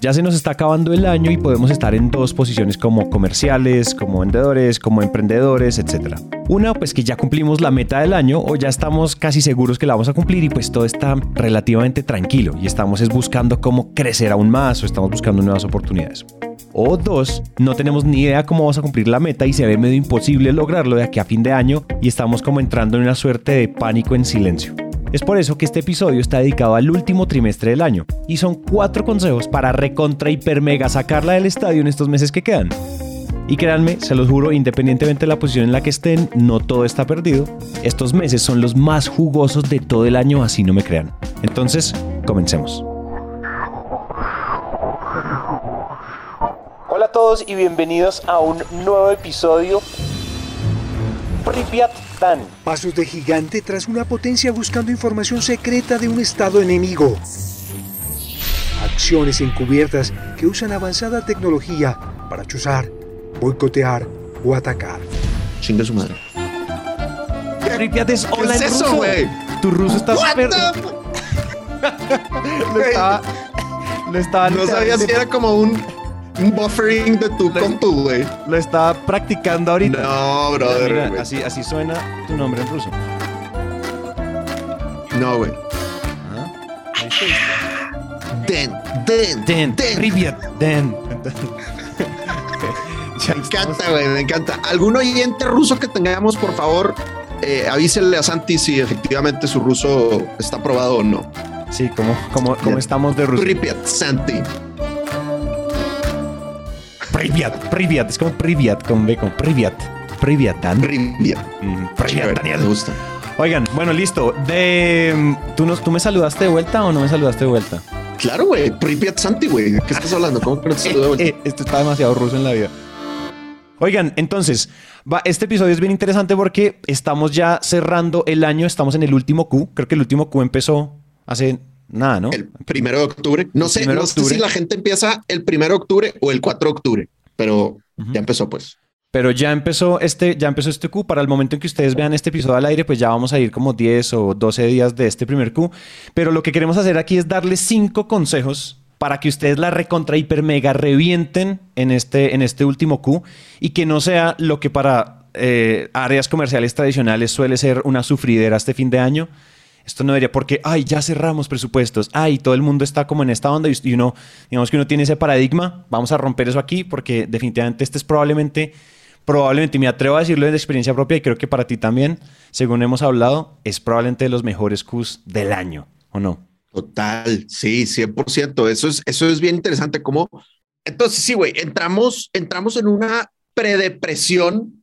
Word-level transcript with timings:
Ya 0.00 0.12
se 0.12 0.22
nos 0.22 0.34
está 0.34 0.50
acabando 0.50 0.92
el 0.92 1.06
año 1.06 1.30
y 1.30 1.38
podemos 1.38 1.70
estar 1.70 1.94
en 1.94 2.10
dos 2.10 2.34
posiciones 2.34 2.76
como 2.76 3.08
comerciales, 3.08 3.94
como 3.94 4.20
vendedores, 4.20 4.78
como 4.78 5.00
emprendedores, 5.00 5.78
etc. 5.78 6.16
Una, 6.48 6.74
pues 6.74 6.92
que 6.92 7.02
ya 7.02 7.16
cumplimos 7.16 7.62
la 7.62 7.70
meta 7.70 8.00
del 8.00 8.12
año 8.12 8.40
o 8.40 8.56
ya 8.56 8.68
estamos 8.68 9.16
casi 9.16 9.40
seguros 9.40 9.78
que 9.78 9.86
la 9.86 9.94
vamos 9.94 10.08
a 10.08 10.12
cumplir 10.12 10.44
y 10.44 10.48
pues 10.50 10.70
todo 10.70 10.84
está 10.84 11.16
relativamente 11.34 12.02
tranquilo 12.02 12.54
y 12.60 12.66
estamos 12.66 13.00
es 13.00 13.08
buscando 13.08 13.60
cómo 13.60 13.94
crecer 13.94 14.32
aún 14.32 14.50
más 14.50 14.82
o 14.82 14.86
estamos 14.86 15.10
buscando 15.10 15.42
nuevas 15.42 15.64
oportunidades. 15.64 16.26
O 16.74 16.98
dos, 16.98 17.42
no 17.58 17.74
tenemos 17.74 18.04
ni 18.04 18.20
idea 18.20 18.44
cómo 18.44 18.64
vamos 18.64 18.76
a 18.76 18.82
cumplir 18.82 19.08
la 19.08 19.18
meta 19.18 19.46
y 19.46 19.54
se 19.54 19.64
ve 19.64 19.78
medio 19.78 19.96
imposible 19.96 20.52
lograrlo 20.52 20.96
de 20.96 21.04
aquí 21.04 21.18
a 21.20 21.24
fin 21.24 21.42
de 21.42 21.52
año 21.52 21.84
y 22.02 22.08
estamos 22.08 22.42
como 22.42 22.60
entrando 22.60 22.98
en 22.98 23.04
una 23.04 23.14
suerte 23.14 23.52
de 23.52 23.68
pánico 23.68 24.14
en 24.14 24.26
silencio. 24.26 24.74
Es 25.16 25.22
por 25.22 25.38
eso 25.38 25.56
que 25.56 25.64
este 25.64 25.80
episodio 25.80 26.20
está 26.20 26.40
dedicado 26.40 26.74
al 26.74 26.90
último 26.90 27.26
trimestre 27.26 27.70
del 27.70 27.80
año 27.80 28.04
y 28.28 28.36
son 28.36 28.54
cuatro 28.54 29.02
consejos 29.02 29.48
para 29.48 29.72
recontra 29.72 30.28
hiper 30.28 30.60
mega 30.60 30.90
sacarla 30.90 31.32
del 31.32 31.46
estadio 31.46 31.80
en 31.80 31.86
estos 31.86 32.06
meses 32.06 32.30
que 32.30 32.42
quedan. 32.42 32.68
Y 33.48 33.56
créanme, 33.56 33.98
se 33.98 34.14
los 34.14 34.28
juro, 34.28 34.52
independientemente 34.52 35.20
de 35.20 35.28
la 35.28 35.38
posición 35.38 35.64
en 35.64 35.72
la 35.72 35.82
que 35.82 35.88
estén, 35.88 36.28
no 36.34 36.60
todo 36.60 36.84
está 36.84 37.06
perdido. 37.06 37.46
Estos 37.82 38.12
meses 38.12 38.42
son 38.42 38.60
los 38.60 38.76
más 38.76 39.08
jugosos 39.08 39.70
de 39.70 39.78
todo 39.78 40.04
el 40.04 40.16
año, 40.16 40.42
así 40.42 40.62
no 40.62 40.74
me 40.74 40.84
crean. 40.84 41.10
Entonces, 41.40 41.94
comencemos. 42.26 42.84
Hola 46.90 47.06
a 47.06 47.12
todos 47.12 47.42
y 47.48 47.54
bienvenidos 47.54 48.22
a 48.26 48.38
un 48.40 48.58
nuevo 48.84 49.10
episodio 49.10 49.80
Pripyat 51.42 52.05
Pasos 52.64 52.94
de 52.94 53.04
gigante 53.04 53.60
tras 53.62 53.86
una 53.88 54.04
potencia 54.04 54.50
buscando 54.52 54.90
información 54.90 55.42
secreta 55.42 55.98
de 55.98 56.08
un 56.08 56.18
estado 56.20 56.60
enemigo. 56.62 57.16
Acciones 58.84 59.40
encubiertas 59.40 60.12
que 60.38 60.46
usan 60.46 60.72
avanzada 60.72 61.24
tecnología 61.26 61.98
para 62.30 62.44
chuzar, 62.44 62.88
boicotear 63.40 64.06
o 64.44 64.54
atacar. 64.54 65.00
Chinga 65.60 65.84
su 65.84 65.94
madre. 65.94 66.16
Pripyat 67.76 68.08
es 68.10 68.26
hola 68.30 68.54
es 68.54 68.60
en 68.62 68.66
eso, 68.68 68.84
ruso. 68.84 68.96
güey? 68.96 69.28
Tu 69.60 69.70
ruso 69.70 69.96
está 69.96 70.16
súper... 70.16 70.48
the 70.48 70.80
fu- 70.80 70.88
Lo 72.74 72.80
estaba... 72.82 73.22
Lo 74.12 74.18
estaba 74.18 74.50
No 74.50 74.66
sabía 74.66 74.96
si 74.96 75.10
era 75.10 75.26
como 75.26 75.54
un 75.56 75.76
buffering 76.38 77.18
de 77.18 77.28
tu 77.30 77.50
Le- 77.52 77.60
compu, 77.60 78.02
güey. 78.02 78.26
Lo 78.46 78.56
estaba 78.56 78.94
practicando 78.94 79.72
ahorita. 79.72 80.00
No, 80.02 80.52
brother. 80.52 81.10
Mira, 81.10 81.22
así, 81.22 81.42
así 81.42 81.62
suena 81.64 81.94
tu 82.26 82.36
nombre 82.36 82.60
en 82.62 82.68
ruso. 82.68 82.90
No, 85.18 85.38
güey. 85.38 85.52
Den, 88.46 88.72
den, 89.06 89.44
Den, 89.44 89.76
den. 89.76 89.96
Pripyat, 89.96 90.38
Den. 90.58 90.94
Me 93.28 93.34
encanta, 93.34 93.90
güey, 93.90 94.06
me 94.08 94.20
encanta. 94.20 94.60
¿Algún 94.70 94.94
oyente 94.96 95.46
ruso 95.46 95.80
que 95.80 95.88
tengamos, 95.88 96.36
por 96.36 96.54
favor, 96.54 96.94
eh, 97.42 97.66
avísenle 97.68 98.18
a 98.18 98.22
Santi 98.22 98.56
si 98.56 98.78
efectivamente 98.80 99.48
su 99.48 99.58
ruso 99.58 100.22
está 100.38 100.58
aprobado 100.58 100.98
o 100.98 101.02
no. 101.02 101.28
Sí, 101.70 101.88
como, 101.88 102.16
como, 102.32 102.54
como 102.56 102.78
estamos 102.78 103.16
de 103.16 103.26
ruso. 103.26 103.42
Pripyat, 103.42 103.84
Santi. 103.84 104.34
Pripyat, 107.16 107.70
Pripyat, 107.70 108.10
es 108.10 108.18
como 108.18 108.30
Pripyat 108.32 108.86
con 108.86 109.06
B, 109.06 109.16
como 109.16 109.34
Pripyat. 109.38 109.72
Pripyat, 110.20 110.60
Dan. 110.60 110.82
Pripyat. 110.82 111.62
Mm, 111.62 111.86
Chévere, 112.04 112.34
Daniel. 112.34 112.60
Me 112.60 112.66
gusta. 112.66 112.92
Oigan, 113.38 113.64
bueno, 113.74 113.94
listo. 113.94 114.34
De, 114.46 115.34
¿tú, 115.56 115.64
nos, 115.64 115.82
¿Tú 115.82 115.90
me 115.90 115.98
saludaste 115.98 116.44
de 116.44 116.50
vuelta 116.50 116.84
o 116.84 116.92
no 116.92 117.00
me 117.00 117.08
saludaste 117.08 117.44
de 117.44 117.50
vuelta? 117.50 117.82
Claro, 118.18 118.44
güey. 118.44 118.70
Pripyat 118.70 119.16
Santi, 119.16 119.46
güey. 119.46 119.70
¿De 119.70 119.80
qué 119.80 119.94
estás 119.94 120.12
hablando? 120.12 120.42
¿Cómo 120.42 120.60
que 120.60 120.68
no 120.68 120.74
te 120.74 120.80
saludo 120.82 121.02
de 121.02 121.08
vuelta? 121.08 121.24
Eh, 121.24 121.34
esto 121.44 121.62
está 121.62 121.78
demasiado 121.78 122.12
ruso 122.12 122.36
en 122.36 122.44
la 122.44 122.52
vida. 122.52 122.68
Oigan, 123.78 124.12
entonces, 124.16 124.68
va, 125.10 125.22
este 125.24 125.46
episodio 125.46 125.72
es 125.72 125.80
bien 125.80 125.92
interesante 125.92 126.36
porque 126.36 126.82
estamos 126.86 127.32
ya 127.32 127.60
cerrando 127.62 128.24
el 128.26 128.44
año, 128.44 128.66
estamos 128.66 128.94
en 128.94 129.02
el 129.02 129.14
último 129.14 129.48
Q. 129.48 129.70
Creo 129.72 129.88
que 129.88 129.94
el 129.94 130.02
último 130.02 130.28
Q 130.28 130.42
empezó 130.42 131.00
hace 131.24 131.60
nada, 131.88 132.20
¿no? 132.20 132.30
El 132.32 132.48
primero 132.64 132.98
de 132.98 133.04
octubre. 133.04 133.48
No 133.52 133.68
sé, 133.68 133.86
no 133.86 133.92
de 133.92 134.06
sé 134.06 134.12
octubre. 134.20 134.34
si 134.34 134.40
la 134.40 134.48
gente 134.48 134.74
empieza 134.74 135.22
el 135.28 135.44
primero 135.44 135.74
de 135.74 135.76
octubre 135.76 136.14
o 136.20 136.32
el 136.32 136.40
4 136.40 136.68
de 136.68 136.72
octubre, 136.72 137.08
pero 137.36 137.78
Ujú. 137.96 138.12
ya 138.12 138.20
empezó, 138.20 138.48
pues. 138.48 138.78
Pero 139.12 139.30
ya 139.30 139.52
empezó 139.52 139.98
este, 140.00 140.36
ya 140.36 140.48
empezó 140.48 140.68
este 140.68 140.88
Q. 140.88 141.06
Para 141.06 141.22
el 141.22 141.28
momento 141.28 141.56
en 141.56 141.60
que 141.60 141.66
ustedes 141.66 141.94
vean 141.94 142.12
este 142.12 142.28
episodio 142.28 142.56
al 142.56 142.66
aire, 142.66 142.84
pues 142.84 142.98
ya 142.98 143.08
vamos 143.08 143.32
a 143.32 143.38
ir 143.38 143.50
como 143.50 143.72
10 143.72 144.12
o 144.14 144.34
12 144.34 144.66
días 144.66 144.94
de 144.94 145.06
este 145.06 145.26
primer 145.26 145.52
Q. 145.54 145.70
Pero 146.12 146.32
lo 146.32 146.42
que 146.42 146.52
queremos 146.52 146.76
hacer 146.76 146.98
aquí 146.98 147.16
es 147.16 147.26
darles 147.28 147.60
cinco 147.60 148.08
consejos 148.08 148.82
para 148.98 149.20
que 149.20 149.28
ustedes 149.28 149.58
la 149.58 149.70
recontra 149.70 150.16
hiper 150.16 150.42
mega 150.42 150.72
revienten 150.72 151.60
en 151.76 151.90
este, 151.90 152.34
en 152.34 152.42
este 152.42 152.64
último 152.64 153.00
Q 153.00 153.22
y 153.60 153.70
que 153.70 153.86
no 153.86 154.00
sea 154.00 154.34
lo 154.38 154.58
que 154.60 154.70
para 154.70 155.26
eh, 155.34 155.88
áreas 155.92 156.28
comerciales 156.28 156.74
tradicionales 156.74 157.30
suele 157.30 157.56
ser 157.56 157.82
una 157.84 158.02
sufridera 158.02 158.56
este 158.56 158.74
fin 158.74 158.90
de 158.90 158.98
año. 158.98 159.28
Esto 159.86 160.02
no 160.02 160.12
debería 160.12 160.32
porque, 160.32 160.60
ay, 160.64 160.82
ya 160.84 161.00
cerramos 161.00 161.48
presupuestos, 161.48 162.10
ay, 162.12 162.38
todo 162.38 162.54
el 162.54 162.62
mundo 162.62 162.82
está 162.82 163.06
como 163.06 163.22
en 163.22 163.30
esta 163.30 163.52
onda 163.52 163.68
y 163.68 163.76
y 163.84 163.94
uno, 163.94 164.14
digamos 164.50 164.70
que 164.70 164.76
uno 164.76 164.86
tiene 164.88 165.04
ese 165.04 165.14
paradigma, 165.16 165.86
vamos 165.90 166.10
a 166.10 166.18
romper 166.18 166.48
eso 166.48 166.58
aquí 166.58 166.82
porque 166.82 167.26
definitivamente 167.28 167.84
este 167.84 167.96
es 167.98 168.02
probablemente, 168.04 168.72
probablemente, 169.24 169.78
me 169.78 169.86
atrevo 169.86 170.16
a 170.16 170.20
decirlo 170.20 170.46
de 170.46 170.52
experiencia 170.52 170.92
propia 170.92 171.18
y 171.18 171.20
creo 171.20 171.38
que 171.38 171.46
para 171.46 171.68
ti 171.68 171.76
también, 171.76 172.18
según 172.50 172.82
hemos 172.82 173.02
hablado, 173.02 173.60
es 173.62 173.78
probablemente 173.78 174.24
de 174.24 174.28
los 174.28 174.42
mejores 174.42 174.82
Qs 174.82 175.20
del 175.24 175.52
año, 175.52 175.86
¿o 176.10 176.18
no? 176.18 176.46
Total, 176.72 177.46
sí, 177.48 177.86
100%. 177.86 178.68
Eso 178.68 178.88
es, 178.88 179.02
eso 179.06 179.28
es 179.28 179.40
bien 179.40 179.54
interesante. 179.54 180.02
Como, 180.02 180.28
entonces, 180.84 181.22
sí, 181.22 181.34
güey, 181.34 181.52
entramos, 181.56 182.28
entramos 182.32 182.76
en 182.76 182.88
una 182.88 183.30
predepresión 183.54 184.75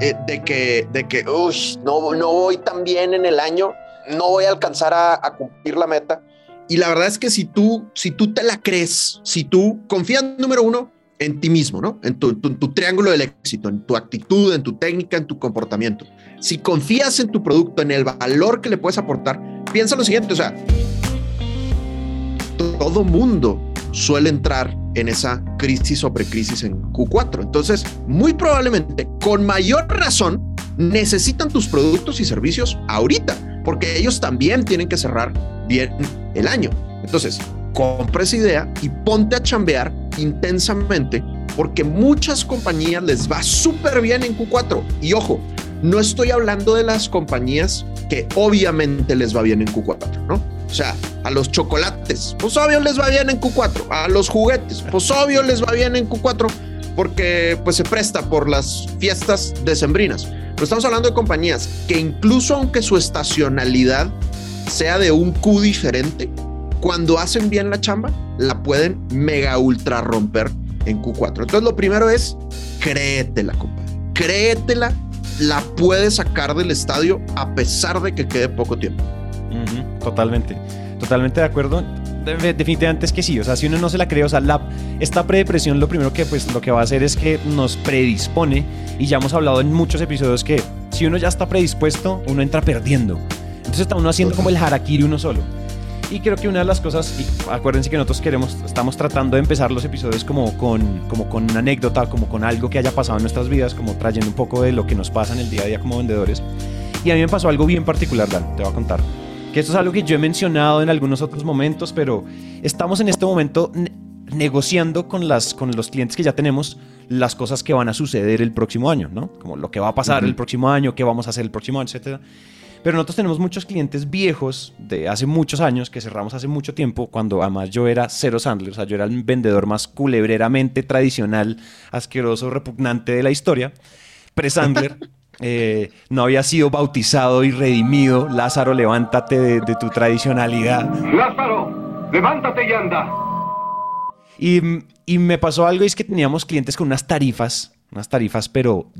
eh, 0.00 0.14
de 0.26 0.42
que, 0.42 0.88
de 0.92 1.08
que, 1.08 1.24
uy, 1.28 1.78
no, 1.84 2.14
no 2.14 2.32
voy 2.32 2.58
tan 2.58 2.84
bien 2.84 3.14
en 3.14 3.26
el 3.26 3.40
año, 3.40 3.72
no 4.10 4.28
voy 4.30 4.44
a 4.44 4.50
alcanzar 4.50 4.92
a, 4.94 5.20
cumplir 5.36 5.76
la 5.76 5.86
meta. 5.86 6.22
Y 6.68 6.76
la 6.76 6.88
verdad 6.88 7.06
es 7.06 7.18
que 7.18 7.30
si 7.30 7.44
tú, 7.44 7.88
si 7.94 8.10
tú 8.10 8.32
te 8.32 8.42
la 8.42 8.60
crees, 8.60 9.20
si 9.24 9.44
tú 9.44 9.80
confías, 9.88 10.22
número 10.38 10.62
uno, 10.62 10.92
en 11.18 11.40
ti 11.40 11.50
mismo, 11.50 11.80
¿no? 11.80 11.98
En 12.04 12.18
tu, 12.18 12.34
tu- 12.34 12.54
tu 12.54 12.72
triángulo 12.72 13.10
del 13.10 13.22
éxito, 13.22 13.68
en 13.68 13.84
tu 13.84 13.96
actitud, 13.96 14.54
en 14.54 14.62
tu 14.62 14.74
técnica, 14.76 15.16
en 15.16 15.26
tu 15.26 15.38
comportamiento. 15.38 16.06
Si 16.40 16.58
confías 16.58 17.18
en 17.18 17.28
tu 17.30 17.42
producto, 17.42 17.82
en 17.82 17.90
el 17.90 18.04
valor 18.04 18.60
que 18.60 18.68
le 18.70 18.78
puedes 18.78 18.98
aportar, 18.98 19.40
piensa 19.72 19.96
lo 19.96 20.04
siguiente, 20.04 20.32
o 20.32 20.36
sea, 20.36 20.54
todo 22.78 23.02
mundo 23.02 23.60
suele 23.92 24.28
entrar 24.28 24.76
en 25.00 25.08
esa 25.08 25.42
crisis 25.58 26.04
o 26.04 26.12
precrisis 26.12 26.62
en 26.62 26.80
Q4. 26.92 27.42
Entonces, 27.42 27.84
muy 28.06 28.32
probablemente, 28.32 29.08
con 29.22 29.44
mayor 29.44 29.86
razón, 29.88 30.54
necesitan 30.76 31.48
tus 31.48 31.66
productos 31.66 32.20
y 32.20 32.24
servicios 32.24 32.78
ahorita, 32.88 33.36
porque 33.64 33.98
ellos 33.98 34.20
también 34.20 34.64
tienen 34.64 34.88
que 34.88 34.96
cerrar 34.96 35.32
bien 35.68 35.92
el 36.34 36.48
año. 36.48 36.70
Entonces, 37.04 37.38
compra 37.74 38.22
esa 38.22 38.36
idea 38.36 38.74
y 38.82 38.88
ponte 38.88 39.36
a 39.36 39.42
chambear 39.42 39.92
intensamente, 40.16 41.22
porque 41.56 41.84
muchas 41.84 42.44
compañías 42.44 43.02
les 43.02 43.30
va 43.30 43.42
súper 43.42 44.00
bien 44.00 44.22
en 44.22 44.36
Q4. 44.36 44.82
Y 45.00 45.12
ojo, 45.12 45.40
no 45.82 46.00
estoy 46.00 46.30
hablando 46.30 46.74
de 46.74 46.84
las 46.84 47.08
compañías 47.08 47.84
que 48.08 48.26
obviamente 48.34 49.14
les 49.14 49.36
va 49.36 49.42
bien 49.42 49.60
en 49.60 49.68
Q4, 49.68 50.26
¿no? 50.26 50.57
O 50.70 50.74
sea, 50.74 50.94
a 51.24 51.30
los 51.30 51.50
chocolates, 51.50 52.36
pues 52.38 52.56
obvio 52.56 52.80
les 52.80 52.98
va 52.98 53.08
bien 53.08 53.30
en 53.30 53.40
Q4. 53.40 53.86
A 53.90 54.08
los 54.08 54.28
juguetes, 54.28 54.84
pues 54.90 55.10
obvio 55.10 55.42
les 55.42 55.62
va 55.62 55.72
bien 55.72 55.96
en 55.96 56.08
Q4 56.08 56.50
porque 56.94 57.58
pues 57.64 57.76
se 57.76 57.84
presta 57.84 58.28
por 58.28 58.48
las 58.48 58.86
fiestas 58.98 59.54
decembrinas. 59.64 60.26
Pero 60.26 60.64
estamos 60.64 60.84
hablando 60.84 61.08
de 61.08 61.14
compañías 61.14 61.68
que 61.86 61.98
incluso 61.98 62.56
aunque 62.56 62.82
su 62.82 62.96
estacionalidad 62.96 64.10
sea 64.68 64.98
de 64.98 65.12
un 65.12 65.32
Q 65.32 65.60
diferente, 65.60 66.28
cuando 66.80 67.18
hacen 67.18 67.48
bien 67.48 67.70
la 67.70 67.80
chamba, 67.80 68.10
la 68.38 68.62
pueden 68.62 69.00
mega 69.12 69.56
ultra 69.58 70.00
romper 70.00 70.50
en 70.86 71.00
Q4. 71.00 71.28
Entonces 71.42 71.62
lo 71.62 71.76
primero 71.76 72.10
es 72.10 72.36
créetela, 72.80 73.52
compadre. 73.54 73.92
Créetela, 74.14 74.92
la 75.38 75.60
puedes 75.76 76.16
sacar 76.16 76.54
del 76.54 76.70
estadio 76.70 77.20
a 77.36 77.54
pesar 77.54 78.02
de 78.02 78.14
que 78.14 78.26
quede 78.26 78.48
poco 78.48 78.76
tiempo. 78.76 79.04
Totalmente, 80.10 80.56
totalmente 80.98 81.40
de 81.40 81.46
acuerdo. 81.46 81.82
De- 82.24 82.52
Definitivamente 82.52 83.06
es 83.06 83.12
que 83.12 83.22
sí, 83.22 83.38
o 83.40 83.44
sea, 83.44 83.56
si 83.56 83.66
uno 83.66 83.78
no 83.78 83.88
se 83.88 83.96
la 83.98 84.06
cree, 84.08 84.24
o 84.24 84.28
sea, 84.28 84.40
la, 84.40 84.60
esta 85.00 85.26
predepresión 85.26 85.80
lo 85.80 85.88
primero 85.88 86.12
que 86.12 86.26
pues 86.26 86.52
lo 86.52 86.60
que 86.60 86.70
va 86.70 86.80
a 86.80 86.82
hacer 86.82 87.02
es 87.02 87.16
que 87.16 87.38
nos 87.54 87.76
predispone 87.76 88.64
y 88.98 89.06
ya 89.06 89.16
hemos 89.18 89.32
hablado 89.32 89.60
en 89.60 89.72
muchos 89.72 90.00
episodios 90.00 90.44
que 90.44 90.62
si 90.90 91.06
uno 91.06 91.16
ya 91.16 91.28
está 91.28 91.46
predispuesto, 91.46 92.22
uno 92.26 92.42
entra 92.42 92.60
perdiendo. 92.60 93.18
Entonces 93.58 93.80
está 93.80 93.96
uno 93.96 94.08
haciendo 94.08 94.34
como 94.34 94.48
el 94.50 94.56
harakiri 94.56 95.02
uno 95.04 95.18
solo. 95.18 95.40
Y 96.10 96.20
creo 96.20 96.36
que 96.36 96.48
una 96.48 96.60
de 96.60 96.64
las 96.64 96.80
cosas, 96.80 97.14
y 97.20 97.50
acuérdense 97.50 97.90
que 97.90 97.96
nosotros 97.96 98.22
queremos, 98.22 98.56
estamos 98.64 98.96
tratando 98.96 99.36
de 99.36 99.42
empezar 99.42 99.70
los 99.70 99.84
episodios 99.84 100.24
como 100.24 100.56
con, 100.56 101.00
como 101.08 101.28
con 101.28 101.44
una 101.44 101.58
anécdota, 101.58 102.08
como 102.08 102.28
con 102.30 102.44
algo 102.44 102.70
que 102.70 102.78
haya 102.78 102.90
pasado 102.92 103.18
en 103.18 103.24
nuestras 103.24 103.48
vidas, 103.50 103.74
como 103.74 103.92
trayendo 103.94 104.26
un 104.28 104.32
poco 104.34 104.62
de 104.62 104.72
lo 104.72 104.86
que 104.86 104.94
nos 104.94 105.10
pasa 105.10 105.34
en 105.34 105.40
el 105.40 105.50
día 105.50 105.62
a 105.62 105.66
día 105.66 105.78
como 105.80 105.98
vendedores. 105.98 106.42
Y 107.04 107.10
a 107.10 107.14
mí 107.14 107.20
me 107.20 107.28
pasó 107.28 107.48
algo 107.50 107.66
bien 107.66 107.84
particular, 107.84 108.26
Dan, 108.28 108.56
te 108.56 108.62
voy 108.62 108.72
a 108.72 108.74
contar. 108.74 109.00
Que 109.52 109.60
esto 109.60 109.72
es 109.72 109.78
algo 109.78 109.92
que 109.92 110.02
yo 110.02 110.16
he 110.16 110.18
mencionado 110.18 110.82
en 110.82 110.90
algunos 110.90 111.22
otros 111.22 111.44
momentos, 111.44 111.92
pero 111.92 112.24
estamos 112.62 113.00
en 113.00 113.08
este 113.08 113.24
momento 113.24 113.72
negociando 114.32 115.08
con, 115.08 115.26
las, 115.26 115.54
con 115.54 115.70
los 115.72 115.88
clientes 115.88 116.16
que 116.16 116.22
ya 116.22 116.34
tenemos 116.34 116.78
las 117.08 117.34
cosas 117.34 117.62
que 117.62 117.72
van 117.72 117.88
a 117.88 117.94
suceder 117.94 118.42
el 118.42 118.52
próximo 118.52 118.90
año, 118.90 119.08
¿no? 119.12 119.32
Como 119.40 119.56
lo 119.56 119.70
que 119.70 119.80
va 119.80 119.88
a 119.88 119.94
pasar 119.94 120.24
el 120.24 120.34
próximo 120.34 120.70
año, 120.70 120.94
qué 120.94 121.04
vamos 121.04 121.26
a 121.26 121.30
hacer 121.30 121.44
el 121.44 121.50
próximo 121.50 121.80
año, 121.80 121.86
etcétera. 121.86 122.20
Pero 122.82 122.96
nosotros 122.96 123.16
tenemos 123.16 123.38
muchos 123.38 123.66
clientes 123.66 124.08
viejos 124.08 124.74
de 124.78 125.08
hace 125.08 125.26
muchos 125.26 125.60
años 125.60 125.90
que 125.90 126.00
cerramos 126.00 126.34
hace 126.34 126.46
mucho 126.46 126.74
tiempo, 126.74 127.08
cuando 127.08 127.42
además 127.42 127.70
yo 127.70 127.88
era 127.88 128.08
cero 128.08 128.38
Sandler, 128.38 128.70
o 128.70 128.74
sea, 128.74 128.84
yo 128.84 128.94
era 128.94 129.04
el 129.04 129.22
vendedor 129.24 129.66
más 129.66 129.88
culebreramente 129.88 130.82
tradicional, 130.82 131.56
asqueroso, 131.90 132.50
repugnante 132.50 133.12
de 133.12 133.22
la 133.22 133.30
historia, 133.30 133.72
pre-Sandler. 134.34 134.98
Eh, 135.40 135.90
no 136.10 136.22
había 136.22 136.42
sido 136.42 136.70
bautizado 136.70 137.44
y 137.44 137.50
redimido. 137.50 138.28
Lázaro, 138.28 138.74
levántate 138.74 139.38
de, 139.38 139.60
de 139.60 139.76
tu 139.76 139.88
tradicionalidad. 139.90 140.88
Lázaro, 141.12 142.08
levántate 142.12 142.68
y 142.68 142.72
anda. 142.72 143.28
Y, 144.38 145.18
me 145.18 145.38
pasó 145.38 145.66
algo 145.66 145.82
y 145.82 145.86
es 145.86 145.96
que 145.96 146.04
teníamos 146.04 146.44
clientes 146.44 146.76
con 146.76 146.86
unas 146.86 147.06
tarifas, 147.06 147.72
unas 147.90 148.08
tarifas 148.08 148.48
pero 148.48 148.90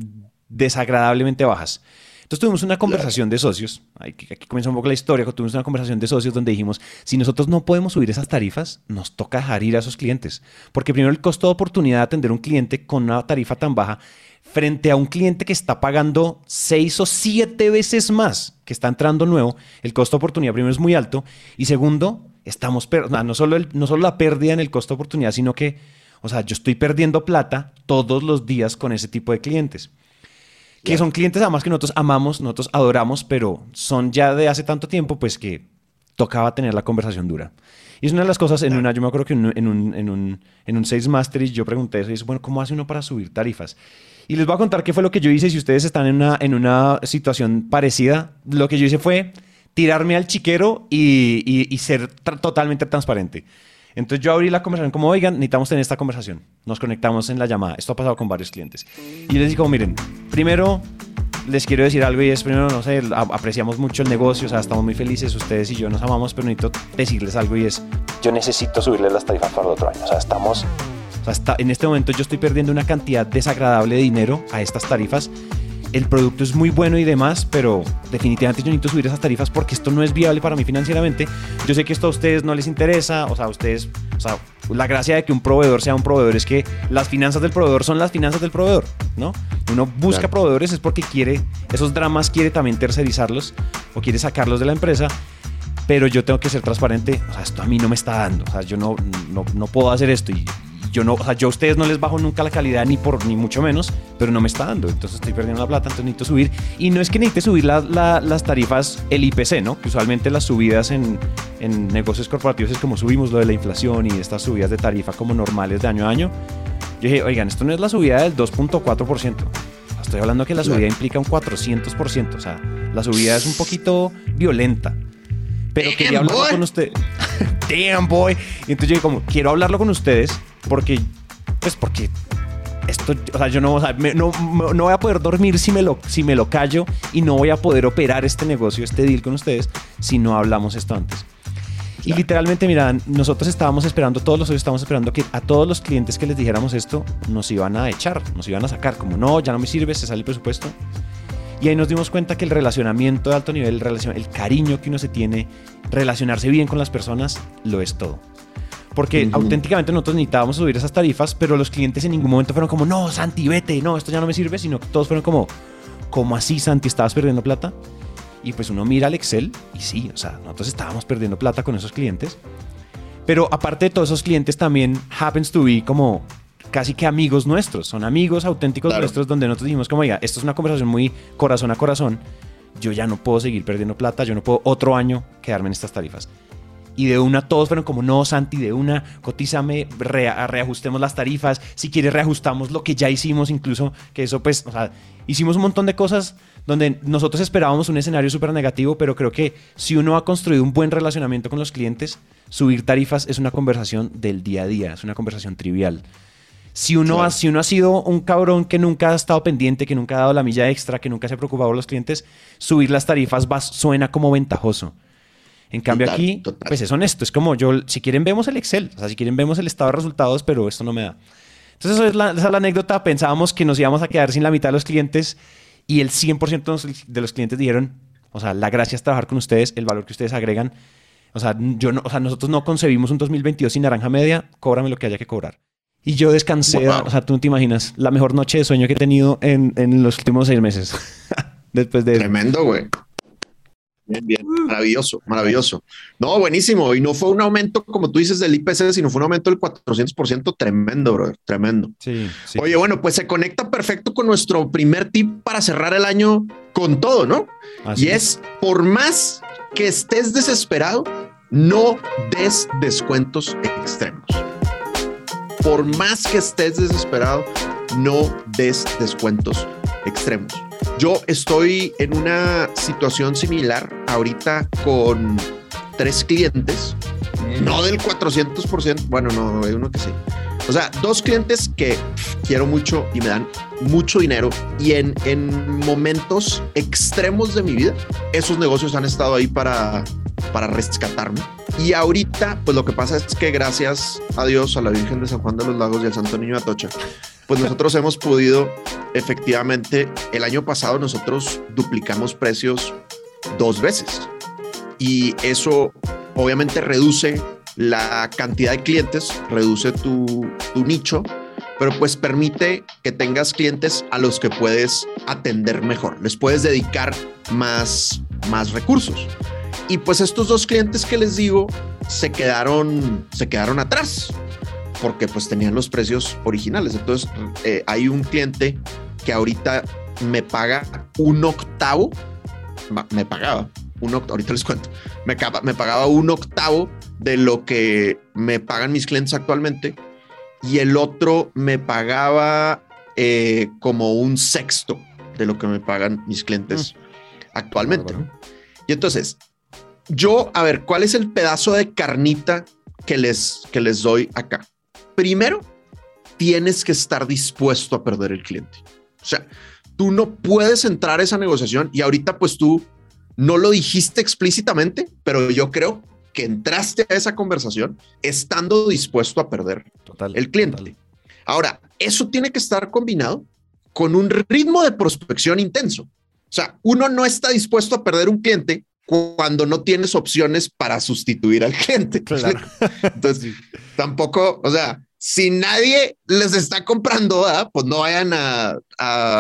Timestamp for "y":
21.57-21.65, 38.01-38.07, 42.11-42.13, 44.29-44.37, 50.91-51.77, 59.29-59.33, 62.23-62.31, 65.73-65.75, 67.57-67.65, 76.99-77.05, 100.33-100.45, 106.79-106.91, 114.07-114.11, 128.67-128.73, 137.13-137.21, 142.05-142.15, 151.61-151.69, 168.43-168.55, 169.73-169.79, 186.99-187.07, 225.87-226.01, 236.03-236.15, 246.95-247.01, 257.97-258.09, 283.15-283.21, 284.81-284.93, 291.79-291.93, 296.03-296.07, 304.99-305.35, 319.89-319.97, 340.63-340.79, 348.87-348.93, 361.93-362.03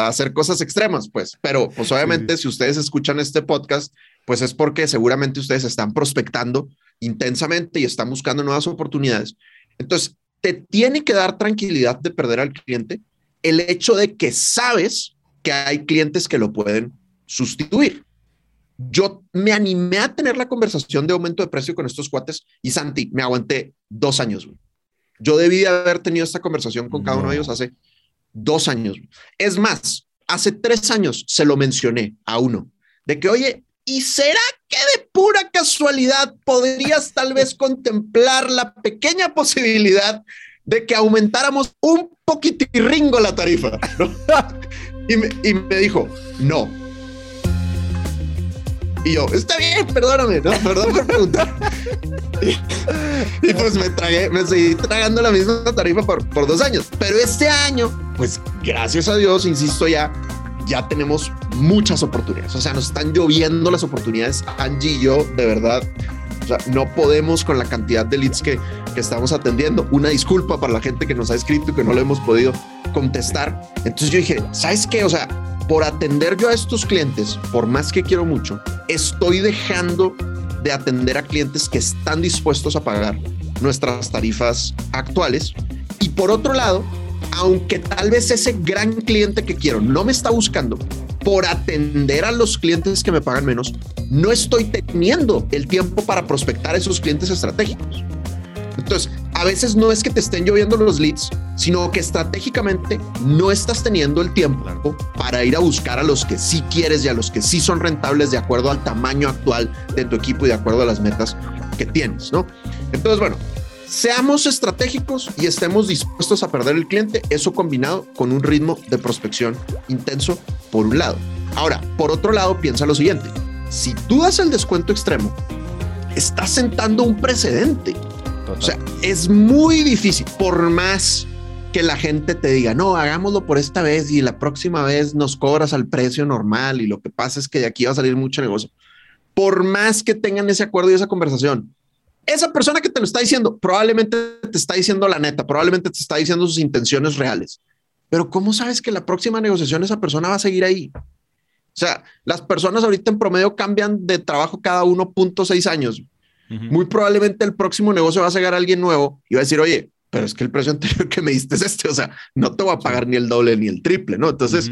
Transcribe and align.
hacer 0.09 0.33
cosas 0.33 0.61
extremas, 0.61 1.09
pues. 1.09 1.39
Pero, 1.41 1.71
pues 1.71 1.91
obviamente, 1.93 2.37
si 2.37 2.49
ustedes 2.49 2.77
escuchan 2.77 3.21
este 3.21 3.43
podcast, 3.43 3.95
pues 4.27 4.43
es 4.43 4.55
porque 4.55 4.89
seguramente 4.89 5.41
ustedes 5.41 5.65
están 5.65 5.95
prospectando 5.95 6.69
intensamente 7.01 7.81
y 7.81 7.85
están 7.85 8.11
buscando 8.11 8.43
nuevas 8.43 8.67
oportunidades. 8.67 9.37
Entonces, 9.79 10.17
te 10.41 10.53
tiene 10.53 11.05
que 11.05 11.13
dar 11.13 11.39
tranquilidad 11.39 11.99
de 11.99 12.11
perder 12.11 12.41
al 12.41 12.53
cliente 12.53 13.01
el 13.43 13.61
hecho 13.61 13.95
de 13.95 14.17
que 14.17 14.33
sabes 14.33 15.17
que 15.43 15.53
hay 15.53 15.85
clientes 15.87 16.27
que 16.27 16.39
lo 16.39 16.53
pueden 16.53 16.93
sustituir. 17.27 18.05
Yo 18.77 19.23
me 19.33 19.53
animé 19.53 19.99
a 19.99 20.15
tener 20.15 20.37
la 20.37 20.49
conversación 20.49 21.07
de 21.07 21.13
aumento 21.13 21.43
de 21.43 21.49
precio 21.49 21.75
con 21.75 21.87
estos 21.87 22.09
cuates 22.09 22.45
y 22.63 22.71
Santi, 22.71 23.11
me 23.13 23.23
aguanté 23.23 23.75
dos 23.89 24.21
años. 24.21 24.49
Yo 25.19 25.37
debí 25.37 25.65
haber 25.65 25.99
tenido 25.99 26.25
esta 26.25 26.41
conversación 26.41 26.89
con 26.89 27.03
cada 27.03 27.17
uno 27.17 27.31
de 27.31 27.37
ellos 27.37 27.49
hace 27.49 27.73
dos 28.33 28.69
años. 28.69 28.97
Es 29.37 29.59
más, 29.59 30.07
hace 30.27 30.53
tres 30.53 30.91
años 30.91 31.25
se 31.27 31.45
lo 31.45 31.57
mencioné 31.57 32.17
a 32.25 32.39
uno, 32.39 32.71
de 33.05 33.19
que, 33.19 33.29
oye, 33.29 33.65
¿y 33.85 34.03
será 34.03 34.41
que 34.69 34.77
de 34.77 35.09
pura 35.13 35.51
casualidad 35.51 36.35
podrías 36.45 37.13
tal 37.13 37.35
vez 37.35 37.55
contemplar 37.55 38.51
la 38.51 38.75
pequeña 38.75 39.35
posibilidad 39.35 40.23
de 40.65 40.85
que 40.85 40.95
aumentáramos 40.95 41.75
un 41.81 42.11
poquitirringo 42.25 43.19
la 43.19 43.35
tarifa? 43.35 43.79
y, 45.09 45.17
me, 45.17 45.29
y 45.43 45.55
me 45.55 45.77
dijo, 45.77 46.09
no, 46.39 46.69
y 49.09 49.15
yo, 49.15 49.27
está 49.33 49.57
bien, 49.57 49.87
perdóname, 49.87 50.41
¿no? 50.41 50.51
Perdón 50.63 50.93
por 50.93 51.07
preguntar. 51.07 51.55
y, 53.43 53.55
pues 53.55 53.75
me 53.75 53.91
tragué, 53.91 54.31
me 54.31 54.47
seguí 54.47 54.75
tragando 54.75 55.23
la 55.23 55.31
misma 55.31 55.65
tarifa 55.75 56.03
por, 56.03 56.27
por 56.29 56.47
dos 56.47 56.61
años. 56.61 56.89
Pero 56.99 57.17
este 57.19 57.49
año, 57.49 57.91
pues 58.17 58.41
gracias 58.63 59.09
a 59.09 59.17
Dios, 59.17 59.47
insisto 59.47 59.89
ya, 59.89 60.13
ya 60.67 60.87
tenemos 60.89 61.33
muchas 61.57 62.03
oportunidades. 62.03 62.55
O 62.55 62.61
sea, 62.61 62.73
nos 62.73 62.87
están 62.87 63.13
lloviendo 63.13 63.71
las 63.71 63.83
oportunidades. 63.83 64.45
Angie 64.59 64.93
y 64.93 65.01
yo, 65.01 65.25
de 65.37 65.47
verdad, 65.47 65.83
o 66.43 66.47
sea, 66.47 66.59
no 66.73 66.87
podemos 66.95 67.45
con 67.45 67.59
la 67.59 67.65
cantidad 67.65 68.07
de 68.07 68.19
leads 68.19 68.43
que, 68.43 68.61
que 68.95 69.01
estamos 69.01 69.33
atendiendo. 69.33 69.89
Una 69.91 70.11
disculpa 70.11 70.61
para 70.61 70.73
la 70.73 70.81
gente 70.81 71.07
que 71.07 71.15
nos 71.15 71.31
ha 71.31 71.35
escrito 71.35 71.71
y 71.71 71.75
que 71.75 71.85
no 71.85 71.93
le 71.93 72.03
hemos 72.03 72.21
podido 72.21 72.53
contestar. 72.93 73.61
Entonces 73.79 74.11
yo 74.11 74.19
dije, 74.19 74.43
¿sabes 74.53 74.87
qué? 74.87 75.05
O 75.05 75.11
sea, 75.11 75.29
por 75.69 75.85
atender 75.85 76.37
yo 76.37 76.49
a 76.49 76.55
estos 76.55 76.87
clientes, 76.87 77.39
por 77.53 77.67
más 77.67 77.93
que 77.93 78.03
quiero 78.03 78.25
mucho, 78.25 78.61
estoy 78.89 79.41
dejando 79.41 80.17
de 80.63 80.73
atender 80.73 81.19
a 81.19 81.23
clientes 81.23 81.69
que 81.69 81.79
están 81.79 82.23
dispuestos 82.23 82.75
a 82.75 82.83
pagar 82.83 83.19
nuestras 83.61 84.11
tarifas 84.11 84.75
actuales. 84.93 85.53
Y 86.01 86.09
por 86.09 86.31
otro 86.31 86.55
lado, 86.55 86.83
aunque 87.33 87.79
tal 87.79 88.11
vez 88.11 88.31
ese 88.31 88.57
gran 88.61 88.95
cliente 88.95 89.45
que 89.45 89.55
quiero 89.55 89.81
no 89.81 90.05
me 90.05 90.13
está 90.13 90.31
buscando, 90.31 90.79
por 91.23 91.45
atender 91.45 92.25
a 92.25 92.33
los 92.33 92.57
clientes 92.57 93.03
que 93.03 93.13
me 93.13 93.21
pagan 93.21 93.45
menos, 93.45 93.75
no 94.09 94.33
estoy 94.33 94.65
teniendo 94.65 95.47
el 95.51 95.67
tiempo 95.67 96.03
para 96.03 96.27
prospectar 96.27 96.75
a 96.75 96.79
esos 96.79 97.01
clientes 97.01 97.29
estratégicos. 97.29 98.03
Entonces, 98.79 99.11
a 99.35 99.45
veces 99.45 99.77
no 99.77 99.93
es 99.93 100.03
que 100.03 100.11
te 100.11 100.21
estén 100.21 100.45
lloviendo 100.45 100.77
los 100.77 100.99
leads, 100.99 101.29
sino 101.57 101.91
que 101.91 102.01
estratégicamente 102.01 102.99
no 103.25 103.51
estás 103.51 103.83
teniendo 103.83 104.23
el 104.23 104.33
tiempo 104.33 104.97
para 105.17 105.45
ir 105.45 105.57
a 105.57 105.59
buscar 105.59 105.99
a 105.99 106.05
los 106.05 106.25
que 106.25 106.39
sí 106.39 106.63
quieres 106.71 107.05
y 107.05 107.09
a 107.09 107.15
los 107.15 107.31
que 107.31 107.43
sí 107.43 107.61
son 107.61 107.81
rentables 107.81 108.31
de 108.31 108.39
acuerdo 108.39 108.71
al 108.71 108.83
tamaño 108.85 109.29
actual 109.29 109.71
de 109.95 110.05
tu 110.05 110.17
equipo 110.17 110.47
y 110.47 110.49
de 110.49 110.55
acuerdo 110.55 110.83
a 110.83 110.87
las 110.87 111.01
metas 111.01 111.37
que 111.77 111.87
tienes, 111.87 112.33
¿no? 112.33 112.47
Entonces, 112.93 113.19
bueno, 113.19 113.37
seamos 113.87 114.47
estratégicos 114.47 115.29
y 115.37 115.47
estemos 115.47 115.89
dispuestos 115.89 116.43
a 116.45 116.51
perder 116.51 116.77
el 116.77 116.87
cliente, 116.87 117.23
eso 117.31 117.53
combinado 117.53 118.07
con 118.17 118.31
un 118.31 118.43
ritmo 118.43 118.79
de 118.89 118.99
prospección 118.99 119.57
intenso 119.89 120.39
por 120.71 120.87
un 120.87 120.99
lado. 120.99 121.17
Ahora, 121.57 121.81
por 121.97 122.13
otro 122.13 122.33
lado, 122.33 122.61
piensa 122.61 122.87
lo 122.87 122.95
siguiente, 122.95 123.29
si 123.71 123.95
tú 124.07 124.23
das 124.23 124.39
el 124.39 124.51
descuento 124.51 124.93
extremo, 124.93 125.35
estás 126.15 126.51
sentando 126.51 127.03
un 127.03 127.21
precedente 127.21 127.95
o 128.57 128.63
sea, 128.63 128.79
es 129.03 129.29
muy 129.29 129.83
difícil, 129.83 130.27
por 130.39 130.71
más 130.71 131.27
que 131.73 131.83
la 131.83 131.97
gente 131.97 132.35
te 132.35 132.49
diga, 132.49 132.75
no, 132.75 132.97
hagámoslo 132.97 133.45
por 133.45 133.59
esta 133.59 133.83
vez 133.83 134.11
y 134.11 134.23
la 134.23 134.39
próxima 134.39 134.83
vez 134.83 135.15
nos 135.15 135.37
cobras 135.37 135.73
al 135.73 135.87
precio 135.87 136.25
normal 136.25 136.81
y 136.81 136.87
lo 136.87 137.01
que 137.01 137.11
pasa 137.11 137.41
es 137.41 137.49
que 137.49 137.61
de 137.61 137.67
aquí 137.67 137.85
va 137.85 137.93
a 137.93 137.97
salir 137.97 138.17
mucho 138.17 138.41
negocio. 138.41 138.71
Por 139.35 139.65
más 139.65 140.03
que 140.03 140.15
tengan 140.15 140.49
ese 140.49 140.63
acuerdo 140.63 140.91
y 140.91 140.95
esa 140.95 141.07
conversación, 141.07 141.75
esa 142.25 142.53
persona 142.53 142.81
que 142.81 142.89
te 142.89 143.01
lo 143.01 143.05
está 143.05 143.21
diciendo 143.21 143.59
probablemente 143.59 144.17
te 144.51 144.59
está 144.59 144.75
diciendo 144.75 145.07
la 145.09 145.19
neta, 145.19 145.47
probablemente 145.47 145.91
te 145.91 145.99
está 145.99 146.17
diciendo 146.17 146.47
sus 146.47 146.59
intenciones 146.59 147.17
reales. 147.17 147.61
Pero 148.09 148.31
¿cómo 148.31 148.53
sabes 148.53 148.81
que 148.81 148.91
la 148.91 149.05
próxima 149.05 149.41
negociación 149.41 149.85
esa 149.85 150.01
persona 150.01 150.29
va 150.29 150.37
a 150.37 150.41
seguir 150.41 150.65
ahí? 150.65 150.91
O 150.95 151.81
sea, 151.81 152.03
las 152.25 152.41
personas 152.43 152.83
ahorita 152.83 153.11
en 153.11 153.19
promedio 153.19 153.55
cambian 153.55 154.07
de 154.07 154.19
trabajo 154.19 154.61
cada 154.61 154.85
1.6 154.85 155.71
años. 155.71 156.03
Muy 156.49 156.87
probablemente 156.87 157.45
el 157.45 157.55
próximo 157.55 157.93
negocio 157.93 158.23
va 158.23 158.29
a 158.29 158.31
llegar 158.31 158.55
alguien 158.55 158.81
nuevo 158.81 159.23
y 159.29 159.35
va 159.35 159.41
a 159.41 159.45
decir, 159.45 159.61
oye, 159.61 159.91
pero 160.11 160.25
es 160.25 160.33
que 160.33 160.45
el 160.45 160.51
precio 160.51 160.73
anterior 160.73 161.09
que 161.09 161.21
me 161.21 161.33
diste 161.33 161.57
es 161.57 161.63
este, 161.63 161.89
o 161.89 161.95
sea, 161.95 162.11
no 162.35 162.57
te 162.57 162.65
voy 162.65 162.73
a 162.73 162.79
pagar 162.79 163.07
ni 163.07 163.17
el 163.17 163.29
doble 163.29 163.57
ni 163.57 163.69
el 163.69 163.83
triple, 163.83 164.17
¿no? 164.17 164.31
Entonces, 164.31 164.71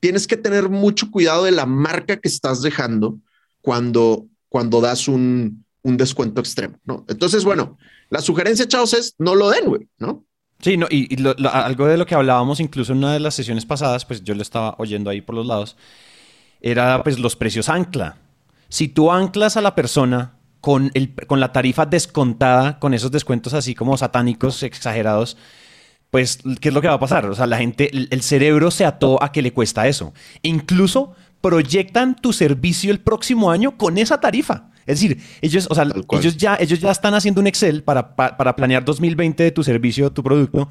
tienes 0.00 0.26
que 0.26 0.36
tener 0.36 0.68
mucho 0.68 1.10
cuidado 1.10 1.44
de 1.44 1.50
la 1.50 1.66
marca 1.66 2.16
que 2.16 2.28
estás 2.28 2.62
dejando 2.62 3.18
cuando 3.60 4.26
cuando 4.48 4.80
das 4.80 5.08
un, 5.08 5.64
un 5.82 5.96
descuento 5.96 6.40
extremo, 6.40 6.78
¿no? 6.84 7.04
Entonces, 7.08 7.44
bueno, 7.44 7.76
la 8.10 8.20
sugerencia, 8.20 8.66
chavos, 8.66 8.94
es 8.94 9.14
no 9.18 9.34
lo 9.34 9.50
den, 9.50 9.66
güey, 9.66 9.88
¿no? 9.98 10.24
Sí, 10.60 10.76
no, 10.76 10.86
y, 10.90 11.08
algo 11.46 11.86
de 11.86 11.96
lo 11.96 12.06
que 12.06 12.14
hablábamos 12.14 12.58
incluso 12.58 12.92
en 12.92 12.98
una 12.98 13.12
de 13.12 13.20
las 13.20 13.34
sesiones 13.34 13.64
pasadas, 13.64 14.04
pues 14.04 14.24
yo 14.24 14.34
lo 14.34 14.42
estaba 14.42 14.74
oyendo 14.78 15.10
ahí 15.10 15.20
por 15.20 15.34
los 15.34 15.46
lados, 15.46 15.76
era 16.60 17.02
pues 17.04 17.18
los 17.18 17.36
precios 17.36 17.68
ancla. 17.68 18.16
Si 18.68 18.88
tú 18.88 19.12
anclas 19.12 19.56
a 19.56 19.60
la 19.60 19.74
persona 19.74 20.37
con, 20.68 20.90
el, 20.92 21.14
con 21.26 21.40
la 21.40 21.50
tarifa 21.50 21.86
descontada, 21.86 22.78
con 22.78 22.92
esos 22.92 23.10
descuentos 23.10 23.54
así 23.54 23.74
como 23.74 23.96
satánicos, 23.96 24.62
exagerados, 24.62 25.38
pues, 26.10 26.40
¿qué 26.60 26.68
es 26.68 26.74
lo 26.74 26.82
que 26.82 26.88
va 26.88 26.92
a 26.92 27.00
pasar? 27.00 27.24
O 27.24 27.34
sea, 27.34 27.46
la 27.46 27.56
gente, 27.56 27.90
el, 27.90 28.20
cerebro 28.20 28.70
se 28.70 28.84
ató 28.84 29.22
a 29.22 29.32
que 29.32 29.40
le 29.40 29.54
cuesta 29.54 29.88
eso. 29.88 30.12
Incluso 30.42 31.14
proyectan 31.40 32.16
tu 32.16 32.34
servicio 32.34 32.92
el 32.92 33.00
próximo 33.00 33.50
año 33.50 33.78
con 33.78 33.96
esa 33.96 34.20
tarifa. 34.20 34.68
Es 34.84 35.00
decir, 35.00 35.22
ellos, 35.40 35.68
o 35.70 35.74
sea, 35.74 35.86
ellos 36.12 36.36
ya, 36.36 36.56
ellos 36.60 36.80
ya 36.80 36.90
están 36.90 37.14
haciendo 37.14 37.40
un 37.40 37.46
Excel 37.46 37.82
para, 37.82 38.14
para, 38.14 38.54
planear 38.54 38.84
2020 38.84 39.44
de 39.44 39.50
tu 39.52 39.64
servicio, 39.64 40.12
tu 40.12 40.22
producto, 40.22 40.68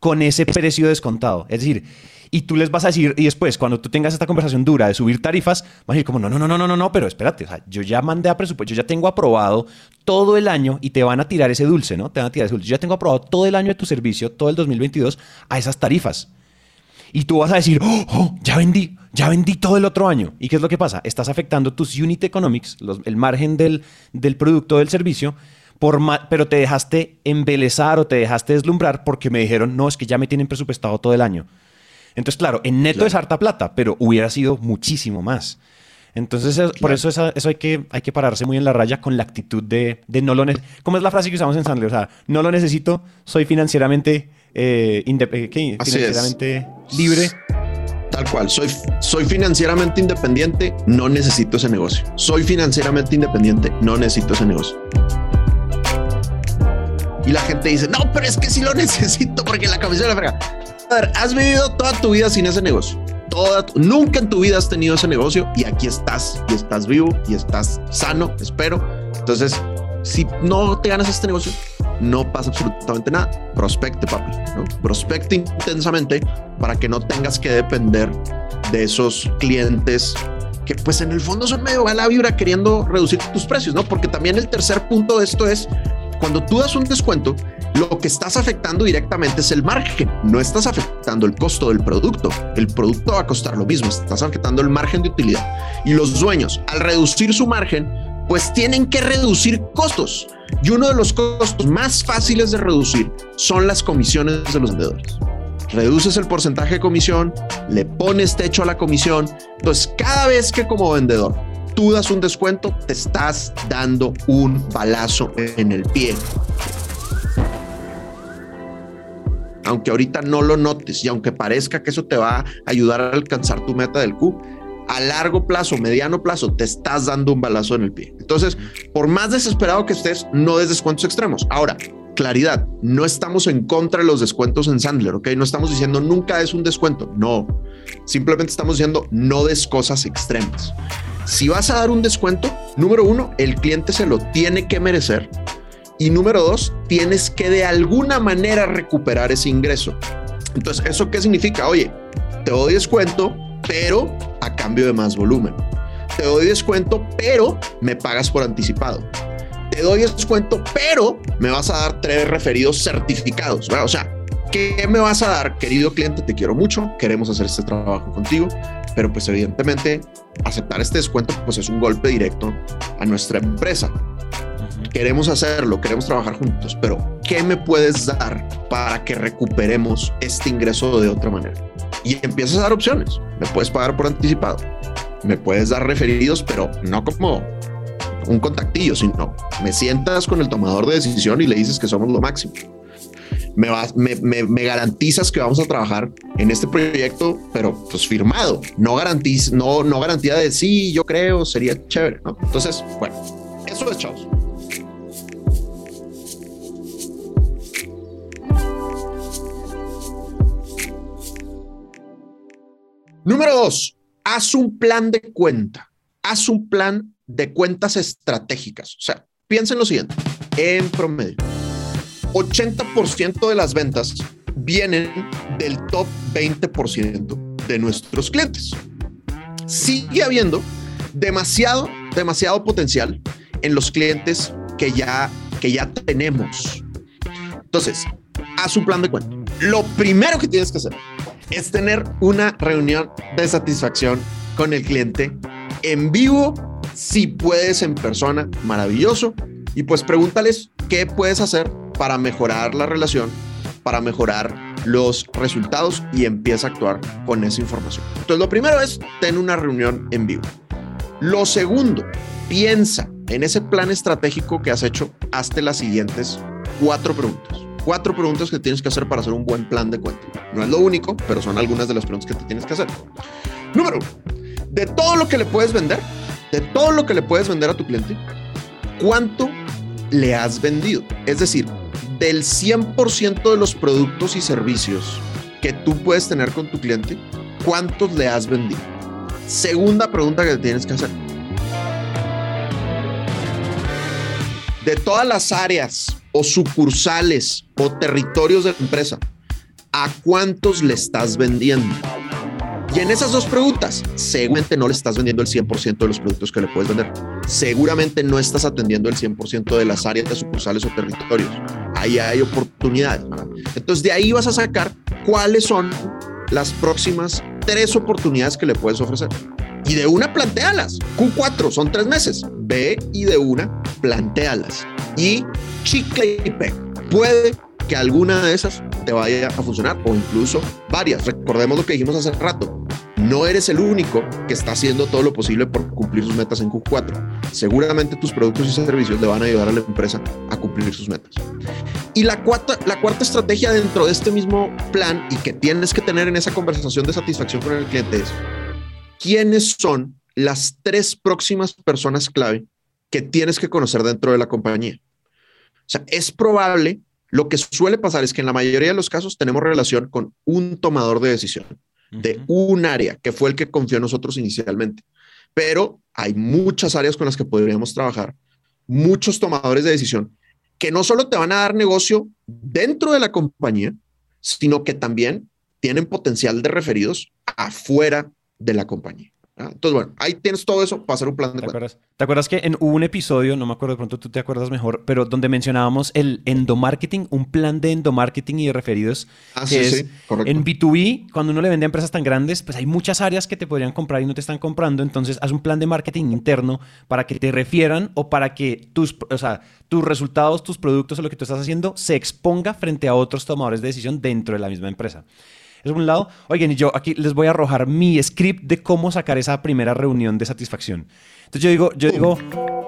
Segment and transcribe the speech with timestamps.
[0.00, 1.46] con ese precio descontado.
[1.48, 1.84] Es decir,
[2.30, 4.94] y tú les vas a decir, y después, cuando tú tengas esta conversación dura de
[4.94, 7.48] subir tarifas, vas a decir como, no, no, no, no, no, no, pero espérate, o
[7.48, 9.66] sea, yo ya mandé a presupuesto, yo ya tengo aprobado
[10.04, 12.10] todo el año y te van a tirar ese dulce, ¿no?
[12.10, 12.68] Te van a tirar ese dulce.
[12.68, 15.78] Yo ya tengo aprobado todo el año de tu servicio, todo el 2022, a esas
[15.78, 16.28] tarifas.
[17.12, 20.34] Y tú vas a decir, oh, oh, ya vendí, ya vendí todo el otro año.
[20.38, 21.00] ¿Y qué es lo que pasa?
[21.04, 25.34] Estás afectando tus unit economics, el margen del, del producto del servicio,
[25.78, 30.06] por pero te dejaste embelezar o te dejaste deslumbrar porque me dijeron, no, es que
[30.06, 31.46] ya me tienen presupuestado todo el año.
[32.14, 35.58] Entonces, claro, en neto es harta plata, pero hubiera sido muchísimo más.
[36.14, 39.22] Entonces, por eso eso, hay, que, hay que pararse muy en la raya con la
[39.22, 40.68] actitud de, de no lo necesito.
[40.82, 41.86] ¿Cómo es la frase que usamos en Sandler?
[41.86, 46.66] O sea, no lo necesito, soy financieramente eh, eh financieramente
[46.96, 47.30] libre.
[48.10, 48.68] Tal cual, soy,
[49.00, 52.04] soy financieramente independiente, no necesito ese negocio.
[52.16, 54.76] Soy financieramente independiente, no necesito ese negocio.
[57.26, 60.08] Y la gente dice, no, pero es que sí lo necesito porque la camisa de
[60.08, 60.38] la frega.
[60.90, 62.98] A ver, has vivido toda tu vida sin ese negocio.
[63.28, 67.10] Toda, nunca en tu vida has tenido ese negocio y aquí estás y estás vivo
[67.28, 68.82] y estás sano, espero.
[69.18, 69.60] Entonces,
[70.02, 71.52] si no te ganas este negocio,
[72.00, 73.30] no pasa absolutamente nada.
[73.54, 74.32] Prospecte, papi.
[74.56, 74.64] ¿no?
[74.80, 76.20] Prospecte intensamente
[76.58, 78.10] para que no tengas que depender
[78.72, 80.14] de esos clientes
[80.64, 83.84] que pues en el fondo son medio a la vibra queriendo reducir tus precios, ¿no?
[83.84, 85.66] Porque también el tercer punto de esto es
[86.18, 87.34] cuando tú das un descuento,
[87.74, 92.30] lo que estás afectando directamente es el margen, no estás afectando el costo del producto.
[92.56, 95.46] El producto va a costar lo mismo, estás afectando el margen de utilidad.
[95.84, 97.88] Y los dueños, al reducir su margen,
[98.28, 100.26] pues tienen que reducir costos.
[100.62, 105.18] Y uno de los costos más fáciles de reducir son las comisiones de los vendedores.
[105.72, 107.32] Reduces el porcentaje de comisión,
[107.68, 109.28] le pones techo a la comisión.
[109.58, 111.47] Entonces, cada vez que como vendedor
[111.78, 116.12] tú das un descuento, te estás dando un balazo en el pie.
[119.64, 123.10] Aunque ahorita no lo notes y aunque parezca que eso te va a ayudar a
[123.10, 124.42] alcanzar tu meta del Q,
[124.88, 128.12] a largo plazo, mediano plazo, te estás dando un balazo en el pie.
[128.18, 128.58] Entonces,
[128.92, 131.46] por más desesperado que estés, no des descuentos extremos.
[131.48, 131.76] Ahora,
[132.16, 135.28] claridad, no estamos en contra de los descuentos en Sandler, ¿ok?
[135.36, 137.46] No estamos diciendo nunca es un descuento, no.
[138.04, 140.74] Simplemente estamos diciendo no des cosas extremas.
[141.28, 145.28] Si vas a dar un descuento, número uno, el cliente se lo tiene que merecer.
[145.98, 149.94] Y número dos, tienes que de alguna manera recuperar ese ingreso.
[150.54, 151.68] Entonces, ¿eso qué significa?
[151.68, 151.92] Oye,
[152.46, 153.36] te doy descuento,
[153.68, 154.10] pero
[154.40, 155.54] a cambio de más volumen.
[156.16, 159.06] Te doy descuento, pero me pagas por anticipado.
[159.70, 163.68] Te doy descuento, pero me vas a dar tres referidos certificados.
[163.68, 164.10] O sea,
[164.50, 166.22] ¿qué me vas a dar, querido cliente?
[166.22, 168.48] Te quiero mucho, queremos hacer este trabajo contigo,
[168.98, 170.00] pero pues evidentemente
[170.44, 172.52] aceptar este descuento pues es un golpe directo
[172.98, 173.88] a nuestra empresa.
[174.90, 181.00] Queremos hacerlo, queremos trabajar juntos, pero ¿qué me puedes dar para que recuperemos este ingreso
[181.00, 181.54] de otra manera?
[182.02, 183.20] y empiezas a dar opciones.
[183.38, 184.56] Me puedes pagar por anticipado,
[185.22, 187.40] me puedes dar referidos, pero no como
[188.26, 189.32] un contactillo, sino
[189.62, 192.52] me sientas con el tomador de decisión y le dices que somos lo máximo.
[193.58, 199.82] Me, garantizas que vamos a trabajar en este proyecto, pero pues firmado, no, garantiz, no,
[199.82, 202.20] no garantía de sí, yo creo, sería chévere.
[202.24, 202.38] ¿no?
[202.40, 203.16] Entonces, bueno,
[203.66, 204.28] eso es chavos.
[213.24, 215.90] Número dos, haz un plan de cuenta.
[216.22, 218.94] Haz un plan de cuentas estratégicas.
[218.94, 220.14] O sea, piensa en lo siguiente.
[220.56, 221.36] En promedio,
[222.32, 224.14] 80% de las ventas
[224.56, 225.10] vienen
[225.58, 228.70] del top 20% de nuestros clientes.
[229.66, 230.62] Sigue habiendo
[231.12, 233.20] demasiado, demasiado potencial
[233.62, 236.84] en los clientes que ya, que ya tenemos.
[237.62, 238.04] Entonces,
[238.58, 239.30] haz un plan de cuenta.
[239.60, 240.96] Lo primero que tienes que hacer
[241.50, 244.20] es tener una reunión de satisfacción
[244.56, 245.36] con el cliente
[245.82, 246.54] en vivo,
[246.94, 249.34] si puedes en persona, maravilloso.
[249.74, 253.30] Y pues pregúntales qué puedes hacer para mejorar la relación,
[253.82, 258.04] para mejorar los resultados y empieza a actuar con esa información.
[258.14, 260.42] Entonces, lo primero es tener una reunión en vivo.
[261.20, 262.06] Lo segundo,
[262.48, 266.38] piensa en ese plan estratégico que has hecho, hazte las siguientes
[266.80, 267.58] cuatro preguntas.
[267.84, 270.20] Cuatro preguntas que tienes que hacer para hacer un buen plan de cuenta.
[270.54, 272.86] No es lo único, pero son algunas de las preguntas que te tienes que hacer.
[273.74, 274.06] Número uno,
[274.70, 275.98] de todo lo que le puedes vender,
[276.52, 278.16] de todo lo que le puedes vender a tu cliente,
[279.00, 279.48] ¿cuánto
[280.10, 281.02] le has vendido?
[281.26, 281.66] Es decir,
[282.18, 285.20] del 100% de los productos y servicios
[285.62, 287.16] que tú puedes tener con tu cliente,
[287.64, 288.80] ¿cuántos le has vendido?
[289.46, 291.10] Segunda pregunta que tienes que hacer.
[294.84, 299.18] De todas las áreas o sucursales o territorios de la empresa,
[299.92, 301.94] ¿a cuántos le estás vendiendo?
[302.94, 306.50] Y en esas dos preguntas, seguramente no le estás vendiendo el 100% de los productos
[306.50, 307.12] que le puedes vender.
[307.46, 311.50] Seguramente no estás atendiendo el 100% de las áreas de sucursales o territorios.
[311.96, 313.24] Ahí hay oportunidades.
[313.74, 314.92] Entonces, de ahí vas a sacar
[315.26, 315.90] cuáles son
[316.50, 319.28] las próximas tres oportunidades que le puedes ofrecer.
[319.86, 320.98] Y de una, plantealas.
[321.18, 322.42] Q4 son tres meses.
[322.60, 324.86] Ve y de una, plantealas.
[325.16, 325.44] Y
[325.84, 326.74] chicle y pega.
[327.10, 327.54] Puede
[327.88, 331.24] que alguna de esas te vaya a funcionar o incluso varias.
[331.24, 332.77] Recordemos lo que dijimos hace rato.
[333.28, 336.70] No eres el único que está haciendo todo lo posible por cumplir sus metas en
[336.70, 337.52] Q4.
[337.52, 341.10] Seguramente tus productos y servicios le van a ayudar a la empresa a cumplir sus
[341.10, 341.34] metas.
[342.14, 342.78] Y la cuarta,
[343.20, 347.12] estrategia dentro de este mismo plan y que tienes que tener en esa conversación de
[347.12, 348.32] satisfacción con el cliente es
[349.20, 352.64] quiénes son las tres próximas personas clave
[353.10, 354.98] que tienes que conocer dentro de la compañía.
[355.80, 359.10] O sea, es probable lo que suele pasar es que en la mayoría de los
[359.10, 361.66] casos tenemos relación con un tomador de decisión
[362.10, 365.02] de un área que fue el que confió en nosotros inicialmente.
[365.54, 368.34] Pero hay muchas áreas con las que podríamos trabajar,
[368.86, 370.32] muchos tomadores de decisión
[370.78, 373.92] que no solo te van a dar negocio dentro de la compañía,
[374.40, 379.32] sino que también tienen potencial de referidos afuera de la compañía.
[379.58, 381.98] Entonces, bueno, ahí tienes todo eso para hacer un plan de ¿Te acuerdas?
[382.16, 384.70] ¿Te acuerdas que en, hubo un episodio, no me acuerdo, de pronto tú te acuerdas
[384.70, 389.26] mejor, pero donde mencionábamos el endomarketing, un plan de endomarketing y de referidos?
[389.54, 390.50] Ah, sí, sí, correcto.
[390.50, 393.56] En B2B, cuando uno le vende a empresas tan grandes, pues hay muchas áreas que
[393.56, 396.80] te podrían comprar y no te están comprando, entonces haz un plan de marketing interno
[397.08, 401.22] para que te refieran o para que tus, o sea, tus resultados, tus productos o
[401.22, 404.60] lo que tú estás haciendo se exponga frente a otros tomadores de decisión dentro de
[404.60, 405.24] la misma empresa.
[405.88, 406.28] Es un lado.
[406.48, 409.94] Oigan, y yo aquí les voy a arrojar mi script de cómo sacar esa primera
[409.94, 411.06] reunión de satisfacción.
[411.46, 412.38] Entonces yo digo, yo digo,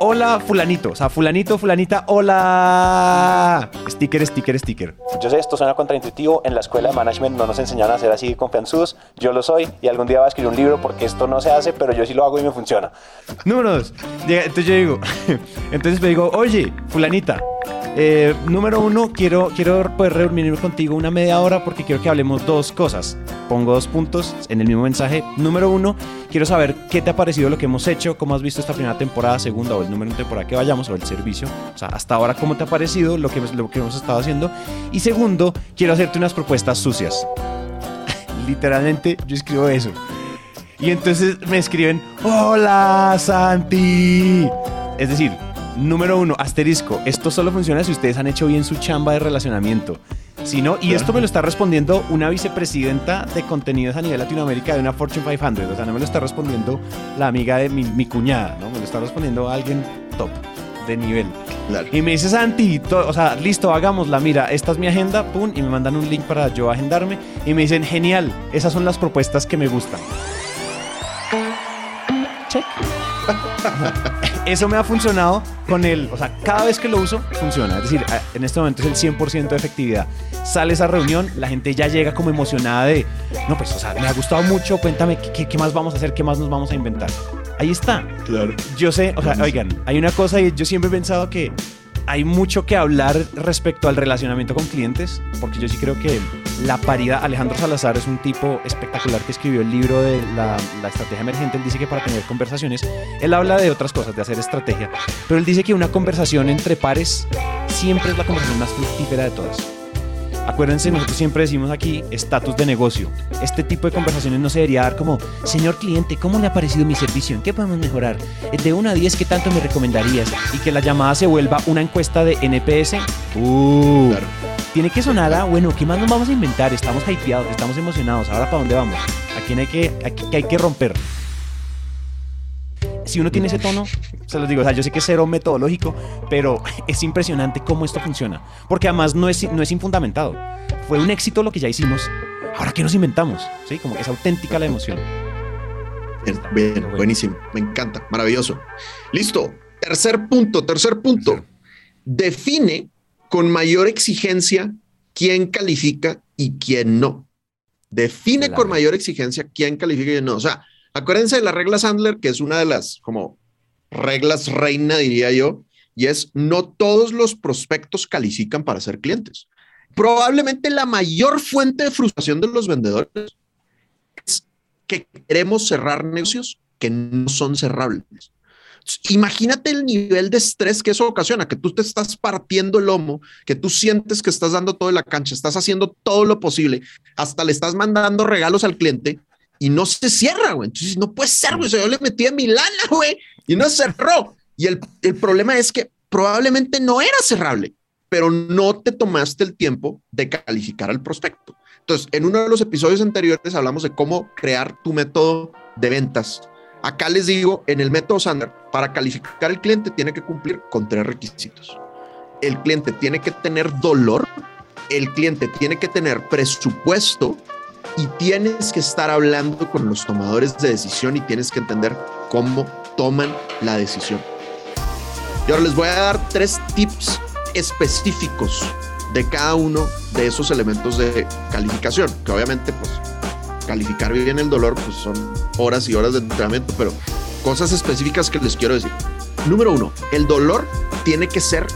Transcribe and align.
hola 0.00 0.38
fulanito, 0.38 0.90
o 0.90 0.94
sea, 0.94 1.08
fulanito, 1.08 1.56
fulanita, 1.56 2.04
hola. 2.08 3.70
Sticker, 3.88 4.26
sticker, 4.26 4.58
sticker. 4.58 4.94
Yo 5.22 5.30
sé, 5.30 5.38
esto 5.38 5.56
suena 5.56 5.72
contraintuitivo, 5.72 6.42
en 6.44 6.54
la 6.54 6.60
escuela 6.60 6.90
de 6.90 6.94
management 6.94 7.38
no 7.38 7.46
nos 7.46 7.58
enseñaron 7.58 7.94
a 7.94 7.98
ser 7.98 8.12
así 8.12 8.34
confianzudos, 8.34 8.98
yo 9.16 9.32
lo 9.32 9.42
soy 9.42 9.66
y 9.80 9.88
algún 9.88 10.06
día 10.06 10.18
voy 10.18 10.26
a 10.26 10.28
escribir 10.28 10.50
un 10.50 10.56
libro 10.56 10.78
porque 10.78 11.06
esto 11.06 11.26
no 11.26 11.40
se 11.40 11.50
hace, 11.50 11.72
pero 11.72 11.94
yo 11.94 12.04
sí 12.04 12.12
lo 12.12 12.22
hago 12.22 12.38
y 12.38 12.42
me 12.42 12.50
funciona. 12.50 12.92
Número 13.46 13.78
dos, 13.78 13.94
entonces 14.28 14.66
yo 14.66 14.74
digo, 14.74 15.00
entonces 15.72 16.02
me 16.02 16.08
digo, 16.08 16.30
oye, 16.34 16.70
fulanita, 16.88 17.40
eh, 17.96 18.34
número 18.46 18.80
uno, 18.80 19.10
quiero, 19.12 19.50
quiero 19.54 19.96
poder 19.96 20.12
reunirme 20.12 20.56
contigo 20.56 20.94
una 20.94 21.10
media 21.10 21.40
hora 21.40 21.64
porque 21.64 21.84
quiero 21.84 22.00
que 22.00 22.08
hablemos 22.08 22.46
dos 22.46 22.72
cosas. 22.72 23.18
Pongo 23.48 23.72
dos 23.72 23.88
puntos 23.88 24.36
en 24.48 24.60
el 24.60 24.68
mismo 24.68 24.84
mensaje. 24.84 25.24
Número 25.36 25.70
uno, 25.70 25.96
quiero 26.30 26.46
saber 26.46 26.74
qué 26.88 27.02
te 27.02 27.10
ha 27.10 27.16
parecido 27.16 27.50
lo 27.50 27.58
que 27.58 27.64
hemos 27.64 27.88
hecho, 27.88 28.16
cómo 28.16 28.34
has 28.34 28.42
visto 28.42 28.60
esta 28.60 28.74
primera 28.74 28.96
temporada, 28.96 29.38
segunda 29.38 29.74
o 29.74 29.82
el 29.82 29.90
número 29.90 30.12
de 30.12 30.16
temporada 30.18 30.46
que 30.46 30.54
vayamos 30.54 30.88
o 30.88 30.94
el 30.94 31.02
servicio. 31.02 31.48
O 31.74 31.78
sea, 31.78 31.88
hasta 31.88 32.14
ahora, 32.14 32.34
cómo 32.34 32.56
te 32.56 32.64
ha 32.64 32.66
parecido 32.66 33.18
lo 33.18 33.28
que, 33.28 33.40
lo 33.40 33.68
que 33.68 33.80
hemos 33.80 33.96
estado 33.96 34.20
haciendo. 34.20 34.50
Y 34.92 35.00
segundo, 35.00 35.52
quiero 35.76 35.92
hacerte 35.92 36.18
unas 36.18 36.32
propuestas 36.32 36.78
sucias. 36.78 37.26
Literalmente, 38.46 39.16
yo 39.26 39.34
escribo 39.34 39.68
eso. 39.68 39.90
Y 40.78 40.90
entonces 40.90 41.38
me 41.48 41.58
escriben, 41.58 42.00
hola 42.22 43.16
Santi. 43.18 44.48
Es 44.96 45.08
decir, 45.08 45.32
Número 45.80 46.18
uno, 46.18 46.34
asterisco. 46.38 47.00
Esto 47.06 47.30
solo 47.30 47.50
funciona 47.50 47.82
si 47.82 47.92
ustedes 47.92 48.18
han 48.18 48.26
hecho 48.26 48.46
bien 48.46 48.64
su 48.64 48.74
chamba 48.74 49.14
de 49.14 49.18
relacionamiento. 49.18 49.98
Si 50.44 50.60
no, 50.60 50.76
y 50.78 50.92
esto 50.92 51.14
me 51.14 51.20
lo 51.20 51.26
está 51.26 51.40
respondiendo 51.40 52.04
una 52.10 52.28
vicepresidenta 52.28 53.24
de 53.34 53.42
contenidos 53.42 53.96
a 53.96 54.02
nivel 54.02 54.18
Latinoamérica 54.18 54.74
de 54.74 54.80
una 54.80 54.92
Fortune 54.92 55.24
500. 55.24 55.72
O 55.72 55.76
sea, 55.76 55.86
no 55.86 55.94
me 55.94 55.98
lo 55.98 56.04
está 56.04 56.20
respondiendo 56.20 56.78
la 57.18 57.28
amiga 57.28 57.56
de 57.56 57.70
mi, 57.70 58.04
cuñada, 58.04 58.58
¿no? 58.60 58.68
Me 58.70 58.78
lo 58.78 58.84
está 58.84 59.00
respondiendo 59.00 59.48
alguien 59.48 59.82
top, 60.18 60.28
de 60.86 60.98
nivel. 60.98 61.26
Y 61.92 62.02
me 62.02 62.10
dice 62.10 62.28
Santi, 62.28 62.78
o 62.90 63.12
sea, 63.14 63.34
listo, 63.36 63.72
hagámosla. 63.72 64.20
Mira, 64.20 64.46
esta 64.46 64.72
es 64.72 64.78
mi 64.78 64.86
agenda, 64.86 65.32
pum, 65.32 65.50
y 65.54 65.62
me 65.62 65.70
mandan 65.70 65.96
un 65.96 66.10
link 66.10 66.24
para 66.24 66.52
yo 66.52 66.70
agendarme. 66.70 67.16
Y 67.46 67.54
me 67.54 67.62
dicen, 67.62 67.84
genial, 67.84 68.30
esas 68.52 68.74
son 68.74 68.84
las 68.84 68.98
propuestas 68.98 69.46
que 69.46 69.56
me 69.56 69.66
gustan. 69.66 70.00
Check. 72.50 72.64
Eso 74.46 74.68
me 74.68 74.76
ha 74.76 74.84
funcionado 74.84 75.42
con 75.68 75.84
el, 75.84 76.08
o 76.12 76.16
sea, 76.16 76.36
cada 76.42 76.64
vez 76.64 76.78
que 76.78 76.88
lo 76.88 76.98
uso, 76.98 77.20
funciona. 77.38 77.76
Es 77.76 77.84
decir, 77.84 78.04
en 78.34 78.42
este 78.42 78.58
momento 78.58 78.82
es 78.82 79.04
el 79.04 79.14
100% 79.16 79.48
de 79.48 79.56
efectividad. 79.56 80.06
Sale 80.44 80.72
esa 80.72 80.86
reunión, 80.86 81.30
la 81.36 81.48
gente 81.48 81.74
ya 81.74 81.86
llega 81.88 82.14
como 82.14 82.30
emocionada 82.30 82.86
de, 82.86 83.06
no, 83.48 83.56
pues, 83.56 83.72
o 83.72 83.78
sea, 83.78 83.94
me 83.94 84.08
ha 84.08 84.12
gustado 84.12 84.42
mucho, 84.42 84.78
cuéntame 84.78 85.18
qué, 85.18 85.46
qué 85.46 85.58
más 85.58 85.72
vamos 85.72 85.94
a 85.94 85.98
hacer, 85.98 86.14
qué 86.14 86.24
más 86.24 86.38
nos 86.38 86.48
vamos 86.48 86.70
a 86.70 86.74
inventar. 86.74 87.10
Ahí 87.58 87.70
está. 87.70 88.02
Claro. 88.24 88.54
Yo 88.76 88.90
sé, 88.90 89.12
o 89.16 89.22
sea, 89.22 89.36
oigan, 89.42 89.68
hay 89.84 89.98
una 89.98 90.10
cosa 90.10 90.40
y 90.40 90.50
yo 90.52 90.64
siempre 90.64 90.88
he 90.88 90.90
pensado 90.90 91.28
que 91.28 91.52
hay 92.10 92.24
mucho 92.24 92.66
que 92.66 92.76
hablar 92.76 93.16
respecto 93.34 93.88
al 93.88 93.94
relacionamiento 93.94 94.52
con 94.52 94.66
clientes, 94.66 95.22
porque 95.40 95.60
yo 95.60 95.68
sí 95.68 95.76
creo 95.76 95.96
que 95.96 96.18
la 96.64 96.76
paridad, 96.76 97.22
Alejandro 97.22 97.56
Salazar 97.56 97.96
es 97.96 98.08
un 98.08 98.18
tipo 98.18 98.60
espectacular 98.64 99.20
que 99.20 99.30
escribió 99.30 99.60
el 99.60 99.70
libro 99.70 100.02
de 100.02 100.20
la, 100.34 100.56
estrategia 100.88 101.20
emergente, 101.20 101.56
él 101.56 101.62
dice 101.62 101.78
que 101.78 101.86
para 101.86 102.04
tener 102.04 102.22
conversaciones, 102.22 102.84
él 103.20 103.32
habla 103.32 103.58
de 103.58 103.70
otras 103.70 103.92
cosas, 103.92 104.16
de 104.16 104.22
hacer 104.22 104.40
estrategia, 104.40 104.90
pero 105.28 105.38
él 105.38 105.44
dice 105.44 105.62
que 105.62 105.72
una 105.72 105.86
conversación 105.86 106.48
entre 106.48 106.74
pares 106.74 107.28
siempre 107.68 108.10
es 108.10 108.18
la 108.18 108.24
conversación 108.24 108.58
más 108.58 108.70
fructífera 108.70 109.24
de 109.24 109.30
todas. 109.30 109.79
Acuérdense, 110.50 110.90
nosotros 110.90 111.16
siempre 111.16 111.42
decimos 111.42 111.70
aquí 111.70 112.02
estatus 112.10 112.56
de 112.56 112.66
negocio. 112.66 113.08
Este 113.40 113.62
tipo 113.62 113.86
de 113.86 113.94
conversaciones 113.94 114.40
no 114.40 114.50
se 114.50 114.58
debería 114.58 114.82
dar 114.82 114.96
como, 114.96 115.16
señor 115.44 115.78
cliente, 115.78 116.16
¿cómo 116.16 116.40
le 116.40 116.48
ha 116.48 116.52
parecido 116.52 116.84
mi 116.84 116.96
servicio? 116.96 117.36
¿En 117.36 117.42
qué 117.42 117.54
podemos 117.54 117.78
mejorar? 117.78 118.16
De 118.62 118.72
1 118.72 118.90
a 118.90 118.94
10, 118.94 119.14
¿qué 119.14 119.24
tanto 119.24 119.48
me 119.52 119.60
recomendarías? 119.60 120.28
Y 120.52 120.58
que 120.58 120.72
la 120.72 120.80
llamada 120.80 121.14
se 121.14 121.28
vuelva 121.28 121.58
una 121.66 121.82
encuesta 121.82 122.24
de 122.24 122.36
NPS. 122.42 122.94
Uh, 123.36 124.12
Tiene 124.74 124.90
que 124.90 125.02
sonar 125.02 125.32
a, 125.32 125.44
bueno, 125.44 125.72
¿qué 125.76 125.86
más 125.86 126.00
nos 126.00 126.10
vamos 126.10 126.28
a 126.28 126.32
inventar? 126.32 126.74
Estamos 126.74 127.04
hypeados, 127.08 127.46
estamos 127.48 127.78
emocionados. 127.78 128.28
¿Ahora 128.28 128.46
para 128.46 128.58
dónde 128.58 128.74
vamos? 128.74 128.96
¿A 128.96 129.46
quién 129.46 129.60
hay 129.60 129.68
que, 129.68 129.92
hay 130.32 130.42
que 130.42 130.58
romper? 130.58 130.94
Si 133.10 133.20
uno 133.20 133.30
tiene 133.30 133.48
ese 133.48 133.58
tono, 133.58 133.84
se 134.26 134.38
los 134.38 134.48
digo, 134.48 134.62
o 134.62 134.64
sea, 134.64 134.72
yo 134.72 134.82
sé 134.82 134.90
que 134.90 135.00
es 135.00 135.04
cero 135.04 135.26
metodológico, 135.26 135.94
pero 136.30 136.62
es 136.86 137.02
impresionante 137.02 137.60
cómo 137.60 137.84
esto 137.84 138.00
funciona. 138.00 138.42
Porque 138.68 138.88
además 138.88 139.14
no 139.14 139.28
es, 139.28 139.50
no 139.52 139.62
es 139.62 139.72
infundamentado. 139.72 140.34
Fue 140.88 140.98
un 140.98 141.10
éxito 141.10 141.42
lo 141.42 141.52
que 141.52 141.60
ya 141.60 141.68
hicimos. 141.68 142.08
Ahora, 142.56 142.72
¿qué 142.72 142.82
nos 142.82 142.94
inventamos? 142.94 143.42
Sí, 143.68 143.78
como 143.78 143.94
que 143.94 144.02
es 144.02 144.08
auténtica 144.08 144.58
la 144.58 144.66
emoción. 144.66 144.98
Bien, 146.24 146.40
bien 146.52 146.86
buenísimo. 146.96 147.36
Me 147.52 147.60
encanta. 147.60 148.06
Maravilloso. 148.10 148.58
Listo. 149.12 149.54
Tercer 149.80 150.28
punto, 150.28 150.64
tercer 150.64 151.00
punto. 151.00 151.44
Define 152.04 152.90
con 153.30 153.50
mayor 153.50 153.88
exigencia 153.88 154.74
quién 155.14 155.46
califica 155.46 156.22
y 156.36 156.58
quién 156.58 157.00
no. 157.00 157.26
Define 157.88 158.50
con 158.50 158.68
mayor 158.68 158.94
exigencia 158.94 159.48
quién 159.52 159.76
califica 159.76 160.10
y 160.10 160.14
quién 160.14 160.24
no. 160.24 160.36
O 160.36 160.40
sea, 160.40 160.64
acuérdense 160.94 161.36
de 161.36 161.42
la 161.42 161.52
regla 161.52 161.78
Sandler, 161.78 162.18
que 162.18 162.28
es 162.28 162.40
una 162.40 162.58
de 162.58 162.64
las 162.64 162.98
como 163.02 163.38
reglas 163.90 164.48
reina, 164.48 164.96
diría 164.96 165.32
yo, 165.32 165.64
y 165.94 166.06
es 166.06 166.30
no 166.34 166.64
todos 166.64 167.12
los 167.12 167.34
prospectos 167.34 168.06
califican 168.06 168.64
para 168.64 168.80
ser 168.80 169.00
clientes. 169.00 169.48
Probablemente 169.94 170.70
la 170.70 170.86
mayor 170.86 171.40
fuente 171.40 171.84
de 171.84 171.90
frustración 171.90 172.40
de 172.40 172.46
los 172.46 172.68
vendedores 172.68 173.36
es 174.24 174.46
que 174.86 175.06
queremos 175.26 175.66
cerrar 175.66 176.04
negocios 176.04 176.58
que 176.78 176.90
no 176.90 177.28
son 177.28 177.56
cerrables. 177.56 178.32
Imagínate 179.10 179.70
el 179.70 179.84
nivel 179.84 180.30
de 180.30 180.38
estrés 180.38 180.82
que 180.82 180.92
eso 180.92 181.06
ocasiona, 181.06 181.46
que 181.46 181.56
tú 181.56 181.74
te 181.74 181.82
estás 181.82 182.16
partiendo 182.16 182.78
el 182.78 182.86
lomo, 182.86 183.20
que 183.44 183.54
tú 183.54 183.68
sientes 183.68 184.22
que 184.22 184.30
estás 184.30 184.52
dando 184.52 184.74
todo 184.74 184.88
en 184.88 184.94
la 184.94 185.02
cancha, 185.02 185.34
estás 185.34 185.56
haciendo 185.56 185.94
todo 186.02 186.24
lo 186.24 186.40
posible, 186.40 186.80
hasta 187.16 187.44
le 187.44 187.52
estás 187.52 187.74
mandando 187.74 188.26
regalos 188.26 188.64
al 188.64 188.78
cliente 188.78 189.20
y 189.60 189.70
no 189.70 189.86
se 189.86 190.10
cierra, 190.10 190.54
güey. 190.54 190.66
Entonces, 190.66 190.98
no 190.98 191.12
puede 191.12 191.28
ser, 191.28 191.56
güey. 191.56 191.68
Yo 191.68 191.86
le 191.86 191.98
metí 192.00 192.26
en 192.26 192.34
mi 192.34 192.48
lana, 192.48 192.68
güey, 192.90 193.16
y 193.46 193.54
no 193.54 193.70
cerró. 193.70 194.36
Y 194.56 194.66
el, 194.66 194.80
el 195.02 195.14
problema 195.14 195.56
es 195.56 195.70
que 195.70 195.92
probablemente 196.08 196.80
no 196.80 197.00
era 197.00 197.16
cerrable, 197.22 197.74
pero 198.08 198.28
no 198.28 198.80
te 198.80 198.90
tomaste 198.90 199.44
el 199.44 199.54
tiempo 199.54 200.02
de 200.10 200.28
calificar 200.28 200.90
al 200.90 201.00
prospecto. 201.00 201.54
Entonces, 201.78 202.08
en 202.10 202.24
uno 202.24 202.42
de 202.42 202.48
los 202.48 202.60
episodios 202.60 203.00
anteriores 203.00 203.54
hablamos 203.54 203.84
de 203.84 203.94
cómo 203.94 204.28
crear 204.34 204.82
tu 204.82 204.92
método 204.92 205.52
de 205.76 205.88
ventas 205.88 206.42
Acá 206.82 207.10
les 207.10 207.26
digo, 207.26 207.62
en 207.66 207.80
el 207.80 207.90
método 207.90 208.18
Sander, 208.18 208.50
para 208.72 208.92
calificar 208.92 209.50
el 209.50 209.60
cliente 209.60 209.90
tiene 209.90 210.14
que 210.14 210.22
cumplir 210.22 210.60
con 210.70 210.88
tres 210.88 211.06
requisitos. 211.06 211.78
El 212.40 212.58
cliente 212.62 212.92
tiene 212.92 213.20
que 213.20 213.32
tener 213.32 213.70
dolor, 213.80 214.26
el 214.88 215.12
cliente 215.12 215.46
tiene 215.46 215.78
que 215.78 215.88
tener 215.88 216.26
presupuesto 216.28 217.36
y 217.96 218.06
tienes 218.18 218.72
que 218.72 218.80
estar 218.80 219.10
hablando 219.10 219.70
con 219.70 219.86
los 219.86 220.06
tomadores 220.06 220.56
de 220.58 220.70
decisión 220.70 221.16
y 221.16 221.20
tienes 221.20 221.50
que 221.50 221.58
entender 221.58 221.96
cómo 222.30 222.66
toman 222.96 223.34
la 223.60 223.76
decisión. 223.76 224.20
Y 225.46 225.52
ahora 225.52 225.64
les 225.64 225.74
voy 225.74 225.88
a 225.88 225.94
dar 225.94 226.28
tres 226.28 226.60
tips 226.74 227.18
específicos 227.54 228.62
de 229.14 229.28
cada 229.28 229.54
uno 229.54 229.86
de 230.12 230.26
esos 230.26 230.50
elementos 230.50 230.98
de 230.98 231.26
calificación, 231.50 232.10
que 232.24 232.32
obviamente 232.32 232.72
pues 232.72 232.90
calificar 233.66 234.12
bien 234.12 234.38
el 234.38 234.50
dolor, 234.50 234.74
pues 234.74 234.96
son 234.96 235.14
horas 235.58 235.88
y 235.88 235.94
horas 235.94 236.12
de 236.12 236.18
entrenamiento, 236.18 236.74
pero 236.76 236.92
cosas 237.42 237.72
específicas 237.72 238.30
que 238.30 238.38
les 238.38 238.56
quiero 238.56 238.74
decir. 238.74 238.90
Número 239.46 239.72
uno, 239.72 239.92
el 240.12 240.26
dolor 240.26 240.66
tiene 241.04 241.28
que 241.28 241.40
ser 241.40 241.66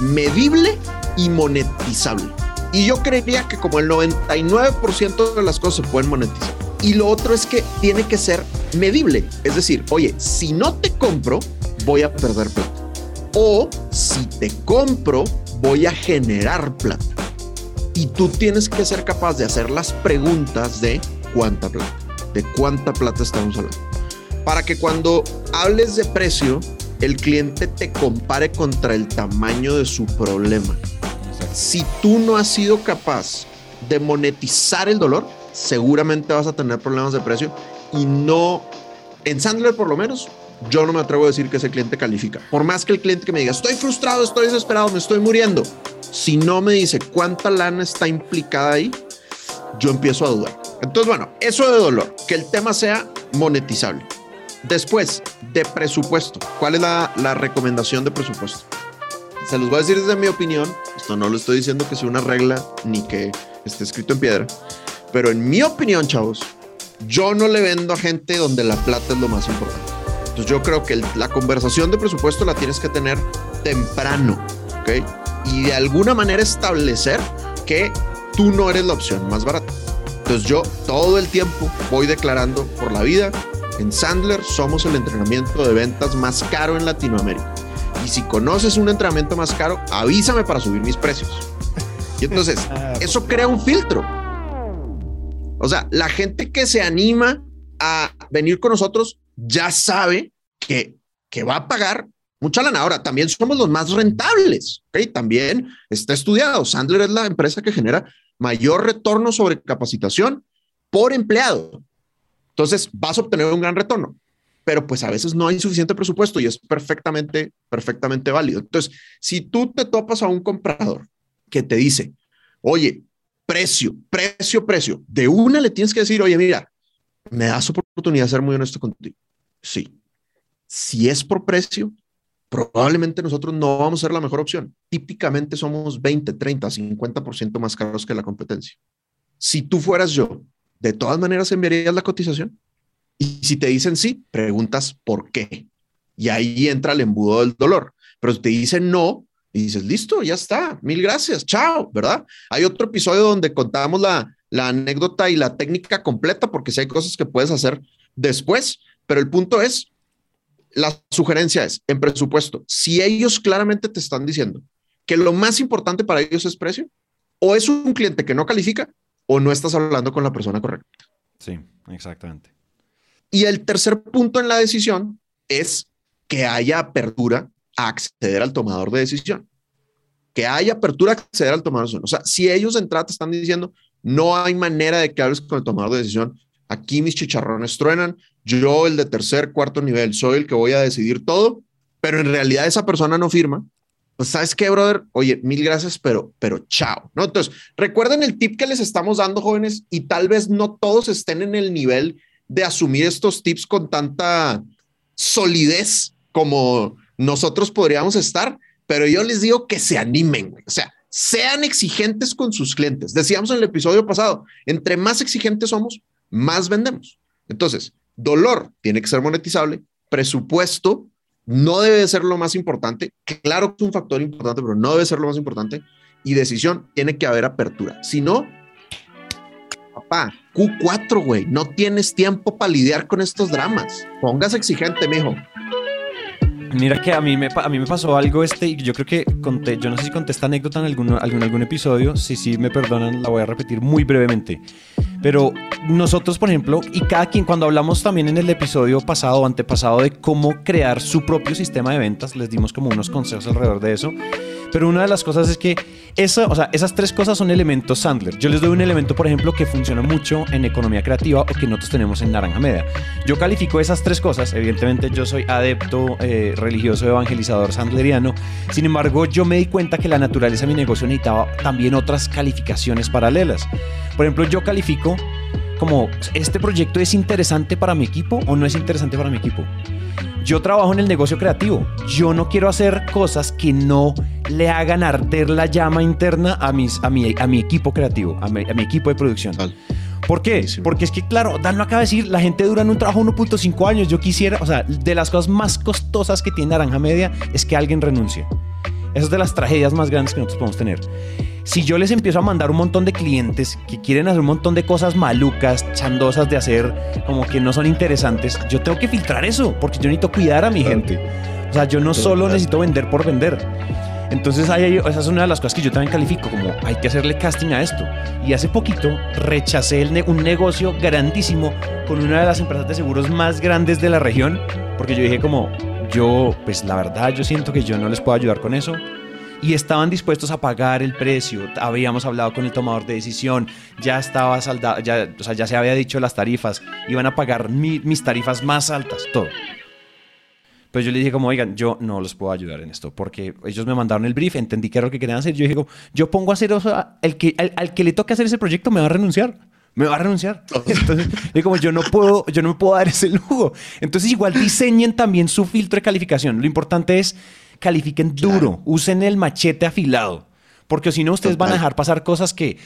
medible 0.00 0.78
y 1.16 1.28
monetizable. 1.28 2.32
Y 2.72 2.86
yo 2.86 2.96
creería 3.02 3.48
que 3.48 3.56
como 3.56 3.78
el 3.78 3.88
99% 3.88 5.34
de 5.34 5.42
las 5.42 5.58
cosas 5.58 5.84
se 5.84 5.92
pueden 5.92 6.08
monetizar. 6.10 6.54
Y 6.82 6.94
lo 6.94 7.08
otro 7.08 7.34
es 7.34 7.46
que 7.46 7.62
tiene 7.80 8.06
que 8.06 8.16
ser 8.16 8.44
medible. 8.76 9.24
Es 9.44 9.54
decir, 9.54 9.84
oye, 9.90 10.14
si 10.18 10.52
no 10.52 10.74
te 10.74 10.90
compro, 10.92 11.40
voy 11.84 12.02
a 12.02 12.14
perder 12.14 12.48
plata. 12.50 12.70
O 13.34 13.68
si 13.90 14.24
te 14.26 14.50
compro, 14.64 15.24
voy 15.60 15.86
a 15.86 15.92
generar 15.92 16.76
plata. 16.76 17.04
Y 17.94 18.06
tú 18.06 18.28
tienes 18.28 18.68
que 18.68 18.84
ser 18.84 19.04
capaz 19.04 19.36
de 19.36 19.44
hacer 19.44 19.70
las 19.70 19.92
preguntas 19.92 20.80
de 20.80 21.00
cuánta 21.34 21.68
plata, 21.68 21.96
de 22.32 22.42
cuánta 22.56 22.92
plata 22.92 23.22
estamos 23.22 23.56
hablando. 23.56 23.78
Para 24.44 24.62
que 24.62 24.78
cuando 24.78 25.22
hables 25.52 25.96
de 25.96 26.04
precio, 26.06 26.60
el 27.00 27.16
cliente 27.16 27.66
te 27.66 27.92
compare 27.92 28.50
contra 28.52 28.94
el 28.94 29.06
tamaño 29.06 29.74
de 29.74 29.84
su 29.84 30.06
problema. 30.06 30.76
Si 31.52 31.84
tú 32.00 32.18
no 32.18 32.36
has 32.36 32.48
sido 32.48 32.82
capaz 32.82 33.46
de 33.88 33.98
monetizar 33.98 34.88
el 34.88 34.98
dolor, 34.98 35.26
seguramente 35.52 36.32
vas 36.32 36.46
a 36.46 36.52
tener 36.52 36.78
problemas 36.78 37.12
de 37.12 37.20
precio 37.20 37.52
y 37.92 38.04
no, 38.04 38.62
en 39.24 39.40
Sandler 39.40 39.74
por 39.74 39.88
lo 39.88 39.96
menos, 39.96 40.28
yo 40.68 40.86
no 40.86 40.92
me 40.92 41.00
atrevo 41.00 41.24
a 41.24 41.28
decir 41.28 41.48
que 41.48 41.56
ese 41.56 41.70
cliente 41.70 41.96
califica. 41.96 42.40
Por 42.50 42.64
más 42.64 42.84
que 42.84 42.92
el 42.92 43.00
cliente 43.00 43.26
que 43.26 43.32
me 43.32 43.40
diga, 43.40 43.52
estoy 43.52 43.74
frustrado, 43.74 44.22
estoy 44.22 44.46
desesperado, 44.46 44.90
me 44.90 44.98
estoy 44.98 45.18
muriendo, 45.18 45.62
si 46.10 46.36
no 46.36 46.60
me 46.60 46.74
dice 46.74 46.98
cuánta 46.98 47.50
lana 47.50 47.82
está 47.82 48.06
implicada 48.06 48.74
ahí, 48.74 48.90
yo 49.78 49.90
empiezo 49.90 50.26
a 50.26 50.30
dudar. 50.30 50.62
Entonces, 50.82 51.06
bueno, 51.08 51.30
eso 51.40 51.70
de 51.70 51.78
dolor, 51.78 52.14
que 52.28 52.34
el 52.34 52.50
tema 52.50 52.74
sea 52.74 53.08
monetizable. 53.32 54.04
Después, 54.64 55.22
de 55.52 55.64
presupuesto. 55.64 56.38
¿Cuál 56.58 56.74
es 56.74 56.80
la, 56.82 57.12
la 57.16 57.34
recomendación 57.34 58.04
de 58.04 58.10
presupuesto? 58.10 58.79
Se 59.48 59.58
los 59.58 59.68
voy 59.68 59.78
a 59.78 59.80
decir 59.80 59.98
desde 60.00 60.16
mi 60.16 60.26
opinión. 60.26 60.72
Esto 60.96 61.16
no 61.16 61.28
lo 61.28 61.36
estoy 61.36 61.56
diciendo 61.56 61.86
que 61.88 61.96
sea 61.96 62.08
una 62.08 62.20
regla 62.20 62.64
ni 62.84 63.02
que 63.06 63.32
esté 63.64 63.84
escrito 63.84 64.12
en 64.12 64.20
piedra. 64.20 64.46
Pero 65.12 65.30
en 65.30 65.48
mi 65.48 65.62
opinión, 65.62 66.06
chavos, 66.06 66.40
yo 67.06 67.34
no 67.34 67.48
le 67.48 67.60
vendo 67.60 67.94
a 67.94 67.96
gente 67.96 68.36
donde 68.36 68.62
la 68.64 68.76
plata 68.76 69.14
es 69.14 69.18
lo 69.18 69.28
más 69.28 69.48
importante. 69.48 69.92
Entonces 70.20 70.46
yo 70.46 70.62
creo 70.62 70.84
que 70.84 71.02
la 71.16 71.28
conversación 71.28 71.90
de 71.90 71.98
presupuesto 71.98 72.44
la 72.44 72.54
tienes 72.54 72.78
que 72.78 72.88
tener 72.88 73.18
temprano, 73.64 74.40
¿ok? 74.80 75.04
Y 75.46 75.64
de 75.64 75.74
alguna 75.74 76.14
manera 76.14 76.42
establecer 76.42 77.20
que 77.66 77.92
tú 78.36 78.52
no 78.52 78.70
eres 78.70 78.84
la 78.84 78.92
opción 78.92 79.28
más 79.28 79.44
barata. 79.44 79.72
Entonces 80.18 80.48
yo 80.48 80.62
todo 80.86 81.18
el 81.18 81.26
tiempo 81.26 81.70
voy 81.90 82.06
declarando 82.06 82.64
por 82.78 82.92
la 82.92 83.02
vida, 83.02 83.32
en 83.80 83.90
Sandler 83.90 84.44
somos 84.44 84.84
el 84.84 84.94
entrenamiento 84.94 85.66
de 85.66 85.72
ventas 85.72 86.14
más 86.14 86.44
caro 86.50 86.76
en 86.76 86.84
Latinoamérica. 86.84 87.54
Y 88.04 88.08
si 88.08 88.22
conoces 88.22 88.76
un 88.76 88.88
entrenamiento 88.88 89.36
más 89.36 89.52
caro, 89.54 89.80
avísame 89.90 90.44
para 90.44 90.60
subir 90.60 90.80
mis 90.80 90.96
precios. 90.96 91.30
Y 92.20 92.26
entonces, 92.26 92.58
ah, 92.70 92.94
eso 93.00 93.26
crea 93.26 93.46
un 93.46 93.60
filtro. 93.60 94.04
O 95.58 95.68
sea, 95.68 95.88
la 95.90 96.08
gente 96.08 96.50
que 96.50 96.66
se 96.66 96.80
anima 96.80 97.44
a 97.78 98.12
venir 98.30 98.60
con 98.60 98.70
nosotros 98.70 99.18
ya 99.36 99.70
sabe 99.70 100.32
que, 100.58 100.96
que 101.28 101.42
va 101.42 101.56
a 101.56 101.68
pagar 101.68 102.06
mucha 102.40 102.62
lana. 102.62 102.80
Ahora, 102.80 103.02
también 103.02 103.28
somos 103.28 103.56
los 103.58 103.68
más 103.68 103.90
rentables. 103.90 104.82
¿ok? 104.88 105.12
También 105.12 105.68
está 105.90 106.14
estudiado. 106.14 106.64
Sandler 106.64 107.02
es 107.02 107.10
la 107.10 107.26
empresa 107.26 107.62
que 107.62 107.72
genera 107.72 108.04
mayor 108.38 108.86
retorno 108.86 109.32
sobre 109.32 109.60
capacitación 109.60 110.44
por 110.90 111.12
empleado. 111.12 111.82
Entonces 112.50 112.88
vas 112.92 113.16
a 113.18 113.22
obtener 113.22 113.46
un 113.46 113.60
gran 113.60 113.76
retorno, 113.76 114.16
pero 114.70 114.86
pues 114.86 115.02
a 115.02 115.10
veces 115.10 115.34
no 115.34 115.48
hay 115.48 115.58
suficiente 115.58 115.96
presupuesto 115.96 116.38
y 116.38 116.46
es 116.46 116.56
perfectamente, 116.56 117.52
perfectamente 117.68 118.30
válido. 118.30 118.60
Entonces, 118.60 118.96
si 119.18 119.40
tú 119.40 119.72
te 119.72 119.84
topas 119.84 120.22
a 120.22 120.28
un 120.28 120.38
comprador 120.38 121.08
que 121.50 121.64
te 121.64 121.74
dice, 121.74 122.14
oye, 122.60 123.02
precio, 123.46 123.96
precio, 124.08 124.64
precio, 124.64 125.02
de 125.08 125.26
una 125.26 125.60
le 125.60 125.70
tienes 125.70 125.92
que 125.92 125.98
decir, 125.98 126.22
oye, 126.22 126.38
mira, 126.38 126.70
me 127.30 127.46
das 127.46 127.68
oportunidad 127.68 128.26
de 128.26 128.30
ser 128.30 128.42
muy 128.42 128.54
honesto 128.54 128.78
contigo. 128.78 129.16
Sí. 129.60 129.92
Si 130.68 131.08
es 131.08 131.24
por 131.24 131.44
precio, 131.44 131.92
probablemente 132.48 133.20
nosotros 133.20 133.52
no 133.52 133.76
vamos 133.76 133.98
a 133.98 134.06
ser 134.06 134.12
la 134.12 134.20
mejor 134.20 134.38
opción. 134.38 134.72
Típicamente 134.88 135.56
somos 135.56 136.00
20, 136.00 136.32
30, 136.34 136.68
50% 136.68 137.58
más 137.58 137.74
caros 137.74 138.06
que 138.06 138.14
la 138.14 138.22
competencia. 138.22 138.76
Si 139.36 139.62
tú 139.62 139.80
fueras 139.80 140.12
yo, 140.12 140.42
de 140.78 140.92
todas 140.92 141.18
maneras 141.18 141.50
enviarías 141.50 141.92
la 141.92 142.02
cotización. 142.02 142.56
Y 143.20 143.40
si 143.42 143.56
te 143.56 143.66
dicen 143.66 143.96
sí, 143.96 144.24
preguntas 144.30 144.96
por 145.04 145.30
qué. 145.30 145.66
Y 146.16 146.30
ahí 146.30 146.68
entra 146.68 146.94
el 146.94 147.02
embudo 147.02 147.40
del 147.40 147.54
dolor. 147.54 147.92
Pero 148.18 148.32
si 148.32 148.40
te 148.40 148.48
dicen 148.48 148.90
no, 148.90 149.26
dices, 149.52 149.84
listo, 149.84 150.22
ya 150.22 150.34
está, 150.34 150.78
mil 150.80 151.02
gracias, 151.02 151.44
chao, 151.44 151.90
¿verdad? 151.92 152.24
Hay 152.48 152.64
otro 152.64 152.86
episodio 152.86 153.22
donde 153.22 153.52
contamos 153.52 154.00
la, 154.00 154.34
la 154.48 154.68
anécdota 154.68 155.28
y 155.28 155.36
la 155.36 155.56
técnica 155.58 156.02
completa, 156.02 156.50
porque 156.50 156.72
si 156.72 156.80
hay 156.80 156.86
cosas 156.86 157.14
que 157.14 157.26
puedes 157.26 157.50
hacer 157.50 157.82
después, 158.16 158.80
pero 159.06 159.20
el 159.20 159.28
punto 159.28 159.60
es, 159.60 159.88
la 160.72 160.96
sugerencia 161.10 161.64
es, 161.64 161.82
en 161.88 162.00
presupuesto, 162.00 162.64
si 162.66 163.02
ellos 163.02 163.38
claramente 163.38 163.90
te 163.90 164.00
están 164.00 164.24
diciendo 164.24 164.62
que 165.04 165.18
lo 165.18 165.34
más 165.34 165.60
importante 165.60 166.04
para 166.04 166.22
ellos 166.22 166.46
es 166.46 166.56
precio, 166.56 166.88
o 167.38 167.54
es 167.54 167.68
un 167.68 167.92
cliente 167.92 168.24
que 168.24 168.34
no 168.34 168.46
califica, 168.46 168.88
o 169.26 169.40
no 169.40 169.52
estás 169.52 169.74
hablando 169.74 170.10
con 170.10 170.22
la 170.22 170.32
persona 170.32 170.60
correcta. 170.60 170.88
Sí, 171.38 171.58
exactamente. 171.88 172.59
Y 173.30 173.44
el 173.44 173.64
tercer 173.64 174.02
punto 174.02 174.40
en 174.40 174.48
la 174.48 174.56
decisión 174.56 175.20
es 175.48 175.86
que 176.26 176.46
haya 176.46 176.78
apertura 176.78 177.50
a 177.76 177.88
acceder 177.88 178.42
al 178.42 178.52
tomador 178.52 178.90
de 178.90 179.00
decisión. 179.00 179.48
Que 180.32 180.46
haya 180.46 180.74
apertura 180.74 181.12
a 181.12 181.14
acceder 181.14 181.54
al 181.54 181.62
tomador 181.62 181.88
de 181.88 181.92
decisión. 181.92 182.04
O 182.04 182.06
sea, 182.06 182.24
si 182.24 182.50
ellos 182.50 182.76
en 182.76 182.88
trato 182.88 183.12
están 183.12 183.30
diciendo, 183.30 183.72
no 184.02 184.36
hay 184.36 184.54
manera 184.54 184.98
de 184.98 185.12
que 185.14 185.22
hables 185.22 185.40
con 185.40 185.58
el 185.58 185.64
tomador 185.64 185.92
de 185.92 185.98
decisión, 185.98 186.38
aquí 186.68 187.02
mis 187.02 187.14
chicharrones 187.14 187.76
truenan, 187.76 188.16
yo 188.44 188.86
el 188.86 188.96
de 188.96 189.04
tercer, 189.04 189.52
cuarto 189.52 189.82
nivel, 189.82 190.14
soy 190.14 190.38
el 190.38 190.46
que 190.46 190.54
voy 190.54 190.72
a 190.72 190.80
decidir 190.80 191.24
todo, 191.24 191.62
pero 192.00 192.20
en 192.20 192.26
realidad 192.26 192.66
esa 192.66 192.86
persona 192.86 193.18
no 193.18 193.28
firma, 193.28 193.64
pues 194.16 194.28
sabes 194.28 194.54
qué, 194.54 194.68
brother, 194.70 195.04
oye, 195.12 195.40
mil 195.42 195.64
gracias, 195.64 195.98
pero, 195.98 196.32
pero 196.38 196.58
chao, 196.68 197.10
¿no? 197.14 197.24
Entonces, 197.24 197.54
recuerden 197.76 198.22
el 198.22 198.38
tip 198.38 198.58
que 198.58 198.66
les 198.66 198.80
estamos 198.80 199.16
dando, 199.16 199.40
jóvenes, 199.40 199.84
y 199.90 200.02
tal 200.02 200.28
vez 200.28 200.48
no 200.48 200.78
todos 200.80 201.08
estén 201.08 201.42
en 201.42 201.54
el 201.54 201.72
nivel 201.72 202.20
de 202.50 202.64
asumir 202.64 203.06
estos 203.06 203.44
tips 203.44 203.64
con 203.64 203.88
tanta 203.88 204.60
solidez 205.14 206.12
como 206.32 206.96
nosotros 207.16 207.70
podríamos 207.70 208.16
estar, 208.16 208.58
pero 208.88 209.06
yo 209.06 209.22
les 209.22 209.40
digo 209.40 209.68
que 209.68 209.78
se 209.78 209.98
animen, 209.98 210.56
o 210.66 210.70
sea, 210.70 210.92
sean 211.08 211.62
exigentes 211.62 212.34
con 212.34 212.52
sus 212.52 212.74
clientes. 212.74 213.14
Decíamos 213.14 213.50
en 213.50 213.58
el 213.58 213.62
episodio 213.64 214.04
pasado, 214.04 214.44
entre 214.66 214.96
más 214.96 215.20
exigentes 215.20 215.70
somos, 215.70 216.00
más 216.28 216.68
vendemos. 216.68 217.20
Entonces, 217.48 217.92
dolor 218.16 218.72
tiene 218.80 219.00
que 219.00 219.08
ser 219.08 219.22
monetizable, 219.22 219.82
presupuesto 220.08 221.06
no 221.46 221.80
debe 221.80 222.06
ser 222.08 222.24
lo 222.24 222.36
más 222.36 222.56
importante. 222.56 223.12
Claro 223.42 223.76
que 223.76 223.84
es 223.84 223.86
un 223.86 223.92
factor 223.92 224.20
importante, 224.20 224.60
pero 224.60 224.74
no 224.74 224.92
debe 224.92 225.06
ser 225.06 225.20
lo 225.20 225.28
más 225.28 225.36
importante. 225.36 225.82
Y 226.24 226.34
decisión, 226.34 226.88
tiene 226.94 227.16
que 227.16 227.26
haber 227.26 227.44
apertura. 227.44 228.02
Si 228.02 228.20
no, 228.20 228.44
papá, 230.10 230.34
Q4, 230.54 231.24
güey, 231.24 231.46
no 231.46 231.64
tienes 231.64 232.14
tiempo 232.14 232.58
para 232.58 232.72
lidiar 232.72 233.06
con 233.06 233.20
estos 233.20 233.50
dramas. 233.50 234.06
Póngase 234.20 234.56
exigente, 234.56 235.06
mijo. 235.08 235.34
Mira 236.74 237.00
que 237.00 237.12
a 237.12 237.20
mí 237.20 237.36
me, 237.36 237.48
a 237.54 237.68
mí 237.68 237.78
me 237.78 237.86
pasó 237.86 238.16
algo 238.16 238.44
este, 238.44 238.66
y 238.66 238.76
yo 238.76 238.92
creo 238.92 239.06
que 239.06 239.24
conté, 239.40 239.76
yo 239.78 239.90
no 239.90 239.96
sé 239.96 240.04
si 240.04 240.10
conté 240.10 240.32
esta 240.32 240.46
anécdota 240.46 240.80
en 240.80 240.86
algún, 240.86 241.12
algún, 241.12 241.42
algún 241.42 241.62
episodio, 241.62 242.16
si 242.16 242.36
sí 242.36 242.58
me 242.58 242.70
perdonan, 242.70 243.22
la 243.22 243.28
voy 243.28 243.42
a 243.42 243.46
repetir 243.46 243.80
muy 243.80 244.04
brevemente. 244.04 244.60
Pero 245.22 245.52
nosotros, 245.88 246.38
por 246.38 246.48
ejemplo, 246.48 246.80
y 246.92 247.00
cada 247.00 247.26
quien, 247.26 247.44
cuando 247.44 247.66
hablamos 247.66 248.02
también 248.02 248.28
en 248.28 248.38
el 248.38 248.48
episodio 248.50 249.00
pasado 249.00 249.40
o 249.40 249.46
antepasado 249.46 250.00
de 250.00 250.10
cómo 250.10 250.62
crear 250.64 251.00
su 251.00 251.24
propio 251.24 251.54
sistema 251.54 251.92
de 251.92 251.98
ventas, 251.98 252.36
les 252.36 252.50
dimos 252.50 252.72
como 252.72 252.88
unos 252.90 253.10
consejos 253.10 253.46
alrededor 253.46 253.80
de 253.80 253.92
eso. 253.92 254.10
Pero 254.72 254.88
una 254.88 255.02
de 255.02 255.08
las 255.08 255.24
cosas 255.24 255.48
es 255.48 255.58
que 255.58 255.76
esa, 256.16 256.46
o 256.46 256.54
sea, 256.54 256.70
esas 256.72 256.94
tres 256.94 257.12
cosas 257.12 257.38
son 257.38 257.50
elementos 257.50 258.00
Sandler. 258.00 258.38
Yo 258.38 258.48
les 258.48 258.60
doy 258.60 258.70
un 258.70 258.80
elemento, 258.80 259.14
por 259.14 259.26
ejemplo, 259.26 259.52
que 259.52 259.66
funciona 259.66 260.02
mucho 260.02 260.44
en 260.52 260.64
economía 260.64 261.02
creativa 261.02 261.40
o 261.40 261.44
que 261.44 261.66
nosotros 261.66 261.90
tenemos 261.90 262.22
en 262.22 262.32
Naranja 262.32 262.60
Media. 262.60 262.84
Yo 263.26 263.38
califico 263.38 263.80
esas 263.80 264.02
tres 264.02 264.20
cosas. 264.20 264.52
Evidentemente, 264.52 265.10
yo 265.10 265.26
soy 265.26 265.44
adepto 265.48 266.16
eh, 266.20 266.54
religioso 266.56 267.06
evangelizador 267.06 267.72
sandleriano. 267.72 268.34
Sin 268.70 268.86
embargo, 268.86 269.24
yo 269.24 269.44
me 269.44 269.56
di 269.56 269.66
cuenta 269.66 269.98
que 269.98 270.08
la 270.08 270.18
naturaleza 270.18 270.66
de 270.66 270.68
mi 270.68 270.74
negocio 270.74 271.06
necesitaba 271.06 271.50
también 271.62 271.94
otras 271.94 272.28
calificaciones 272.28 273.10
paralelas. 273.10 273.66
Por 274.16 274.26
ejemplo, 274.26 274.44
yo 274.44 274.62
califico 274.62 275.09
como, 275.78 276.08
¿este 276.34 276.60
proyecto 276.60 277.00
es 277.00 277.14
interesante 277.14 277.76
para 277.76 277.94
mi 277.94 278.04
equipo 278.04 278.40
o 278.46 278.54
no 278.54 278.66
es 278.66 278.74
interesante 278.74 279.16
para 279.16 279.30
mi 279.30 279.38
equipo? 279.38 279.64
Yo 280.44 280.60
trabajo 280.62 280.92
en 280.92 281.00
el 281.00 281.08
negocio 281.08 281.38
creativo. 281.38 281.86
Yo 282.08 282.34
no 282.34 282.48
quiero 282.48 282.68
hacer 282.68 283.06
cosas 283.12 283.52
que 283.52 283.72
no 283.72 284.14
le 284.48 284.68
hagan 284.68 285.02
arder 285.02 285.50
la 285.50 285.66
llama 285.66 286.02
interna 286.02 286.58
a, 286.60 286.72
mis, 286.72 286.98
a, 287.02 287.10
mi, 287.10 287.34
a 287.38 287.46
mi 287.46 287.60
equipo 287.60 287.92
creativo, 287.92 288.38
a 288.40 288.48
mi, 288.48 288.62
equipo 288.82 289.10
de 289.10 289.16
producción. 289.16 289.54
¿Por 290.26 290.42
qué? 290.42 290.66
Porque 290.82 291.04
es 291.04 291.10
que, 291.10 291.26
claro, 291.26 291.58
Dan 291.58 291.76
lo 291.76 291.84
acaba 291.84 292.00
de 292.00 292.04
decir, 292.04 292.26
la 292.26 292.40
gente 292.40 292.64
dura 292.64 292.82
en 292.82 292.90
un 292.90 292.98
trabajo 292.98 293.20
1.5 293.20 293.88
años. 293.88 294.08
Yo 294.08 294.20
quisiera, 294.20 294.58
o 294.60 294.66
sea, 294.66 294.82
de 294.82 295.14
las 295.14 295.30
cosas 295.30 295.48
más 295.48 295.78
costosas 295.78 296.42
que 296.42 296.50
tiene 296.50 296.70
Naranja 296.70 296.98
Media 296.98 297.32
es 297.52 297.64
que 297.64 297.76
alguien 297.76 298.00
renuncie. 298.00 298.46
Esa 299.14 299.24
es 299.24 299.30
de 299.30 299.38
las 299.38 299.54
tragedias 299.54 299.92
más 299.92 300.10
grandes 300.10 300.34
que 300.34 300.40
nosotros 300.40 300.58
podemos 300.58 300.76
tener. 300.76 301.00
Si 301.64 301.82
yo 301.82 301.98
les 301.98 302.10
empiezo 302.10 302.38
a 302.38 302.42
mandar 302.42 302.70
un 302.70 302.76
montón 302.76 303.04
de 303.04 303.12
clientes 303.12 303.78
que 303.86 304.00
quieren 304.00 304.28
hacer 304.28 304.40
un 304.40 304.46
montón 304.46 304.74
de 304.74 304.84
cosas 304.84 305.14
malucas, 305.14 305.84
chandosas 305.92 306.48
de 306.48 306.56
hacer, 306.56 306.94
como 307.26 307.46
que 307.46 307.60
no 307.60 307.72
son 307.72 307.86
interesantes, 307.86 308.58
yo 308.68 308.80
tengo 308.80 308.98
que 308.98 309.08
filtrar 309.08 309.44
eso, 309.44 309.74
porque 309.80 309.98
yo 309.98 310.04
necesito 310.04 310.32
cuidar 310.32 310.64
a 310.64 310.70
mi 310.70 310.82
gente. 310.82 311.20
O 311.70 311.72
sea, 311.72 311.84
yo 311.84 312.00
no 312.00 312.14
solo 312.14 312.46
necesito 312.48 312.80
vender 312.80 313.08
por 313.10 313.24
vender. 313.24 313.58
Entonces, 314.30 314.70
ahí, 314.70 314.96
esa 314.96 315.20
es 315.20 315.26
una 315.26 315.42
de 315.42 315.48
las 315.48 315.60
cosas 315.60 315.74
que 315.74 315.82
yo 315.82 315.90
también 315.90 316.12
califico, 316.12 316.48
como 316.48 316.72
hay 316.84 316.94
que 316.96 317.08
hacerle 317.08 317.36
casting 317.36 317.72
a 317.72 317.82
esto. 317.82 318.04
Y 318.46 318.52
hace 318.52 318.68
poquito 318.68 319.16
rechacé 319.34 320.08
un 320.26 320.36
negocio 320.38 320.94
grandísimo 321.00 321.72
con 322.06 322.20
una 322.20 322.40
de 322.40 322.46
las 322.46 322.60
empresas 322.60 322.88
de 322.88 322.94
seguros 322.94 323.28
más 323.28 323.60
grandes 323.60 324.00
de 324.00 324.08
la 324.08 324.20
región, 324.20 324.60
porque 324.96 325.14
yo 325.14 325.22
dije 325.22 325.40
como, 325.40 325.68
yo, 326.12 326.56
pues 326.64 326.84
la 326.84 326.96
verdad, 326.96 327.30
yo 327.30 327.44
siento 327.44 327.72
que 327.72 327.82
yo 327.82 327.98
no 327.98 328.08
les 328.08 328.20
puedo 328.20 328.36
ayudar 328.36 328.60
con 328.60 328.74
eso 328.74 328.94
y 329.62 329.74
estaban 329.74 330.10
dispuestos 330.10 330.50
a 330.50 330.60
pagar 330.60 331.02
el 331.02 331.14
precio. 331.14 331.68
Habíamos 331.80 332.24
hablado 332.24 332.52
con 332.52 332.64
el 332.64 332.72
tomador 332.72 333.06
de 333.06 333.14
decisión, 333.14 333.68
ya 334.00 334.18
estaba 334.18 334.60
saldado, 334.60 335.00
ya, 335.00 335.28
o 335.38 335.42
sea, 335.42 335.54
ya 335.54 335.66
se 335.66 335.76
había 335.76 335.94
dicho 335.94 336.18
las 336.20 336.34
tarifas, 336.34 336.82
iban 337.08 337.26
a 337.26 337.34
pagar 337.34 337.68
mis 337.68 338.24
tarifas 338.24 338.62
más 338.62 338.90
altas, 338.90 339.24
todo. 339.32 339.48
Pues 340.90 341.04
yo 341.04 341.12
le 341.12 341.18
dije 341.18 341.30
como, 341.30 341.48
oigan, 341.48 341.76
yo 341.76 341.98
no 342.00 342.20
los 342.20 342.34
puedo 342.34 342.50
ayudar 342.50 342.80
en 342.80 342.90
esto, 342.90 343.14
porque 343.14 343.54
ellos 343.64 343.86
me 343.86 343.94
mandaron 343.94 344.24
el 344.24 344.34
brief, 344.34 344.56
entendí 344.56 344.90
qué 344.90 344.98
era 344.98 345.06
lo 345.06 345.10
que 345.12 345.20
querían 345.20 345.38
hacer. 345.38 345.54
Yo 345.54 345.68
dije, 345.68 345.80
yo 346.12 346.30
pongo 346.32 346.50
a 346.50 346.54
hacer, 346.54 346.72
o 346.72 346.80
sea, 346.80 347.18
el 347.22 347.36
que, 347.36 347.54
al, 347.76 347.94
que 347.94 348.02
le 348.02 348.12
toque 348.12 348.32
hacer 348.32 348.46
ese 348.46 348.58
proyecto 348.58 348.90
me 348.90 348.98
va 348.98 349.06
a 349.06 349.10
renunciar 349.10 349.69
me 350.00 350.06
va 350.06 350.16
a 350.16 350.18
renunciar. 350.18 350.64
Entonces, 350.86 351.28
yo 351.54 351.62
como 351.62 351.76
yo 351.76 351.92
no 351.92 352.00
puedo, 352.02 352.44
yo 352.46 352.62
no 352.62 352.70
me 352.70 352.74
puedo 352.74 352.94
dar 352.94 353.08
ese 353.08 353.28
lujo. 353.28 353.72
Entonces, 354.00 354.30
igual 354.30 354.54
diseñen 354.54 355.14
también 355.14 355.46
su 355.46 355.66
filtro 355.66 355.98
de 355.98 356.02
calificación. 356.02 356.58
Lo 356.58 356.66
importante 356.66 357.18
es 357.18 357.36
califiquen 357.78 358.34
duro, 358.34 358.82
usen 358.84 359.22
el 359.22 359.36
machete 359.36 359.86
afilado, 359.86 360.48
porque 360.86 361.12
si 361.12 361.24
no 361.24 361.32
ustedes 361.32 361.56
van 361.56 361.70
a 361.70 361.74
dejar 361.74 361.96
pasar 361.96 362.22
cosas 362.22 362.52
que, 362.52 362.78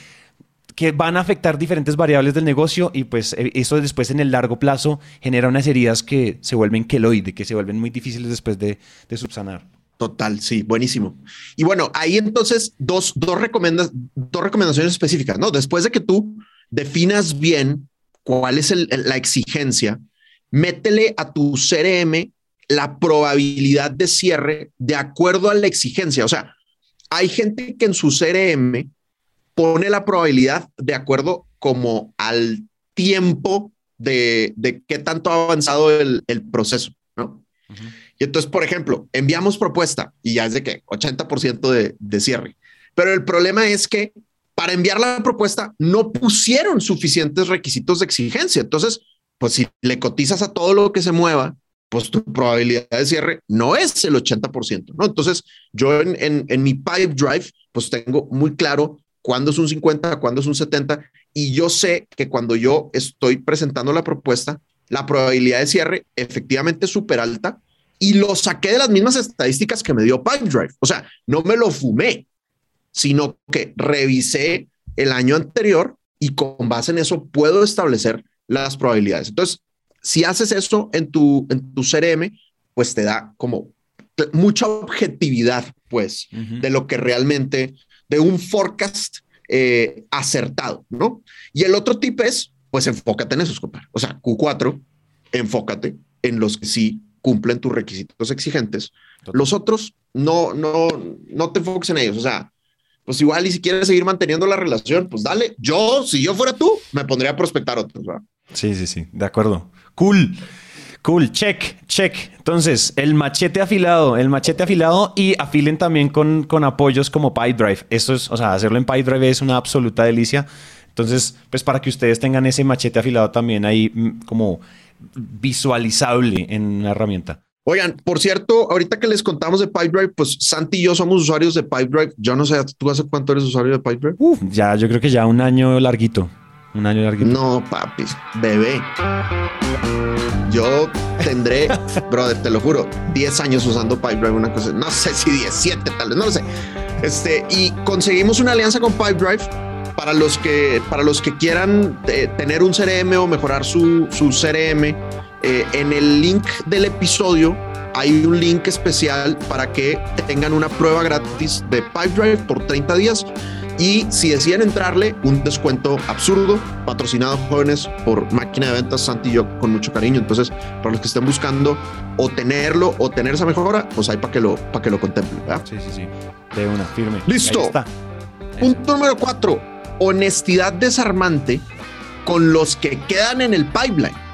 que 0.73 0.91
van 0.91 1.17
a 1.17 1.19
afectar 1.19 1.57
diferentes 1.57 1.95
variables 1.95 2.33
del 2.33 2.45
negocio 2.45 2.91
y 2.93 3.05
pues 3.05 3.33
eh, 3.33 3.51
eso 3.55 3.79
después 3.79 4.09
en 4.11 4.19
el 4.19 4.31
largo 4.31 4.57
plazo 4.57 4.99
genera 5.21 5.47
unas 5.47 5.67
heridas 5.67 6.01
que 6.01 6.37
se 6.41 6.55
vuelven 6.55 6.85
queloide, 6.85 7.33
que 7.33 7.45
se 7.45 7.55
vuelven 7.55 7.79
muy 7.79 7.89
difíciles 7.89 8.29
después 8.29 8.57
de, 8.57 8.77
subsanar. 9.15 9.67
Total, 9.97 10.41
sí, 10.41 10.63
buenísimo. 10.63 11.17
Y 11.55 11.63
bueno, 11.63 11.91
ahí 11.93 12.17
entonces 12.17 12.73
dos, 12.77 13.13
dos, 13.15 13.39
dos 14.29 14.43
recomendaciones 14.43 14.91
específicas, 14.91 15.39
¿no? 15.39 15.51
Después 15.51 15.85
de 15.85 15.91
que 15.91 16.01
tú 16.01 16.37
definas 16.75 17.39
bien 17.39 17.89
cuál 18.23 18.57
es 18.57 18.73
la 18.89 19.15
exigencia, 19.15 19.99
métele 20.51 21.13
a 21.15 21.31
tu 21.31 21.53
CRM 21.53 22.33
la 22.67 22.99
probabilidad 22.99 23.91
de 23.91 24.07
cierre 24.07 24.71
de 24.77 24.95
acuerdo 24.95 25.49
a 25.49 25.53
la 25.53 25.67
exigencia. 25.67 26.25
O 26.25 26.27
sea, 26.27 26.55
hay 27.09 27.29
gente 27.29 27.77
que 27.77 27.85
en 27.85 27.93
su 27.93 28.09
CRM 28.09 28.91
pone 29.53 29.89
la 29.89 30.03
probabilidad 30.03 30.67
de 30.77 30.95
acuerdo 30.95 31.47
como 31.59 32.13
al 32.17 32.67
tiempo 32.93 33.71
de, 33.97 34.53
de 34.57 34.83
qué 34.85 34.99
tanto 34.99 35.31
ha 35.31 35.45
avanzado 35.45 35.97
el, 35.97 36.23
proceso, 36.51 36.91
¿no? 37.15 37.41
Y 38.19 38.25
entonces, 38.25 38.49
por 38.49 38.63
ejemplo, 38.63 39.07
enviamos 39.13 39.57
propuesta 39.57 40.13
y 40.21 40.33
ya 40.33 40.45
es 40.45 40.53
de 40.53 40.63
que 40.63 40.83
80% 40.85 41.69
de, 41.69 41.95
de 41.99 42.19
cierre. 42.19 42.57
Pero 42.95 43.13
el 43.13 43.23
problema 43.23 43.67
es 43.67 43.87
que 43.87 44.13
para 44.55 44.73
enviar 44.73 44.99
la 44.99 45.21
propuesta 45.21 45.73
no 45.77 46.11
pusieron 46.11 46.81
suficientes 46.81 47.47
requisitos 47.47 47.99
de 47.99 48.05
exigencia. 48.05 48.61
Entonces, 48.61 49.01
pues 49.37 49.53
si 49.53 49.67
le 49.81 49.99
cotizas 49.99 50.41
a 50.41 50.53
todo 50.53 50.73
lo 50.73 50.91
que 50.91 51.01
se 51.01 51.11
mueva, 51.11 51.55
pues 51.89 52.09
tu 52.09 52.23
probabilidad 52.23 52.89
de 52.89 53.05
cierre 53.05 53.39
no 53.47 53.75
es 53.75 54.03
el 54.05 54.15
80%, 54.15 54.93
¿no? 54.97 55.05
Entonces, 55.05 55.43
yo 55.71 56.01
en, 56.01 56.45
en, 56.47 56.63
mi 56.63 56.73
pipe 56.73 57.07
drive, 57.07 57.45
pues 57.71 57.89
tengo 57.89 58.27
muy 58.31 58.55
claro 58.55 58.99
cuándo 59.21 59.51
es 59.51 59.57
un 59.57 59.67
50, 59.67 60.19
cuándo 60.19 60.41
es 60.41 60.47
un 60.47 60.55
70, 60.55 61.05
y 61.33 61.53
yo 61.53 61.69
sé 61.69 62.07
que 62.15 62.29
cuando 62.29 62.55
yo 62.55 62.89
estoy 62.93 63.37
presentando 63.37 63.93
la 63.93 64.03
propuesta, 64.03 64.61
la 64.89 65.05
probabilidad 65.05 65.59
de 65.59 65.67
cierre 65.67 66.05
efectivamente 66.15 66.85
es 66.85 66.91
súper 66.91 67.19
alta 67.19 67.59
y 67.99 68.13
lo 68.13 68.35
saqué 68.35 68.71
de 68.71 68.77
las 68.77 68.89
mismas 68.89 69.15
estadísticas 69.15 69.81
que 69.81 69.93
me 69.93 70.03
dio 70.03 70.23
Pipedrive. 70.23 70.73
O 70.79 70.85
sea, 70.85 71.07
no 71.27 71.41
me 71.41 71.57
lo 71.57 71.71
fumé, 71.71 72.27
sino 72.95 73.37
que 73.51 73.73
revisé 73.75 74.69
el 74.95 75.11
año 75.11 75.35
anterior 75.35 75.97
y 76.17 76.33
con 76.33 76.69
base 76.69 76.91
en 76.91 76.97
eso 76.97 77.25
puedo 77.25 77.61
establecer 77.63 78.23
las 78.47 78.77
probabilidades. 78.77 79.29
Entonces, 79.29 79.59
si 80.01 80.23
haces 80.23 80.53
eso 80.53 80.89
en 80.93 81.11
tu, 81.11 81.45
en 81.49 81.73
tu 81.73 81.81
CRM, 81.81 82.31
pues 82.73 82.95
te 82.95 83.03
da 83.03 83.33
como 83.35 83.73
mucha 84.31 84.65
objetividad, 84.65 85.65
pues, 85.89 86.29
de 86.31 86.69
lo 86.69 86.87
que 86.87 86.95
realmente, 86.95 87.75
de 88.07 88.19
un 88.19 88.39
forecast 88.39 89.17
eh, 89.49 90.05
acertado, 90.09 90.85
¿no? 90.89 91.21
Y 91.51 91.63
el 91.63 91.75
otro 91.75 91.99
tip 91.99 92.21
es, 92.21 92.53
pues, 92.71 92.87
enfócate 92.87 93.35
en 93.35 93.41
esos, 93.41 93.59
compadre. 93.59 93.87
O 93.91 93.99
sea, 93.99 94.17
Q4, 94.21 94.81
enfócate 95.33 95.97
en 96.21 96.39
los 96.39 96.57
que 96.57 96.65
sí 96.65 97.01
cumplen 97.21 97.59
tus 97.59 97.73
requisitos 97.73 98.31
exigentes. 98.31 98.93
Los 99.33 99.51
otros, 99.51 99.95
no, 100.13 100.53
no, 100.53 100.87
no 101.27 101.51
te 101.51 101.59
enfoques 101.59 101.89
en 101.89 101.97
ellos. 101.97 102.17
O 102.17 102.21
sea, 102.21 102.53
pues 103.05 103.21
igual 103.21 103.45
y 103.45 103.51
si 103.51 103.61
quieres 103.61 103.87
seguir 103.87 104.03
manteniendo 104.03 104.47
la 104.47 104.55
relación, 104.55 105.07
pues 105.07 105.23
dale. 105.23 105.55
Yo, 105.57 106.03
si 106.03 106.21
yo 106.21 106.33
fuera 106.33 106.53
tú, 106.53 106.71
me 106.91 107.05
pondría 107.05 107.31
a 107.31 107.35
prospectar 107.35 107.77
otros, 107.77 108.05
¿verdad? 108.05 108.21
Sí, 108.51 108.75
sí, 108.75 108.87
sí, 108.87 109.07
de 109.11 109.25
acuerdo. 109.25 109.69
Cool. 109.93 110.35
Cool, 111.03 111.31
check, 111.31 111.85
check. 111.85 112.15
Entonces, 112.35 112.93
el 112.95 113.13
machete 113.13 113.61
afilado, 113.61 114.17
el 114.17 114.27
machete 114.27 114.63
afilado 114.63 115.13
y 115.15 115.35
afilen 115.37 115.77
también 115.77 116.09
con, 116.09 116.43
con 116.43 116.63
apoyos 116.63 117.11
como 117.11 117.31
PyDrive. 117.31 117.85
Eso 117.91 118.15
es, 118.15 118.31
o 118.31 118.37
sea, 118.37 118.53
hacerlo 118.53 118.79
en 118.79 118.85
PyDrive 118.85 119.29
es 119.29 119.43
una 119.43 119.55
absoluta 119.55 120.03
delicia. 120.03 120.47
Entonces, 120.87 121.37
pues 121.51 121.63
para 121.63 121.79
que 121.79 121.89
ustedes 121.89 122.19
tengan 122.19 122.47
ese 122.47 122.63
machete 122.63 122.97
afilado 122.97 123.29
también 123.29 123.65
ahí 123.65 123.91
mm, 123.93 124.21
como 124.25 124.61
visualizable 125.15 126.47
en 126.49 126.63
una 126.63 126.91
herramienta. 126.91 127.44
Oigan, 127.67 127.99
por 128.03 128.19
cierto, 128.19 128.71
ahorita 128.71 128.99
que 128.99 129.07
les 129.07 129.23
contamos 129.23 129.59
de 129.59 129.65
PipeDrive, 129.65 130.09
pues 130.09 130.37
Santi 130.39 130.77
y 130.77 130.83
yo 130.83 130.93
somos 130.93 131.19
usuarios 131.19 131.55
de 131.55 131.63
PipeDrive. 131.63 132.13
Yo 132.15 132.35
no 132.35 132.45
sé, 132.45 132.63
¿tú 132.77 132.91
hace 132.91 133.01
cuánto 133.09 133.31
eres 133.31 133.43
usuario 133.43 133.71
de 133.71 133.79
PipeDrive? 133.79 134.15
Uf, 134.19 134.39
ya, 134.51 134.75
yo 134.75 134.87
creo 134.87 135.01
que 135.01 135.09
ya 135.09 135.25
un 135.25 135.41
año 135.41 135.79
larguito. 135.79 136.29
Un 136.75 136.85
año 136.85 137.01
larguito. 137.01 137.25
No, 137.25 137.63
papi, 137.67 138.03
bebé. 138.35 138.79
Yo 140.51 140.87
tendré, 141.23 141.67
brother, 142.11 142.39
te 142.43 142.51
lo 142.51 142.59
juro, 142.59 142.87
10 143.15 143.39
años 143.39 143.65
usando 143.65 143.95
Pipedrive, 143.99 144.29
una 144.29 144.53
cosa, 144.53 144.71
no 144.71 144.91
sé 144.91 145.15
si 145.15 145.31
17 145.31 145.89
tal 145.97 146.09
vez, 146.09 146.17
no 146.19 146.25
lo 146.25 146.31
sé. 146.31 146.43
Este, 147.01 147.47
y 147.49 147.71
conseguimos 147.83 148.39
una 148.39 148.51
alianza 148.51 148.79
con 148.79 148.93
Pipedrive 148.93 149.43
para 149.95 150.13
los 150.13 150.37
que, 150.37 150.83
para 150.87 151.01
los 151.01 151.19
que 151.19 151.35
quieran 151.35 151.99
eh, 152.07 152.29
tener 152.37 152.61
un 152.61 152.73
CRM 152.73 153.11
o 153.17 153.25
mejorar 153.25 153.65
su, 153.65 154.07
su 154.11 154.29
CRM. 154.29 154.95
Eh, 155.47 155.63
en 155.73 155.93
el 155.93 156.21
link 156.21 156.43
del 156.65 156.85
episodio 156.85 157.55
hay 157.93 158.25
un 158.25 158.39
link 158.39 158.67
especial 158.67 159.37
para 159.47 159.71
que 159.71 159.99
tengan 160.25 160.53
una 160.53 160.67
prueba 160.67 161.03
gratis 161.03 161.63
de 161.69 161.83
Pipedrive 161.83 162.37
por 162.37 162.65
30 162.65 162.95
días 162.95 163.27
y 163.77 164.07
si 164.09 164.29
deciden 164.29 164.63
entrarle, 164.63 165.15
un 165.23 165.43
descuento 165.43 165.97
absurdo, 166.07 166.57
patrocinado 166.87 167.37
jóvenes 167.49 167.87
por 168.05 168.31
máquina 168.33 168.67
de 168.67 168.73
ventas 168.81 169.01
Santi 169.01 169.29
y 169.29 169.33
yo 169.33 169.59
con 169.59 169.71
mucho 169.71 169.93
cariño. 169.93 170.19
Entonces, 170.19 170.49
para 170.49 170.89
los 170.89 171.01
que 171.01 171.07
estén 171.07 171.25
buscando 171.25 171.77
o 172.17 172.27
tenerlo 172.27 172.95
o 172.97 173.11
tener 173.11 173.35
esa 173.35 173.45
mejora, 173.45 173.87
pues 173.89 174.09
hay 174.09 174.17
para 174.17 174.33
que 174.33 174.39
lo, 174.39 174.55
para 174.55 174.81
que 174.81 174.89
lo 174.89 174.99
contemplen. 174.99 175.43
Sí, 175.63 175.75
sí, 175.79 175.91
sí. 175.93 176.07
De 176.55 176.67
una, 176.67 176.85
firme. 176.85 177.21
Listo. 177.27 177.69
Punto 178.59 178.93
número 178.93 179.15
cuatro. 179.15 179.61
Honestidad 179.99 180.73
desarmante 180.73 181.61
con 182.25 182.51
los 182.51 182.75
que 182.75 182.97
quedan 183.01 183.41
en 183.41 183.53
el 183.53 183.65
pipeline. 183.65 184.24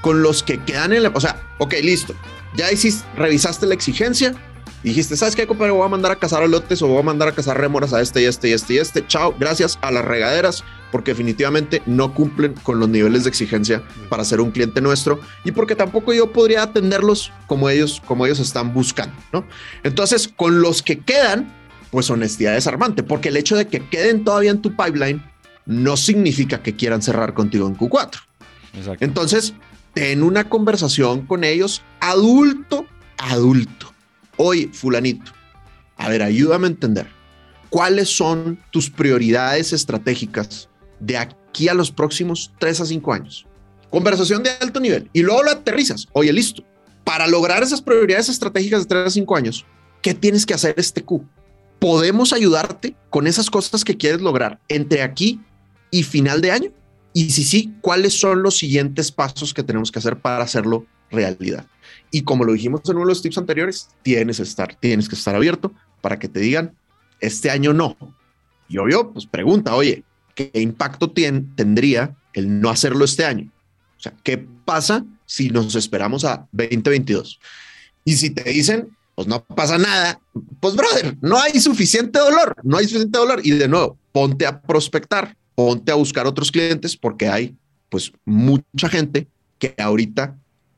Con 0.00 0.22
los 0.22 0.42
que 0.42 0.58
quedan 0.62 0.92
en 0.92 1.02
la. 1.02 1.10
O 1.14 1.20
sea, 1.20 1.40
ok, 1.58 1.74
listo. 1.82 2.14
Ya 2.56 2.70
hiciste, 2.72 3.06
revisaste 3.16 3.66
la 3.66 3.74
exigencia, 3.74 4.34
dijiste, 4.82 5.16
¿sabes 5.16 5.36
qué, 5.36 5.46
compadre? 5.46 5.72
Voy 5.72 5.84
a 5.84 5.88
mandar 5.88 6.12
a 6.12 6.16
cazar 6.16 6.42
alotes 6.42 6.80
o 6.82 6.88
voy 6.88 7.00
a 7.00 7.02
mandar 7.02 7.28
a 7.28 7.32
cazar 7.32 7.58
remoras 7.58 7.92
a 7.92 8.00
este 8.00 8.22
y 8.22 8.24
este 8.24 8.48
y 8.48 8.52
este 8.52 8.74
y 8.74 8.78
este. 8.78 9.06
Chao, 9.06 9.34
gracias 9.38 9.78
a 9.82 9.90
las 9.90 10.04
regaderas, 10.04 10.64
porque 10.90 11.12
definitivamente 11.12 11.82
no 11.86 12.14
cumplen 12.14 12.54
con 12.62 12.80
los 12.80 12.88
niveles 12.88 13.24
de 13.24 13.30
exigencia 13.30 13.82
para 14.08 14.24
ser 14.24 14.40
un 14.40 14.50
cliente 14.50 14.80
nuestro 14.80 15.20
y 15.44 15.52
porque 15.52 15.74
tampoco 15.74 16.12
yo 16.12 16.32
podría 16.32 16.62
atenderlos 16.62 17.32
como 17.46 17.68
ellos, 17.68 18.02
como 18.06 18.26
ellos 18.26 18.38
están 18.38 18.72
buscando, 18.72 19.14
¿no? 19.32 19.44
Entonces, 19.82 20.28
con 20.28 20.60
los 20.60 20.82
que 20.82 21.00
quedan, 21.00 21.54
pues 21.90 22.10
honestidad 22.10 22.54
desarmante, 22.54 23.02
porque 23.02 23.28
el 23.28 23.36
hecho 23.36 23.56
de 23.56 23.66
que 23.66 23.86
queden 23.88 24.24
todavía 24.24 24.50
en 24.50 24.62
tu 24.62 24.76
pipeline 24.76 25.22
no 25.66 25.96
significa 25.96 26.62
que 26.62 26.74
quieran 26.74 27.02
cerrar 27.02 27.34
contigo 27.34 27.66
en 27.66 27.76
Q4. 27.76 28.20
Exacto. 28.74 29.04
Entonces, 29.04 29.54
ten 29.98 30.22
una 30.22 30.48
conversación 30.48 31.26
con 31.26 31.42
ellos 31.42 31.82
adulto, 31.98 32.86
adulto 33.16 33.92
Oye, 34.36 34.70
fulanito, 34.72 35.32
a 35.96 36.08
ver, 36.08 36.22
ayúdame 36.22 36.68
a 36.68 36.70
entender. 36.70 37.08
¿Cuáles 37.68 38.08
son 38.08 38.60
tus 38.70 38.88
prioridades 38.88 39.72
estratégicas 39.72 40.68
de 41.00 41.16
aquí 41.16 41.66
a 41.66 41.74
los 41.74 41.90
próximos 41.90 42.52
tres 42.60 42.80
a 42.80 42.86
cinco 42.86 43.12
años? 43.12 43.44
Conversación 43.90 44.44
de 44.44 44.50
alto 44.60 44.78
nivel. 44.78 45.10
Y 45.12 45.22
luego 45.22 45.42
lo 45.42 45.50
aterrizas. 45.50 46.06
Oye, 46.12 46.32
listo. 46.32 46.62
Para 47.02 47.26
lograr 47.26 47.64
esas 47.64 47.82
prioridades 47.82 48.28
estratégicas 48.28 48.82
de 48.82 48.86
tres 48.86 49.06
a 49.08 49.10
cinco 49.10 49.34
años, 49.34 49.66
¿qué 50.00 50.14
tienes 50.14 50.46
que 50.46 50.54
hacer 50.54 50.74
este 50.76 51.02
Q? 51.02 51.26
¿Podemos 51.80 52.32
ayudarte 52.32 52.94
con 53.10 53.26
esas 53.26 53.50
cosas 53.50 53.82
que 53.82 53.96
quieres 53.96 54.20
lograr 54.20 54.60
entre 54.68 55.02
aquí 55.02 55.40
y 55.90 56.04
final 56.04 56.40
de 56.40 56.52
año? 56.52 56.70
Y 57.18 57.30
si 57.30 57.42
sí, 57.42 57.74
¿cuáles 57.80 58.14
son 58.14 58.44
los 58.44 58.58
siguientes 58.58 59.10
pasos 59.10 59.52
que 59.52 59.64
tenemos 59.64 59.90
que 59.90 59.98
hacer 59.98 60.20
para 60.20 60.44
hacerlo 60.44 60.86
realidad? 61.10 61.66
Y 62.12 62.22
como 62.22 62.44
lo 62.44 62.52
dijimos 62.52 62.82
en 62.84 62.94
uno 62.94 63.06
de 63.06 63.08
los 63.08 63.22
tips 63.22 63.38
anteriores, 63.38 63.88
tienes, 64.02 64.38
estar, 64.38 64.76
tienes 64.76 65.08
que 65.08 65.16
estar 65.16 65.34
abierto 65.34 65.72
para 66.00 66.20
que 66.20 66.28
te 66.28 66.38
digan, 66.38 66.76
este 67.18 67.50
año 67.50 67.72
no. 67.72 67.96
Y 68.68 68.78
obvio, 68.78 69.10
pues 69.12 69.26
pregunta, 69.26 69.74
oye, 69.74 70.04
¿qué 70.36 70.52
impacto 70.54 71.10
tendría 71.10 72.16
el 72.34 72.60
no 72.60 72.70
hacerlo 72.70 73.04
este 73.04 73.24
año? 73.24 73.50
O 73.98 74.00
sea, 74.00 74.14
¿qué 74.22 74.38
pasa 74.64 75.04
si 75.26 75.50
nos 75.50 75.74
esperamos 75.74 76.24
a 76.24 76.46
2022? 76.52 77.40
Y 78.04 78.12
si 78.14 78.30
te 78.30 78.48
dicen, 78.48 78.96
pues 79.16 79.26
no 79.26 79.44
pasa 79.44 79.76
nada, 79.76 80.20
pues 80.60 80.76
brother, 80.76 81.16
no 81.20 81.36
hay 81.36 81.58
suficiente 81.58 82.20
dolor, 82.20 82.54
no 82.62 82.76
hay 82.76 82.84
suficiente 82.84 83.18
dolor. 83.18 83.40
Y 83.42 83.50
de 83.50 83.66
nuevo, 83.66 83.98
ponte 84.12 84.46
a 84.46 84.60
prospectar, 84.60 85.36
ponte 85.58 85.90
a 85.90 85.96
buscar 85.96 86.24
otros 86.28 86.52
clientes 86.52 86.96
porque 86.96 87.26
hay 87.26 87.56
pues 87.88 88.12
mucha 88.24 88.88
gente 88.88 89.26
que 89.58 89.74
ahorita 89.76 90.36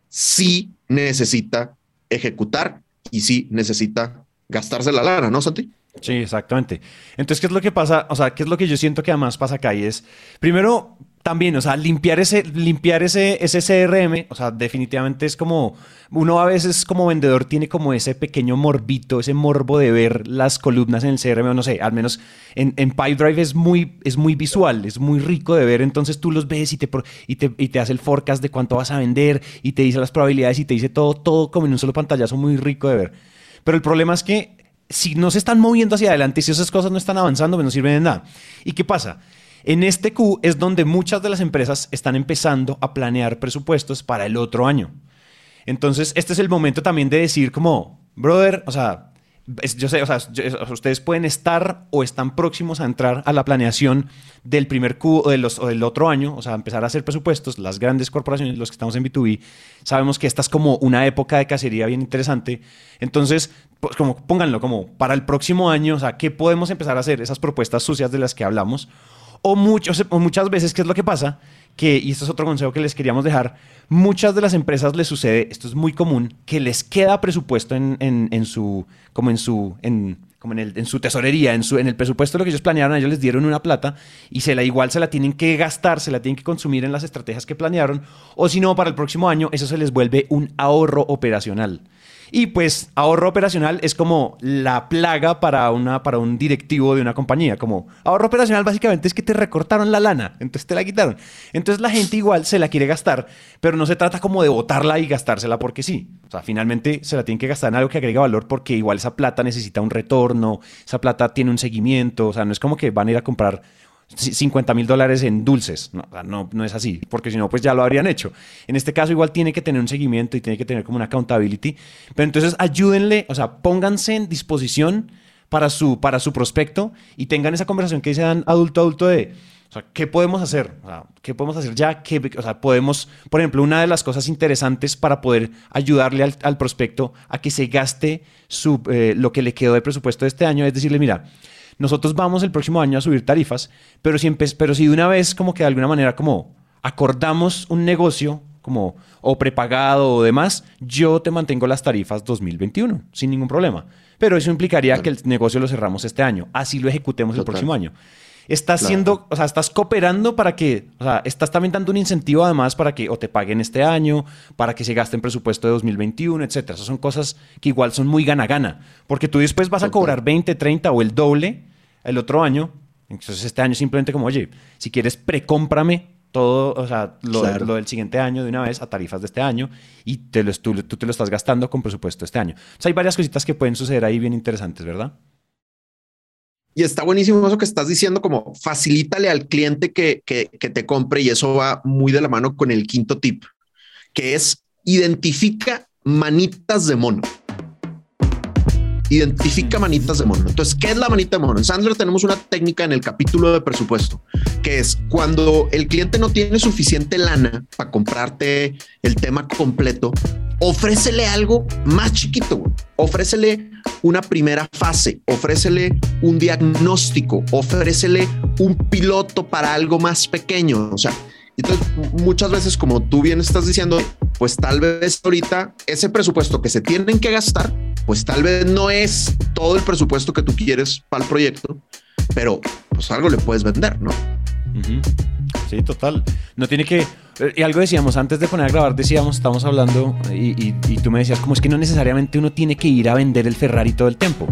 sí 0.08 0.70
necesita 0.88 1.76
ejecutar 2.08 2.80
y 3.10 3.20
sí 3.20 3.46
necesita 3.50 4.24
gastarse 4.48 4.90
la 4.90 5.02
lana, 5.02 5.28
¿no, 5.28 5.42
Santi? 5.42 5.70
Sí, 6.00 6.14
exactamente. 6.14 6.80
Entonces, 7.18 7.42
¿qué 7.42 7.48
es 7.48 7.52
lo 7.52 7.60
que 7.60 7.70
pasa? 7.70 8.06
O 8.08 8.16
sea, 8.16 8.34
¿qué 8.34 8.42
es 8.42 8.48
lo 8.48 8.56
que 8.56 8.66
yo 8.66 8.78
siento 8.78 9.02
que 9.02 9.10
además 9.10 9.36
pasa 9.36 9.56
acá? 9.56 9.74
Y 9.74 9.84
es, 9.84 10.02
primero, 10.38 10.96
también, 11.30 11.54
o 11.54 11.60
sea, 11.60 11.76
limpiar 11.76 12.18
ese, 12.18 12.42
limpiar 12.42 13.04
ese, 13.04 13.38
ese 13.40 13.60
CRM, 13.60 14.26
o 14.30 14.34
sea, 14.34 14.50
definitivamente 14.50 15.26
es 15.26 15.36
como, 15.36 15.76
uno 16.10 16.40
a 16.40 16.44
veces 16.44 16.84
como 16.84 17.06
vendedor 17.06 17.44
tiene 17.44 17.68
como 17.68 17.92
ese 17.92 18.16
pequeño 18.16 18.56
morbito, 18.56 19.20
ese 19.20 19.32
morbo 19.32 19.78
de 19.78 19.92
ver 19.92 20.26
las 20.26 20.58
columnas 20.58 21.04
en 21.04 21.10
el 21.10 21.20
CRM, 21.20 21.54
no 21.54 21.62
sé, 21.62 21.78
al 21.80 21.92
menos 21.92 22.18
en, 22.56 22.74
en 22.76 22.90
PipeDrive 22.90 23.40
es 23.40 23.54
muy, 23.54 24.00
es 24.02 24.16
muy 24.16 24.34
visual, 24.34 24.84
es 24.84 24.98
muy 24.98 25.20
rico 25.20 25.54
de 25.54 25.64
ver, 25.64 25.82
entonces 25.82 26.18
tú 26.18 26.32
los 26.32 26.48
ves 26.48 26.72
y 26.72 26.78
te, 26.78 26.90
y, 27.28 27.36
te, 27.36 27.54
y 27.58 27.68
te 27.68 27.78
hace 27.78 27.92
el 27.92 28.00
forecast 28.00 28.42
de 28.42 28.50
cuánto 28.50 28.74
vas 28.74 28.90
a 28.90 28.98
vender 28.98 29.40
y 29.62 29.70
te 29.70 29.82
dice 29.82 30.00
las 30.00 30.10
probabilidades 30.10 30.58
y 30.58 30.64
te 30.64 30.74
dice 30.74 30.88
todo, 30.88 31.14
todo 31.14 31.52
como 31.52 31.66
en 31.66 31.72
un 31.72 31.78
solo 31.78 31.92
pantallazo, 31.92 32.36
muy 32.36 32.56
rico 32.56 32.88
de 32.88 32.96
ver. 32.96 33.12
Pero 33.62 33.76
el 33.76 33.82
problema 33.82 34.14
es 34.14 34.24
que 34.24 34.56
si 34.88 35.14
no 35.14 35.30
se 35.30 35.38
están 35.38 35.60
moviendo 35.60 35.94
hacia 35.94 36.08
adelante, 36.08 36.42
si 36.42 36.50
esas 36.50 36.72
cosas 36.72 36.90
no 36.90 36.98
están 36.98 37.18
avanzando, 37.18 37.56
pues 37.56 37.64
no 37.64 37.70
sirven 37.70 37.92
de 37.92 38.00
nada. 38.00 38.24
¿Y 38.64 38.72
qué 38.72 38.84
pasa? 38.84 39.20
En 39.64 39.82
este 39.82 40.12
Q 40.12 40.40
es 40.42 40.58
donde 40.58 40.84
muchas 40.84 41.22
de 41.22 41.28
las 41.28 41.40
empresas 41.40 41.88
están 41.90 42.16
empezando 42.16 42.78
a 42.80 42.94
planear 42.94 43.38
presupuestos 43.38 44.02
para 44.02 44.26
el 44.26 44.36
otro 44.36 44.66
año. 44.66 44.90
Entonces, 45.66 46.12
este 46.16 46.32
es 46.32 46.38
el 46.38 46.48
momento 46.48 46.82
también 46.82 47.10
de 47.10 47.20
decir 47.20 47.52
como, 47.52 48.00
brother, 48.16 48.64
o 48.66 48.72
sea, 48.72 49.10
yo 49.76 49.88
sé, 49.88 50.02
o 50.02 50.06
sea, 50.06 50.18
ustedes 50.70 51.00
pueden 51.00 51.24
estar 51.24 51.86
o 51.90 52.02
están 52.02 52.36
próximos 52.36 52.80
a 52.80 52.84
entrar 52.84 53.22
a 53.26 53.32
la 53.32 53.44
planeación 53.44 54.08
del 54.44 54.66
primer 54.66 54.98
Q 54.98 55.22
o, 55.24 55.36
los, 55.36 55.60
del 55.60 55.82
otro 55.82 56.08
año, 56.08 56.34
o 56.36 56.42
sea, 56.42 56.54
empezar 56.54 56.84
a 56.84 56.86
hacer 56.86 57.04
presupuestos. 57.04 57.58
Las 57.58 57.78
grandes 57.78 58.10
corporaciones, 58.10 58.58
los 58.58 58.70
que 58.70 58.74
estamos 58.74 58.94
en 58.96 59.04
B2B, 59.04 59.40
sabemos 59.82 60.18
que 60.18 60.26
esta 60.26 60.40
es 60.40 60.48
como 60.48 60.76
una 60.76 61.06
época 61.06 61.38
de 61.38 61.46
cacería 61.46 61.86
bien 61.86 62.00
interesante. 62.00 62.60
Entonces, 63.00 63.50
pues 63.80 63.96
como 63.96 64.16
pónganlo 64.16 64.60
como 64.60 64.86
para 64.86 65.14
el 65.14 65.24
próximo 65.24 65.70
año, 65.70 65.96
o 65.96 65.98
sea, 65.98 66.16
¿qué 66.16 66.30
podemos 66.30 66.70
empezar 66.70 66.96
a 66.96 67.00
hacer? 67.00 67.20
Esas 67.20 67.38
propuestas 67.38 67.82
sucias 67.82 68.12
de 68.12 68.18
las 68.18 68.34
que 68.34 68.44
hablamos 68.44 68.88
o, 69.42 69.56
muchas 69.56 70.50
veces, 70.50 70.74
¿qué 70.74 70.82
es 70.82 70.88
lo 70.88 70.94
que 70.94 71.04
pasa? 71.04 71.38
Que, 71.76 71.98
y 71.98 72.10
esto 72.10 72.24
es 72.24 72.30
otro 72.30 72.44
consejo 72.44 72.72
que 72.72 72.80
les 72.80 72.94
queríamos 72.94 73.24
dejar, 73.24 73.56
muchas 73.88 74.34
de 74.34 74.40
las 74.40 74.54
empresas 74.54 74.94
les 74.96 75.06
sucede, 75.06 75.48
esto 75.50 75.66
es 75.66 75.74
muy 75.74 75.92
común, 75.92 76.34
que 76.44 76.60
les 76.60 76.84
queda 76.84 77.20
presupuesto 77.20 77.74
en, 77.74 77.96
en, 78.00 78.44
su, 78.44 78.86
como 79.12 79.30
en 79.30 79.38
su, 79.38 79.76
en, 79.82 80.18
como 80.38 80.52
en, 80.52 80.58
el, 80.58 80.72
en, 80.76 80.84
su 80.84 81.00
tesorería, 81.00 81.54
en, 81.54 81.62
su, 81.62 81.78
en 81.78 81.86
el 81.86 81.96
presupuesto 81.96 82.38
lo 82.38 82.44
que 82.44 82.50
ellos 82.50 82.60
planearon, 82.60 82.96
ellos 82.96 83.10
les 83.10 83.20
dieron 83.20 83.44
una 83.46 83.62
plata 83.62 83.94
y 84.30 84.40
se 84.40 84.54
la 84.54 84.62
igual 84.62 84.90
se 84.90 85.00
la 85.00 85.08
tienen 85.08 85.32
que 85.32 85.56
gastar, 85.56 86.00
se 86.00 86.10
la 86.10 86.20
tienen 86.20 86.36
que 86.36 86.44
consumir 86.44 86.84
en 86.84 86.92
las 86.92 87.04
estrategias 87.04 87.46
que 87.46 87.54
planearon, 87.54 88.02
o 88.36 88.48
si 88.48 88.60
no, 88.60 88.74
para 88.74 88.90
el 88.90 88.94
próximo 88.94 89.30
año 89.30 89.48
eso 89.52 89.66
se 89.66 89.78
les 89.78 89.92
vuelve 89.92 90.26
un 90.28 90.52
ahorro 90.58 91.02
operacional. 91.02 91.80
Y 92.30 92.48
pues 92.48 92.90
ahorro 92.94 93.28
operacional 93.28 93.80
es 93.82 93.94
como 93.94 94.36
la 94.40 94.88
plaga 94.88 95.40
para, 95.40 95.70
una, 95.70 96.02
para 96.02 96.18
un 96.18 96.38
directivo 96.38 96.94
de 96.94 97.02
una 97.02 97.14
compañía. 97.14 97.56
Como 97.56 97.88
ahorro 98.04 98.26
operacional 98.26 98.64
básicamente 98.64 99.08
es 99.08 99.14
que 99.14 99.22
te 99.22 99.32
recortaron 99.32 99.90
la 99.90 100.00
lana, 100.00 100.36
entonces 100.40 100.66
te 100.66 100.74
la 100.74 100.84
quitaron. 100.84 101.16
Entonces 101.52 101.80
la 101.80 101.90
gente 101.90 102.16
igual 102.16 102.46
se 102.46 102.58
la 102.58 102.68
quiere 102.68 102.86
gastar, 102.86 103.26
pero 103.60 103.76
no 103.76 103.86
se 103.86 103.96
trata 103.96 104.20
como 104.20 104.42
de 104.42 104.48
botarla 104.48 104.98
y 104.98 105.06
gastársela 105.06 105.58
porque 105.58 105.82
sí. 105.82 106.08
O 106.26 106.30
sea, 106.30 106.42
finalmente 106.42 107.00
se 107.02 107.16
la 107.16 107.24
tienen 107.24 107.38
que 107.38 107.46
gastar 107.46 107.68
en 107.68 107.76
algo 107.76 107.88
que 107.88 107.98
agrega 107.98 108.20
valor 108.20 108.46
porque 108.46 108.76
igual 108.76 108.98
esa 108.98 109.16
plata 109.16 109.42
necesita 109.42 109.80
un 109.80 109.90
retorno, 109.90 110.60
esa 110.84 111.00
plata 111.00 111.34
tiene 111.34 111.50
un 111.50 111.58
seguimiento, 111.58 112.28
o 112.28 112.32
sea, 112.32 112.44
no 112.44 112.52
es 112.52 112.60
como 112.60 112.76
que 112.76 112.90
van 112.90 113.08
a 113.08 113.10
ir 113.12 113.16
a 113.16 113.22
comprar 113.22 113.62
50 114.14 114.74
mil 114.74 114.86
dólares 114.86 115.22
en 115.22 115.44
dulces. 115.44 115.90
No, 115.92 116.04
no, 116.24 116.50
no, 116.52 116.64
es 116.64 116.74
así, 116.74 117.00
porque 117.08 117.30
si 117.30 117.36
no, 117.36 117.48
pues 117.48 117.62
ya 117.62 117.74
lo 117.74 117.82
habrían 117.82 118.06
hecho. 118.06 118.32
En 118.66 118.76
este 118.76 118.92
caso, 118.92 119.12
igual 119.12 119.32
tiene 119.32 119.52
que 119.52 119.62
tener 119.62 119.80
un 119.80 119.88
seguimiento 119.88 120.36
y 120.36 120.40
tiene 120.40 120.58
que 120.58 120.64
tener 120.64 120.84
como 120.84 120.96
una 120.96 121.06
accountability. 121.06 121.76
Pero 122.14 122.24
entonces 122.24 122.56
ayúdenle, 122.58 123.26
o 123.28 123.34
sea, 123.34 123.58
pónganse 123.58 124.16
en 124.16 124.28
disposición 124.28 125.12
para 125.48 125.70
su, 125.70 126.00
para 126.00 126.18
su 126.18 126.32
prospecto 126.32 126.92
y 127.16 127.26
tengan 127.26 127.54
esa 127.54 127.66
conversación 127.66 128.00
que 128.00 128.14
dan 128.14 128.44
adulto 128.46 128.80
adulto 128.80 129.06
de, 129.06 129.32
o 129.70 129.72
sea, 129.72 129.84
¿qué 129.92 130.08
podemos 130.08 130.42
hacer? 130.42 130.72
¿Qué 131.22 131.32
podemos 131.32 131.56
hacer 131.56 131.76
ya? 131.76 132.02
¿Qué, 132.02 132.20
o 132.36 132.42
sea, 132.42 132.60
podemos, 132.60 133.08
por 133.30 133.40
ejemplo, 133.40 133.62
una 133.62 133.80
de 133.80 133.86
las 133.86 134.02
cosas 134.02 134.26
interesantes 134.26 134.96
para 134.96 135.20
poder 135.20 135.50
ayudarle 135.70 136.24
al, 136.42 136.56
prospecto 136.58 137.12
a 137.28 137.40
que 137.40 137.52
se 137.52 137.66
gaste 137.66 138.24
su, 138.48 138.82
eh, 138.90 139.14
lo 139.16 139.32
que 139.32 139.42
le 139.42 139.54
quedó 139.54 139.74
de 139.74 139.80
presupuesto 139.80 140.24
de 140.24 140.28
este 140.28 140.44
año 140.44 140.64
es 140.64 140.74
decirle, 140.74 140.98
mira, 140.98 141.24
nosotros 141.80 142.14
vamos 142.14 142.42
el 142.44 142.52
próximo 142.52 142.80
año 142.80 142.98
a 142.98 143.00
subir 143.00 143.26
tarifas, 143.26 143.70
pero 144.02 144.18
si, 144.18 144.30
pero 144.30 144.74
si 144.74 144.86
de 144.86 144.92
una 144.92 145.08
vez 145.08 145.34
como 145.34 145.54
que 145.54 145.64
de 145.64 145.68
alguna 145.68 145.88
manera 145.88 146.14
como 146.14 146.54
acordamos 146.82 147.66
un 147.70 147.84
negocio 147.84 148.42
como 148.62 148.96
o 149.22 149.38
prepagado 149.38 150.14
o 150.14 150.22
demás, 150.22 150.64
yo 150.80 151.20
te 151.22 151.30
mantengo 151.30 151.66
las 151.66 151.82
tarifas 151.82 152.22
2021 152.24 153.00
sin 153.12 153.30
ningún 153.30 153.48
problema. 153.48 153.86
Pero 154.18 154.36
eso 154.36 154.50
implicaría 154.50 155.00
que 155.00 155.08
el 155.08 155.18
negocio 155.24 155.58
lo 155.58 155.66
cerramos 155.66 156.04
este 156.04 156.22
año, 156.22 156.48
así 156.52 156.78
lo 156.78 156.88
ejecutemos 156.90 157.36
el 157.38 157.44
próximo 157.44 157.72
año. 157.72 157.92
estás 158.48 158.80
Claro. 158.80 158.86
haciendo, 158.86 159.26
o 159.30 159.36
sea, 159.36 159.44
estás 159.44 159.70
cooperando 159.70 160.34
para 160.34 160.56
que, 160.56 160.88
o 160.98 161.04
sea, 161.04 161.22
estás 161.24 161.50
también 161.52 161.70
dando 161.70 161.92
un 161.92 161.96
incentivo 161.96 162.44
además 162.44 162.74
para 162.74 162.94
que 162.94 163.08
o 163.08 163.16
te 163.16 163.28
paguen 163.28 163.60
este 163.60 163.84
año, 163.84 164.24
para 164.56 164.74
que 164.74 164.82
se 164.82 164.92
gaste 164.92 165.14
en 165.16 165.22
presupuesto 165.22 165.68
de 165.68 165.72
2021, 165.74 166.42
etcétera. 166.44 166.74
Esas 166.74 166.86
son 166.86 166.98
cosas 166.98 167.36
que 167.60 167.68
igual 167.68 167.92
son 167.92 168.08
muy 168.08 168.24
gana-gana, 168.24 168.80
porque 169.06 169.28
tú 169.28 169.38
después 169.38 169.70
vas 169.70 169.84
a 169.84 169.90
cobrar 169.90 170.24
20, 170.24 170.54
30 170.56 170.90
o 170.90 171.00
el 171.00 171.14
doble 171.14 171.69
el 172.04 172.18
otro 172.18 172.42
año. 172.42 172.72
Entonces 173.08 173.44
este 173.44 173.62
año 173.62 173.74
simplemente 173.74 174.12
como, 174.12 174.26
oye, 174.26 174.48
si 174.78 174.90
quieres 174.90 175.16
precómprame 175.16 176.20
todo, 176.30 176.74
o 176.74 176.86
sea, 176.86 177.18
lo, 177.22 177.40
Claro. 177.40 177.66
lo 177.66 177.74
del 177.74 177.86
siguiente 177.86 178.18
año 178.20 178.44
de 178.44 178.50
una 178.50 178.62
vez 178.62 178.80
a 178.82 178.88
tarifas 178.88 179.20
de 179.20 179.26
este 179.26 179.40
año 179.40 179.68
y 180.04 180.16
te 180.30 180.44
lo, 180.44 180.52
tú, 180.52 180.74
tú 180.84 180.96
te 180.96 181.06
lo 181.06 181.10
estás 181.10 181.28
gastando 181.28 181.68
con 181.68 181.82
presupuesto 181.82 182.24
este 182.24 182.38
año. 182.38 182.54
O 182.56 182.82
sea, 182.82 182.88
hay 182.88 182.92
varias 182.92 183.16
cositas 183.16 183.44
que 183.44 183.54
pueden 183.54 183.74
suceder 183.74 184.04
ahí 184.04 184.18
bien 184.20 184.32
interesantes, 184.32 184.86
¿verdad? 184.86 185.18
Y 186.72 186.84
está 186.84 187.02
buenísimo 187.02 187.44
eso 187.46 187.58
que 187.58 187.64
estás 187.64 187.88
diciendo, 187.88 188.22
como 188.22 188.54
facilítale 188.54 189.28
al 189.28 189.48
cliente 189.48 189.92
que, 189.92 190.22
que, 190.24 190.48
que 190.58 190.70
te 190.70 190.86
compre 190.86 191.20
y 191.20 191.28
eso 191.28 191.54
va 191.54 191.82
muy 191.84 192.12
de 192.12 192.20
la 192.20 192.28
mano 192.28 192.56
con 192.56 192.70
el 192.70 192.86
quinto 192.86 193.18
tip, 193.18 193.42
que 194.12 194.34
es 194.34 194.62
identifica 194.84 195.88
manitas 196.04 196.86
de 196.86 196.94
mono. 196.96 197.22
Identifica 199.10 199.78
manitas 199.78 200.18
de 200.18 200.24
mono. 200.24 200.48
Entonces, 200.48 200.74
¿qué 200.74 200.90
es 200.90 200.96
la 200.96 201.08
manita 201.08 201.36
de 201.36 201.44
mono? 201.44 201.58
En 201.58 201.64
Sandler 201.64 201.96
tenemos 201.96 202.24
una 202.24 202.36
técnica 202.36 202.84
en 202.84 202.92
el 202.92 203.00
capítulo 203.00 203.52
de 203.52 203.60
presupuesto, 203.60 204.22
que 204.62 204.78
es 204.78 204.98
cuando 205.08 205.68
el 205.72 205.88
cliente 205.88 206.18
no 206.18 206.30
tiene 206.30 206.58
suficiente 206.58 207.18
lana 207.18 207.64
para 207.76 207.90
comprarte 207.90 208.78
el 209.02 209.16
tema 209.16 209.48
completo, 209.48 210.12
ofrécele 210.60 211.26
algo 211.26 211.66
más 211.84 212.12
chiquito. 212.12 212.62
Ofrécele 212.96 213.70
una 214.02 214.20
primera 214.20 214.68
fase, 214.72 215.20
ofrécele 215.26 215.98
un 216.22 216.38
diagnóstico, 216.38 217.42
ofrécele 217.50 218.28
un 218.58 218.76
piloto 218.76 219.46
para 219.46 219.74
algo 219.74 219.98
más 219.98 220.28
pequeño. 220.28 220.90
O 220.92 220.98
sea, 220.98 221.12
entonces 221.60 221.86
muchas 222.22 222.50
veces, 222.50 222.76
como 222.76 223.00
tú 223.02 223.22
bien 223.22 223.40
estás 223.40 223.66
diciendo, 223.66 223.98
pues 224.38 224.56
tal 224.56 224.80
vez 224.80 225.20
ahorita 225.24 225.74
ese 225.86 226.08
presupuesto 226.08 226.60
que 226.62 226.68
se 226.68 226.80
tienen 226.80 227.18
que 227.18 227.30
gastar, 227.30 227.72
pues 228.06 228.24
tal 228.24 228.42
vez 228.42 228.66
no 228.66 228.90
es 228.90 229.34
todo 229.54 229.76
el 229.76 229.82
presupuesto 229.82 230.32
que 230.32 230.42
tú 230.42 230.54
quieres 230.54 231.02
para 231.08 231.22
el 231.24 231.28
proyecto, 231.28 231.78
pero 232.34 232.60
pues 232.90 233.10
algo 233.10 233.28
le 233.28 233.36
puedes 233.38 233.62
vender, 233.62 234.00
¿no? 234.00 234.10
Sí, 235.68 235.82
total. 235.82 236.22
No 236.56 236.68
tiene 236.68 236.84
que. 236.84 237.00
eh, 237.00 237.52
Y 237.56 237.62
algo 237.62 237.80
decíamos 237.80 238.16
antes 238.16 238.38
de 238.40 238.48
poner 238.48 238.66
a 238.66 238.68
grabar, 238.68 238.94
decíamos, 238.94 239.36
estamos 239.36 239.64
hablando 239.64 240.16
y, 240.32 240.50
y- 240.62 240.74
y 240.88 240.96
tú 240.98 241.10
me 241.10 241.18
decías, 241.20 241.38
como 241.40 241.54
es 241.54 241.60
que 241.60 241.68
no 241.68 241.76
necesariamente 241.78 242.38
uno 242.38 242.52
tiene 242.52 242.76
que 242.76 242.88
ir 242.88 243.08
a 243.08 243.14
vender 243.14 243.46
el 243.46 243.56
Ferrari 243.56 243.92
todo 243.92 244.08
el 244.08 244.16
tiempo. 244.16 244.46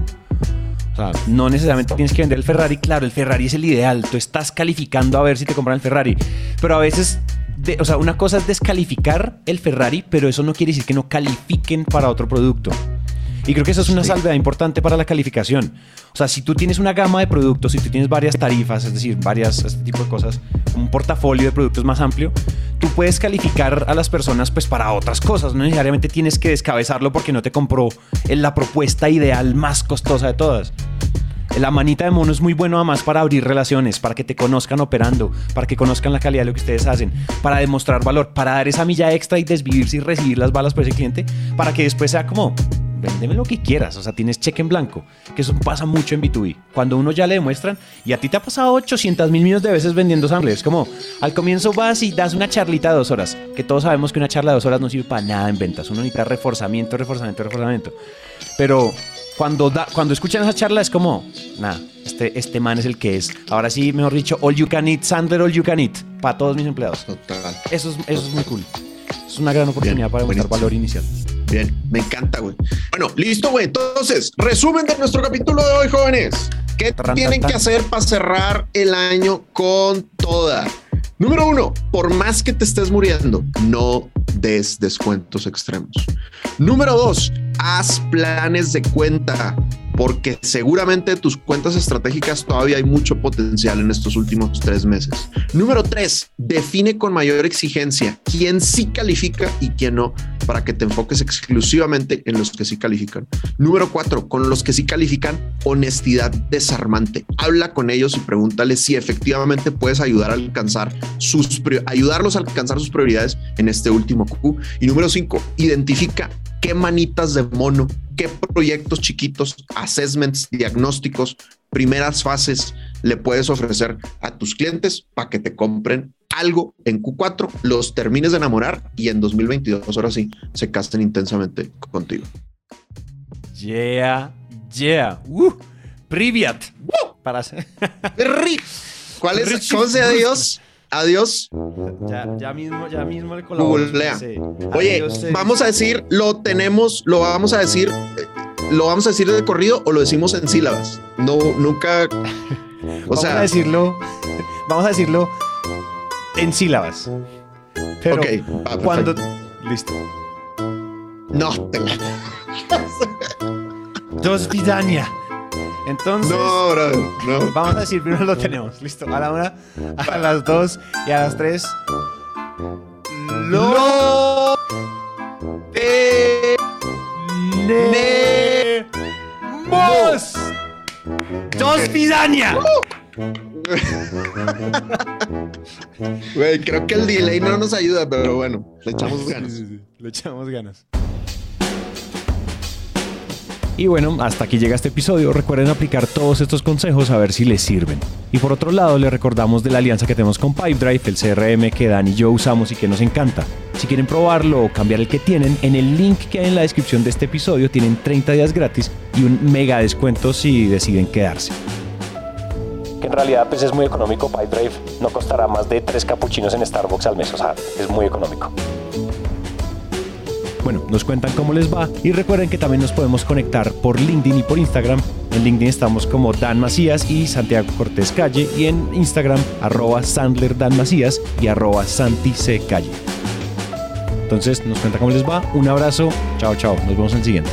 No 1.26 1.49
necesariamente 1.49 1.94
tienes 1.94 2.12
que 2.12 2.22
vender 2.22 2.38
el 2.38 2.44
Ferrari. 2.44 2.76
Claro, 2.76 3.07
el 3.07 3.12
Ferrari 3.12 3.46
es 3.46 3.55
el 3.55 3.64
ideal. 3.64 4.05
Tú 4.11 4.16
estás 4.16 4.53
calificando 4.53 5.18
a 5.18 5.22
ver 5.22 5.38
si 5.38 5.44
te 5.44 5.55
compran 5.55 5.74
el 5.74 5.80
Ferrari. 5.80 6.16
Pero 6.61 6.76
a 6.76 6.78
veces, 6.78 7.20
o 7.78 7.84
sea, 7.84 7.96
una 7.96 8.16
cosa 8.16 8.38
es 8.38 8.46
descalificar 8.46 9.38
el 9.46 9.59
Ferrari, 9.59 10.05
pero 10.09 10.28
eso 10.28 10.42
no 10.42 10.53
quiere 10.53 10.72
decir 10.72 10.84
que 10.84 10.94
no 10.94 11.09
califiquen 11.09 11.84
para 11.84 12.09
otro 12.09 12.28
producto. 12.28 12.70
Y 13.49 13.55
creo 13.55 13.64
que 13.64 13.70
eso 13.70 13.80
es 13.80 13.88
una 13.88 14.05
salvedad 14.05 14.34
importante 14.34 14.82
para 14.82 14.94
la 14.99 15.07
calificación. 15.07 15.72
O 16.12 16.16
sea, 16.18 16.28
si 16.28 16.42
tú 16.42 16.55
tienes 16.55 16.78
una 16.78 16.92
gama 16.92 17.20
de 17.20 17.26
productos, 17.26 17.72
si 17.72 17.78
tú 17.78 17.88
tienes 17.88 18.07
varias 18.07 18.36
tarifas, 18.36 18.84
es 18.84 18.92
decir, 18.92 19.16
varias, 19.16 19.64
este 19.64 19.82
tipo 19.84 20.05
de 20.05 20.09
cosas, 20.11 20.38
un 20.76 20.90
portafolio 20.90 21.46
de 21.46 21.53
productos 21.53 21.82
más 21.82 22.03
amplio, 22.03 22.30
tú 22.78 22.88
puedes 22.88 23.18
calificar 23.18 23.86
a 23.88 23.94
las 23.94 24.11
personas 24.11 24.51
pues 24.51 24.66
para 24.66 24.92
otras 24.92 25.22
cosas. 25.22 25.55
No 25.55 25.64
necesariamente 25.64 26.09
tienes 26.09 26.38
que 26.38 26.51
descabezarlo 26.51 27.11
porque 27.11 27.32
no 27.32 27.40
te 27.40 27.51
compró 27.51 27.88
la 28.28 28.55
propuesta 28.55 29.09
ideal 29.09 29.55
más 29.55 29.82
costosa 29.82 30.26
de 30.26 30.34
todas. 30.34 30.74
La 31.59 31.70
manita 31.70 32.05
de 32.05 32.11
mono 32.11 32.30
es 32.32 32.42
muy 32.42 32.53
bueno 32.53 32.76
además 32.76 33.03
para 33.03 33.22
abrir 33.22 33.44
relaciones, 33.44 33.99
para 33.99 34.14
que 34.14 34.24
te 34.24 34.36
conozcan 34.36 34.78
operando, 34.80 35.32
para 35.55 35.66
que 35.66 35.74
conozcan 35.74 36.12
la 36.12 36.20
calidad 36.20 36.42
de 36.42 36.46
lo 36.51 36.53
que 36.53 36.61
ustedes 36.61 36.86
hacen, 36.86 37.14
para 37.40 37.57
demostrar 37.57 38.05
valor, 38.05 38.34
para 38.34 38.53
dar 38.53 38.68
esa 38.68 38.84
milla 38.84 39.11
extra 39.14 39.38
y 39.38 39.44
desvivirse 39.44 39.96
y 39.96 40.01
recibir 40.01 40.36
las 40.36 40.53
balas 40.53 40.74
por 40.74 40.82
ese 40.82 40.92
cliente, 40.92 41.24
para 41.57 41.72
que 41.72 41.84
después 41.84 42.11
sea 42.11 42.26
como, 42.26 42.55
véndeme 43.01 43.34
lo 43.34 43.44
que 43.44 43.61
quieras, 43.62 43.96
o 43.96 44.03
sea, 44.03 44.12
tienes 44.12 44.40
cheque 44.40 44.62
en 44.62 44.68
blanco, 44.68 45.05
que 45.34 45.42
eso 45.42 45.55
pasa 45.55 45.86
mucho 45.86 46.14
en 46.14 46.22
B2B. 46.22 46.57
Cuando 46.72 46.96
uno 46.96 47.12
ya 47.12 47.26
le 47.26 47.34
demuestran, 47.34 47.78
y 48.05 48.12
a 48.12 48.20
ti 48.20 48.28
te 48.28 48.36
ha 48.36 48.42
pasado 48.42 48.72
800 48.74 49.30
mil 49.30 49.42
millones 49.42 49.62
de 49.62 49.72
veces 49.72 49.94
vendiendo 49.94 50.28
sample, 50.28 50.53
es 50.53 50.62
como, 50.62 50.86
al 51.20 51.34
comienzo 51.34 51.72
vas 51.72 52.03
y 52.03 52.12
das 52.12 52.34
una 52.34 52.49
charlita 52.49 52.90
de 52.90 52.96
dos 52.96 53.11
horas, 53.11 53.36
que 53.57 53.64
todos 53.64 53.84
sabemos 53.84 54.12
que 54.12 54.18
una 54.18 54.28
charla 54.28 54.53
de 54.53 54.57
dos 54.57 54.66
horas 54.66 54.80
no 54.80 54.90
sirve 54.90 55.09
para 55.09 55.22
nada 55.22 55.49
en 55.49 55.59
ventas, 55.59 55.90
uno 55.90 56.01
necesita 56.01 56.24
reforzamiento, 56.24 56.96
reforzamiento, 56.96 57.42
reforzamiento. 57.44 57.92
Pero 58.57 58.92
cuando, 59.36 59.70
da, 59.70 59.86
cuando 59.92 60.12
escuchan 60.12 60.42
esa 60.42 60.53
charla 60.53 60.80
es 60.80 60.90
como, 60.90 61.24
nada, 61.59 61.80
este, 62.05 62.38
este 62.38 62.59
man 62.59 62.78
es 62.78 62.86
el 62.86 62.99
que 62.99 63.16
es. 63.16 63.30
Ahora 63.51 63.70
sí, 63.70 63.92
mejor 63.92 64.12
dicho, 64.12 64.36
all 64.40 64.55
you 64.55 64.66
can 64.66 64.88
eat, 64.88 65.03
Sandler 65.03 65.42
all 65.42 65.53
you 65.53 65.62
can 65.62 65.78
eat, 65.78 65.96
para 66.20 66.36
todos 66.36 66.57
mis 66.57 66.66
empleados. 66.66 67.05
Total. 67.05 67.55
Eso 67.70 67.90
es, 67.90 67.96
eso 68.09 68.26
es 68.26 68.34
muy 68.34 68.44
cool. 68.44 68.64
Es 69.39 69.43
una 69.43 69.53
gran 69.53 69.68
oportunidad 69.68 69.97
Bien, 69.97 70.11
para 70.11 70.24
demostrar 70.24 70.49
valor 70.49 70.72
inicial. 70.72 71.05
Bien, 71.49 71.72
me 71.93 72.01
encanta, 72.01 72.41
güey. 72.41 72.57
Bueno, 72.91 73.07
listo, 73.14 73.53
güey. 73.53 73.66
Entonces, 73.66 74.32
resumen 74.36 74.84
de 74.84 74.99
nuestro 74.99 75.22
capítulo 75.22 75.64
de 75.64 75.72
hoy, 75.74 75.89
jóvenes. 75.89 76.51
¿Qué 76.76 76.93
tienen 77.14 77.41
que 77.41 77.55
hacer 77.55 77.84
para 77.84 78.03
cerrar 78.03 78.66
el 78.72 78.93
año 78.95 79.45
con 79.53 80.03
toda? 80.16 80.66
Número 81.18 81.47
uno, 81.47 81.72
por 81.93 82.12
más 82.12 82.43
que 82.43 82.53
te 82.53 82.64
estés 82.64 82.91
muriendo, 82.91 83.45
no 83.62 84.11
des 84.34 84.80
descuentos 84.80 85.47
extremos. 85.47 85.93
Número 86.59 86.97
dos, 86.97 87.32
haz 87.61 88.01
planes 88.11 88.72
de 88.72 88.82
cuenta, 88.82 89.55
porque 89.99 90.38
seguramente 90.42 91.16
tus 91.16 91.36
cuentas 91.36 91.74
estratégicas 91.74 92.44
todavía 92.44 92.76
hay 92.76 92.84
mucho 92.84 93.20
potencial 93.20 93.80
en 93.80 93.90
estos 93.90 94.14
últimos 94.14 94.61
tres 94.61 94.86
meses. 94.86 95.28
Número 95.53 95.82
tres, 95.82 96.30
define 96.36 96.96
con 96.96 97.12
mayor 97.12 97.44
exigencia 97.44 98.16
quién 98.22 98.61
sí 98.61 98.86
califica 98.86 99.51
y 99.61 99.70
quién 99.70 99.96
no, 99.96 100.14
para 100.49 100.64
que 100.64 100.72
te 100.72 100.86
enfoques 100.86 101.20
exclusivamente 101.20 102.22
en 102.24 102.38
los 102.38 102.53
que 102.53 102.64
sí 102.64 102.78
califican. 102.78 103.28
Número 103.59 103.92
cuatro, 103.92 104.30
con 104.30 104.49
los 104.49 104.62
que 104.62 104.72
sí 104.72 104.86
califican, 104.86 105.38
honestidad 105.64 106.32
desarmante. 106.49 107.26
Habla 107.36 107.74
con 107.74 107.90
ellos 107.90 108.16
y 108.16 108.20
pregúntales 108.20 108.80
si 108.80 108.96
efectivamente 108.96 109.70
puedes 109.70 110.01
ayudar 110.01 110.30
a 110.30 110.34
alcanzar 110.34 110.99
sus 111.18 111.61
ayudarlos 111.84 112.34
a 112.34 112.38
alcanzar 112.38 112.78
sus 112.78 112.88
prioridades 112.88 113.36
en 113.59 113.68
este 113.68 113.90
último 113.90 114.24
Q. 114.24 114.57
Y 114.80 114.86
número 114.86 115.11
cinco, 115.11 115.42
identifica 115.59 116.30
qué 116.62 116.72
manitas 116.72 117.34
de 117.34 117.42
mono, 117.42 117.86
qué 118.16 118.30
proyectos 118.55 119.03
chiquitos, 119.03 119.55
assessments, 119.76 120.49
diagnósticos, 120.51 121.36
primeras 121.68 122.22
fases 122.22 122.74
le 123.03 123.18
puedes 123.18 123.51
ofrecer 123.51 123.99
a 124.22 124.38
tus 124.38 124.55
clientes 124.55 125.07
para 125.12 125.28
que 125.28 125.40
te 125.40 125.55
compren 125.55 126.14
algo 126.35 126.74
en 126.85 127.03
Q4, 127.03 127.49
los 127.62 127.95
termines 127.95 128.33
de 128.33 128.39
enamorar 128.39 128.91
y 128.97 129.09
en 129.09 129.20
2022 129.20 129.97
ahora 129.97 130.11
sí 130.11 130.31
se 130.55 130.70
casten 130.70 131.01
intensamente 131.03 131.70
contigo. 131.91 132.24
Yeah, 133.55 134.31
yeah. 134.74 135.20
Uh, 135.29 135.53
Privyat. 136.09 136.62
Para 137.22 137.41
hacer- 137.41 137.66
¿Cuál 139.18 139.39
es? 139.41 139.68
¿Cómo 139.70 139.87
se 139.87 140.01
adiós? 140.03 140.61
Adiós. 140.91 141.51
ya, 142.09 142.26
ya 142.39 142.55
mismo, 142.55 142.89
ya 142.89 143.05
mismo 143.05 143.35
el. 143.35 143.45
Sí. 144.18 144.37
Oye, 144.74 145.03
Adiós, 145.03 145.26
vamos 145.33 145.61
a 145.61 145.66
decir, 145.66 146.05
lo 146.09 146.37
tenemos, 146.41 147.03
lo 147.05 147.20
vamos 147.20 147.53
a 147.53 147.59
decir, 147.59 147.91
eh, 147.91 148.26
lo 148.70 148.87
vamos 148.87 149.07
a 149.07 149.11
decir 149.11 149.31
de 149.31 149.45
corrido 149.45 149.83
o 149.85 149.93
lo 149.93 150.01
decimos 150.01 150.33
en 150.35 150.49
sílabas. 150.49 151.01
No, 151.18 151.37
nunca. 151.59 152.05
O 152.05 152.09
vamos 153.11 153.20
sea, 153.20 153.39
a 153.39 153.43
decirlo, 153.43 153.99
vamos 154.68 154.85
a 154.87 154.89
decirlo 154.89 155.29
en 156.39 156.53
sílabas. 156.53 157.11
Pero 158.03 158.16
ok, 158.16 158.26
va, 158.66 158.76
cuando 158.78 159.14
listo. 159.68 159.93
No, 161.30 161.53
te 161.70 161.80
la- 161.80 161.97
Dos. 164.22 164.49
Entonces, 165.86 166.30
no, 166.30 166.68
bro, 166.70 166.91
no. 167.26 167.53
vamos 167.53 167.76
a 167.76 167.80
decir 167.80 168.03
primero 168.03 168.24
lo 168.24 168.36
tenemos. 168.36 168.80
Listo. 168.82 169.07
A 169.14 169.20
la 169.20 169.32
una, 169.32 169.55
a 169.97 170.18
las 170.18 170.45
dos 170.45 170.78
y 171.07 171.11
a 171.12 171.20
las 171.20 171.36
tres. 171.36 171.66
Lo 173.49 174.57
tenemos. 179.70 180.34
Dos 181.59 181.89
vidania. 181.93 182.59
Güey, 186.34 186.61
creo 186.61 186.86
que 186.86 186.94
el 186.94 187.07
delay 187.07 187.40
no 187.40 187.59
nos 187.59 187.74
ayuda, 187.74 188.09
pero 188.09 188.36
bueno, 188.36 188.64
le 188.84 188.92
echamos 188.92 189.28
ganas. 189.28 189.53
Le 189.99 190.09
echamos 190.09 190.49
ganas. 190.49 190.86
Y 193.76 193.86
bueno, 193.86 194.16
hasta 194.20 194.42
aquí 194.44 194.59
llega 194.59 194.74
este 194.74 194.88
episodio. 194.88 195.32
Recuerden 195.32 195.68
aplicar 195.68 196.09
todos 196.09 196.40
estos 196.40 196.62
consejos 196.62 197.11
a 197.11 197.16
ver 197.16 197.32
si 197.32 197.44
les 197.44 197.62
sirven. 197.62 198.01
Y 198.32 198.38
por 198.38 198.53
otro 198.53 198.72
lado, 198.72 198.99
les 198.99 199.09
recordamos 199.09 199.62
de 199.62 199.70
la 199.70 199.78
alianza 199.78 200.05
que 200.05 200.16
tenemos 200.16 200.36
con 200.36 200.53
Pipedrive, 200.53 201.01
el 201.05 201.14
CRM 201.14 201.70
que 201.70 201.86
Dan 201.86 202.09
y 202.09 202.14
yo 202.14 202.32
usamos 202.32 202.72
y 202.72 202.74
que 202.74 202.88
nos 202.88 203.01
encanta. 203.01 203.46
Si 203.78 203.86
quieren 203.86 204.07
probarlo 204.07 204.64
o 204.64 204.72
cambiar 204.72 204.99
el 204.99 205.07
que 205.07 205.20
tienen, 205.20 205.57
en 205.62 205.76
el 205.76 205.96
link 205.96 206.18
que 206.28 206.40
hay 206.40 206.46
en 206.46 206.57
la 206.57 206.62
descripción 206.62 207.05
de 207.05 207.11
este 207.11 207.26
episodio 207.26 207.70
tienen 207.70 207.96
30 208.03 208.32
días 208.32 208.53
gratis 208.53 208.90
y 209.16 209.22
un 209.22 209.53
mega 209.53 209.78
descuento 209.78 210.32
si 210.32 210.66
deciden 210.66 211.07
quedarse. 211.07 211.53
Que 213.01 213.07
en 213.07 213.12
realidad 213.12 213.46
pues 213.49 213.62
es 213.62 213.72
muy 213.72 213.86
económico. 213.86 214.28
PipeDrive 214.28 214.72
no 215.01 215.11
costará 215.11 215.46
más 215.46 215.68
de 215.68 215.80
tres 215.80 216.05
capuchinos 216.05 216.55
en 216.55 216.64
Starbucks 216.64 217.07
al 217.07 217.16
mes, 217.16 217.32
o 217.32 217.36
sea, 217.36 217.55
es 217.78 217.88
muy 217.88 218.07
económico. 218.07 218.51
Bueno, 220.64 220.84
nos 220.90 221.05
cuentan 221.05 221.32
cómo 221.32 221.53
les 221.55 221.72
va 221.72 221.88
y 222.03 222.12
recuerden 222.12 222.51
que 222.51 222.59
también 222.59 222.82
nos 222.82 222.92
podemos 222.92 223.24
conectar 223.24 223.72
por 223.72 223.99
LinkedIn 223.99 224.40
y 224.40 224.42
por 224.42 224.59
Instagram. 224.59 225.01
En 225.30 225.44
LinkedIn 225.44 225.68
estamos 225.68 226.07
como 226.07 226.32
Dan 226.32 226.61
Macías 226.61 227.11
y 227.11 227.26
Santiago 227.26 227.68
Cortés 227.78 228.12
Calle 228.12 228.49
y 228.57 228.66
en 228.66 228.90
Instagram 228.92 229.40
arroba 229.62 230.03
Sandler 230.03 230.57
Dan 230.59 230.76
Macías 230.76 231.20
y 231.40 231.46
arroba 231.46 231.84
Santi 231.84 232.32
C 232.32 232.61
Calle. 232.68 232.90
Entonces 234.22 234.66
nos 234.66 234.78
cuenta 234.80 234.99
cómo 234.99 235.11
les 235.11 235.26
va. 235.26 235.42
Un 235.55 235.68
abrazo. 235.68 236.11
Chao, 236.36 236.55
chao. 236.55 236.74
Nos 236.84 236.88
vemos 236.88 237.12
en 237.12 237.18
el 237.18 237.24
siguiente. 237.24 237.51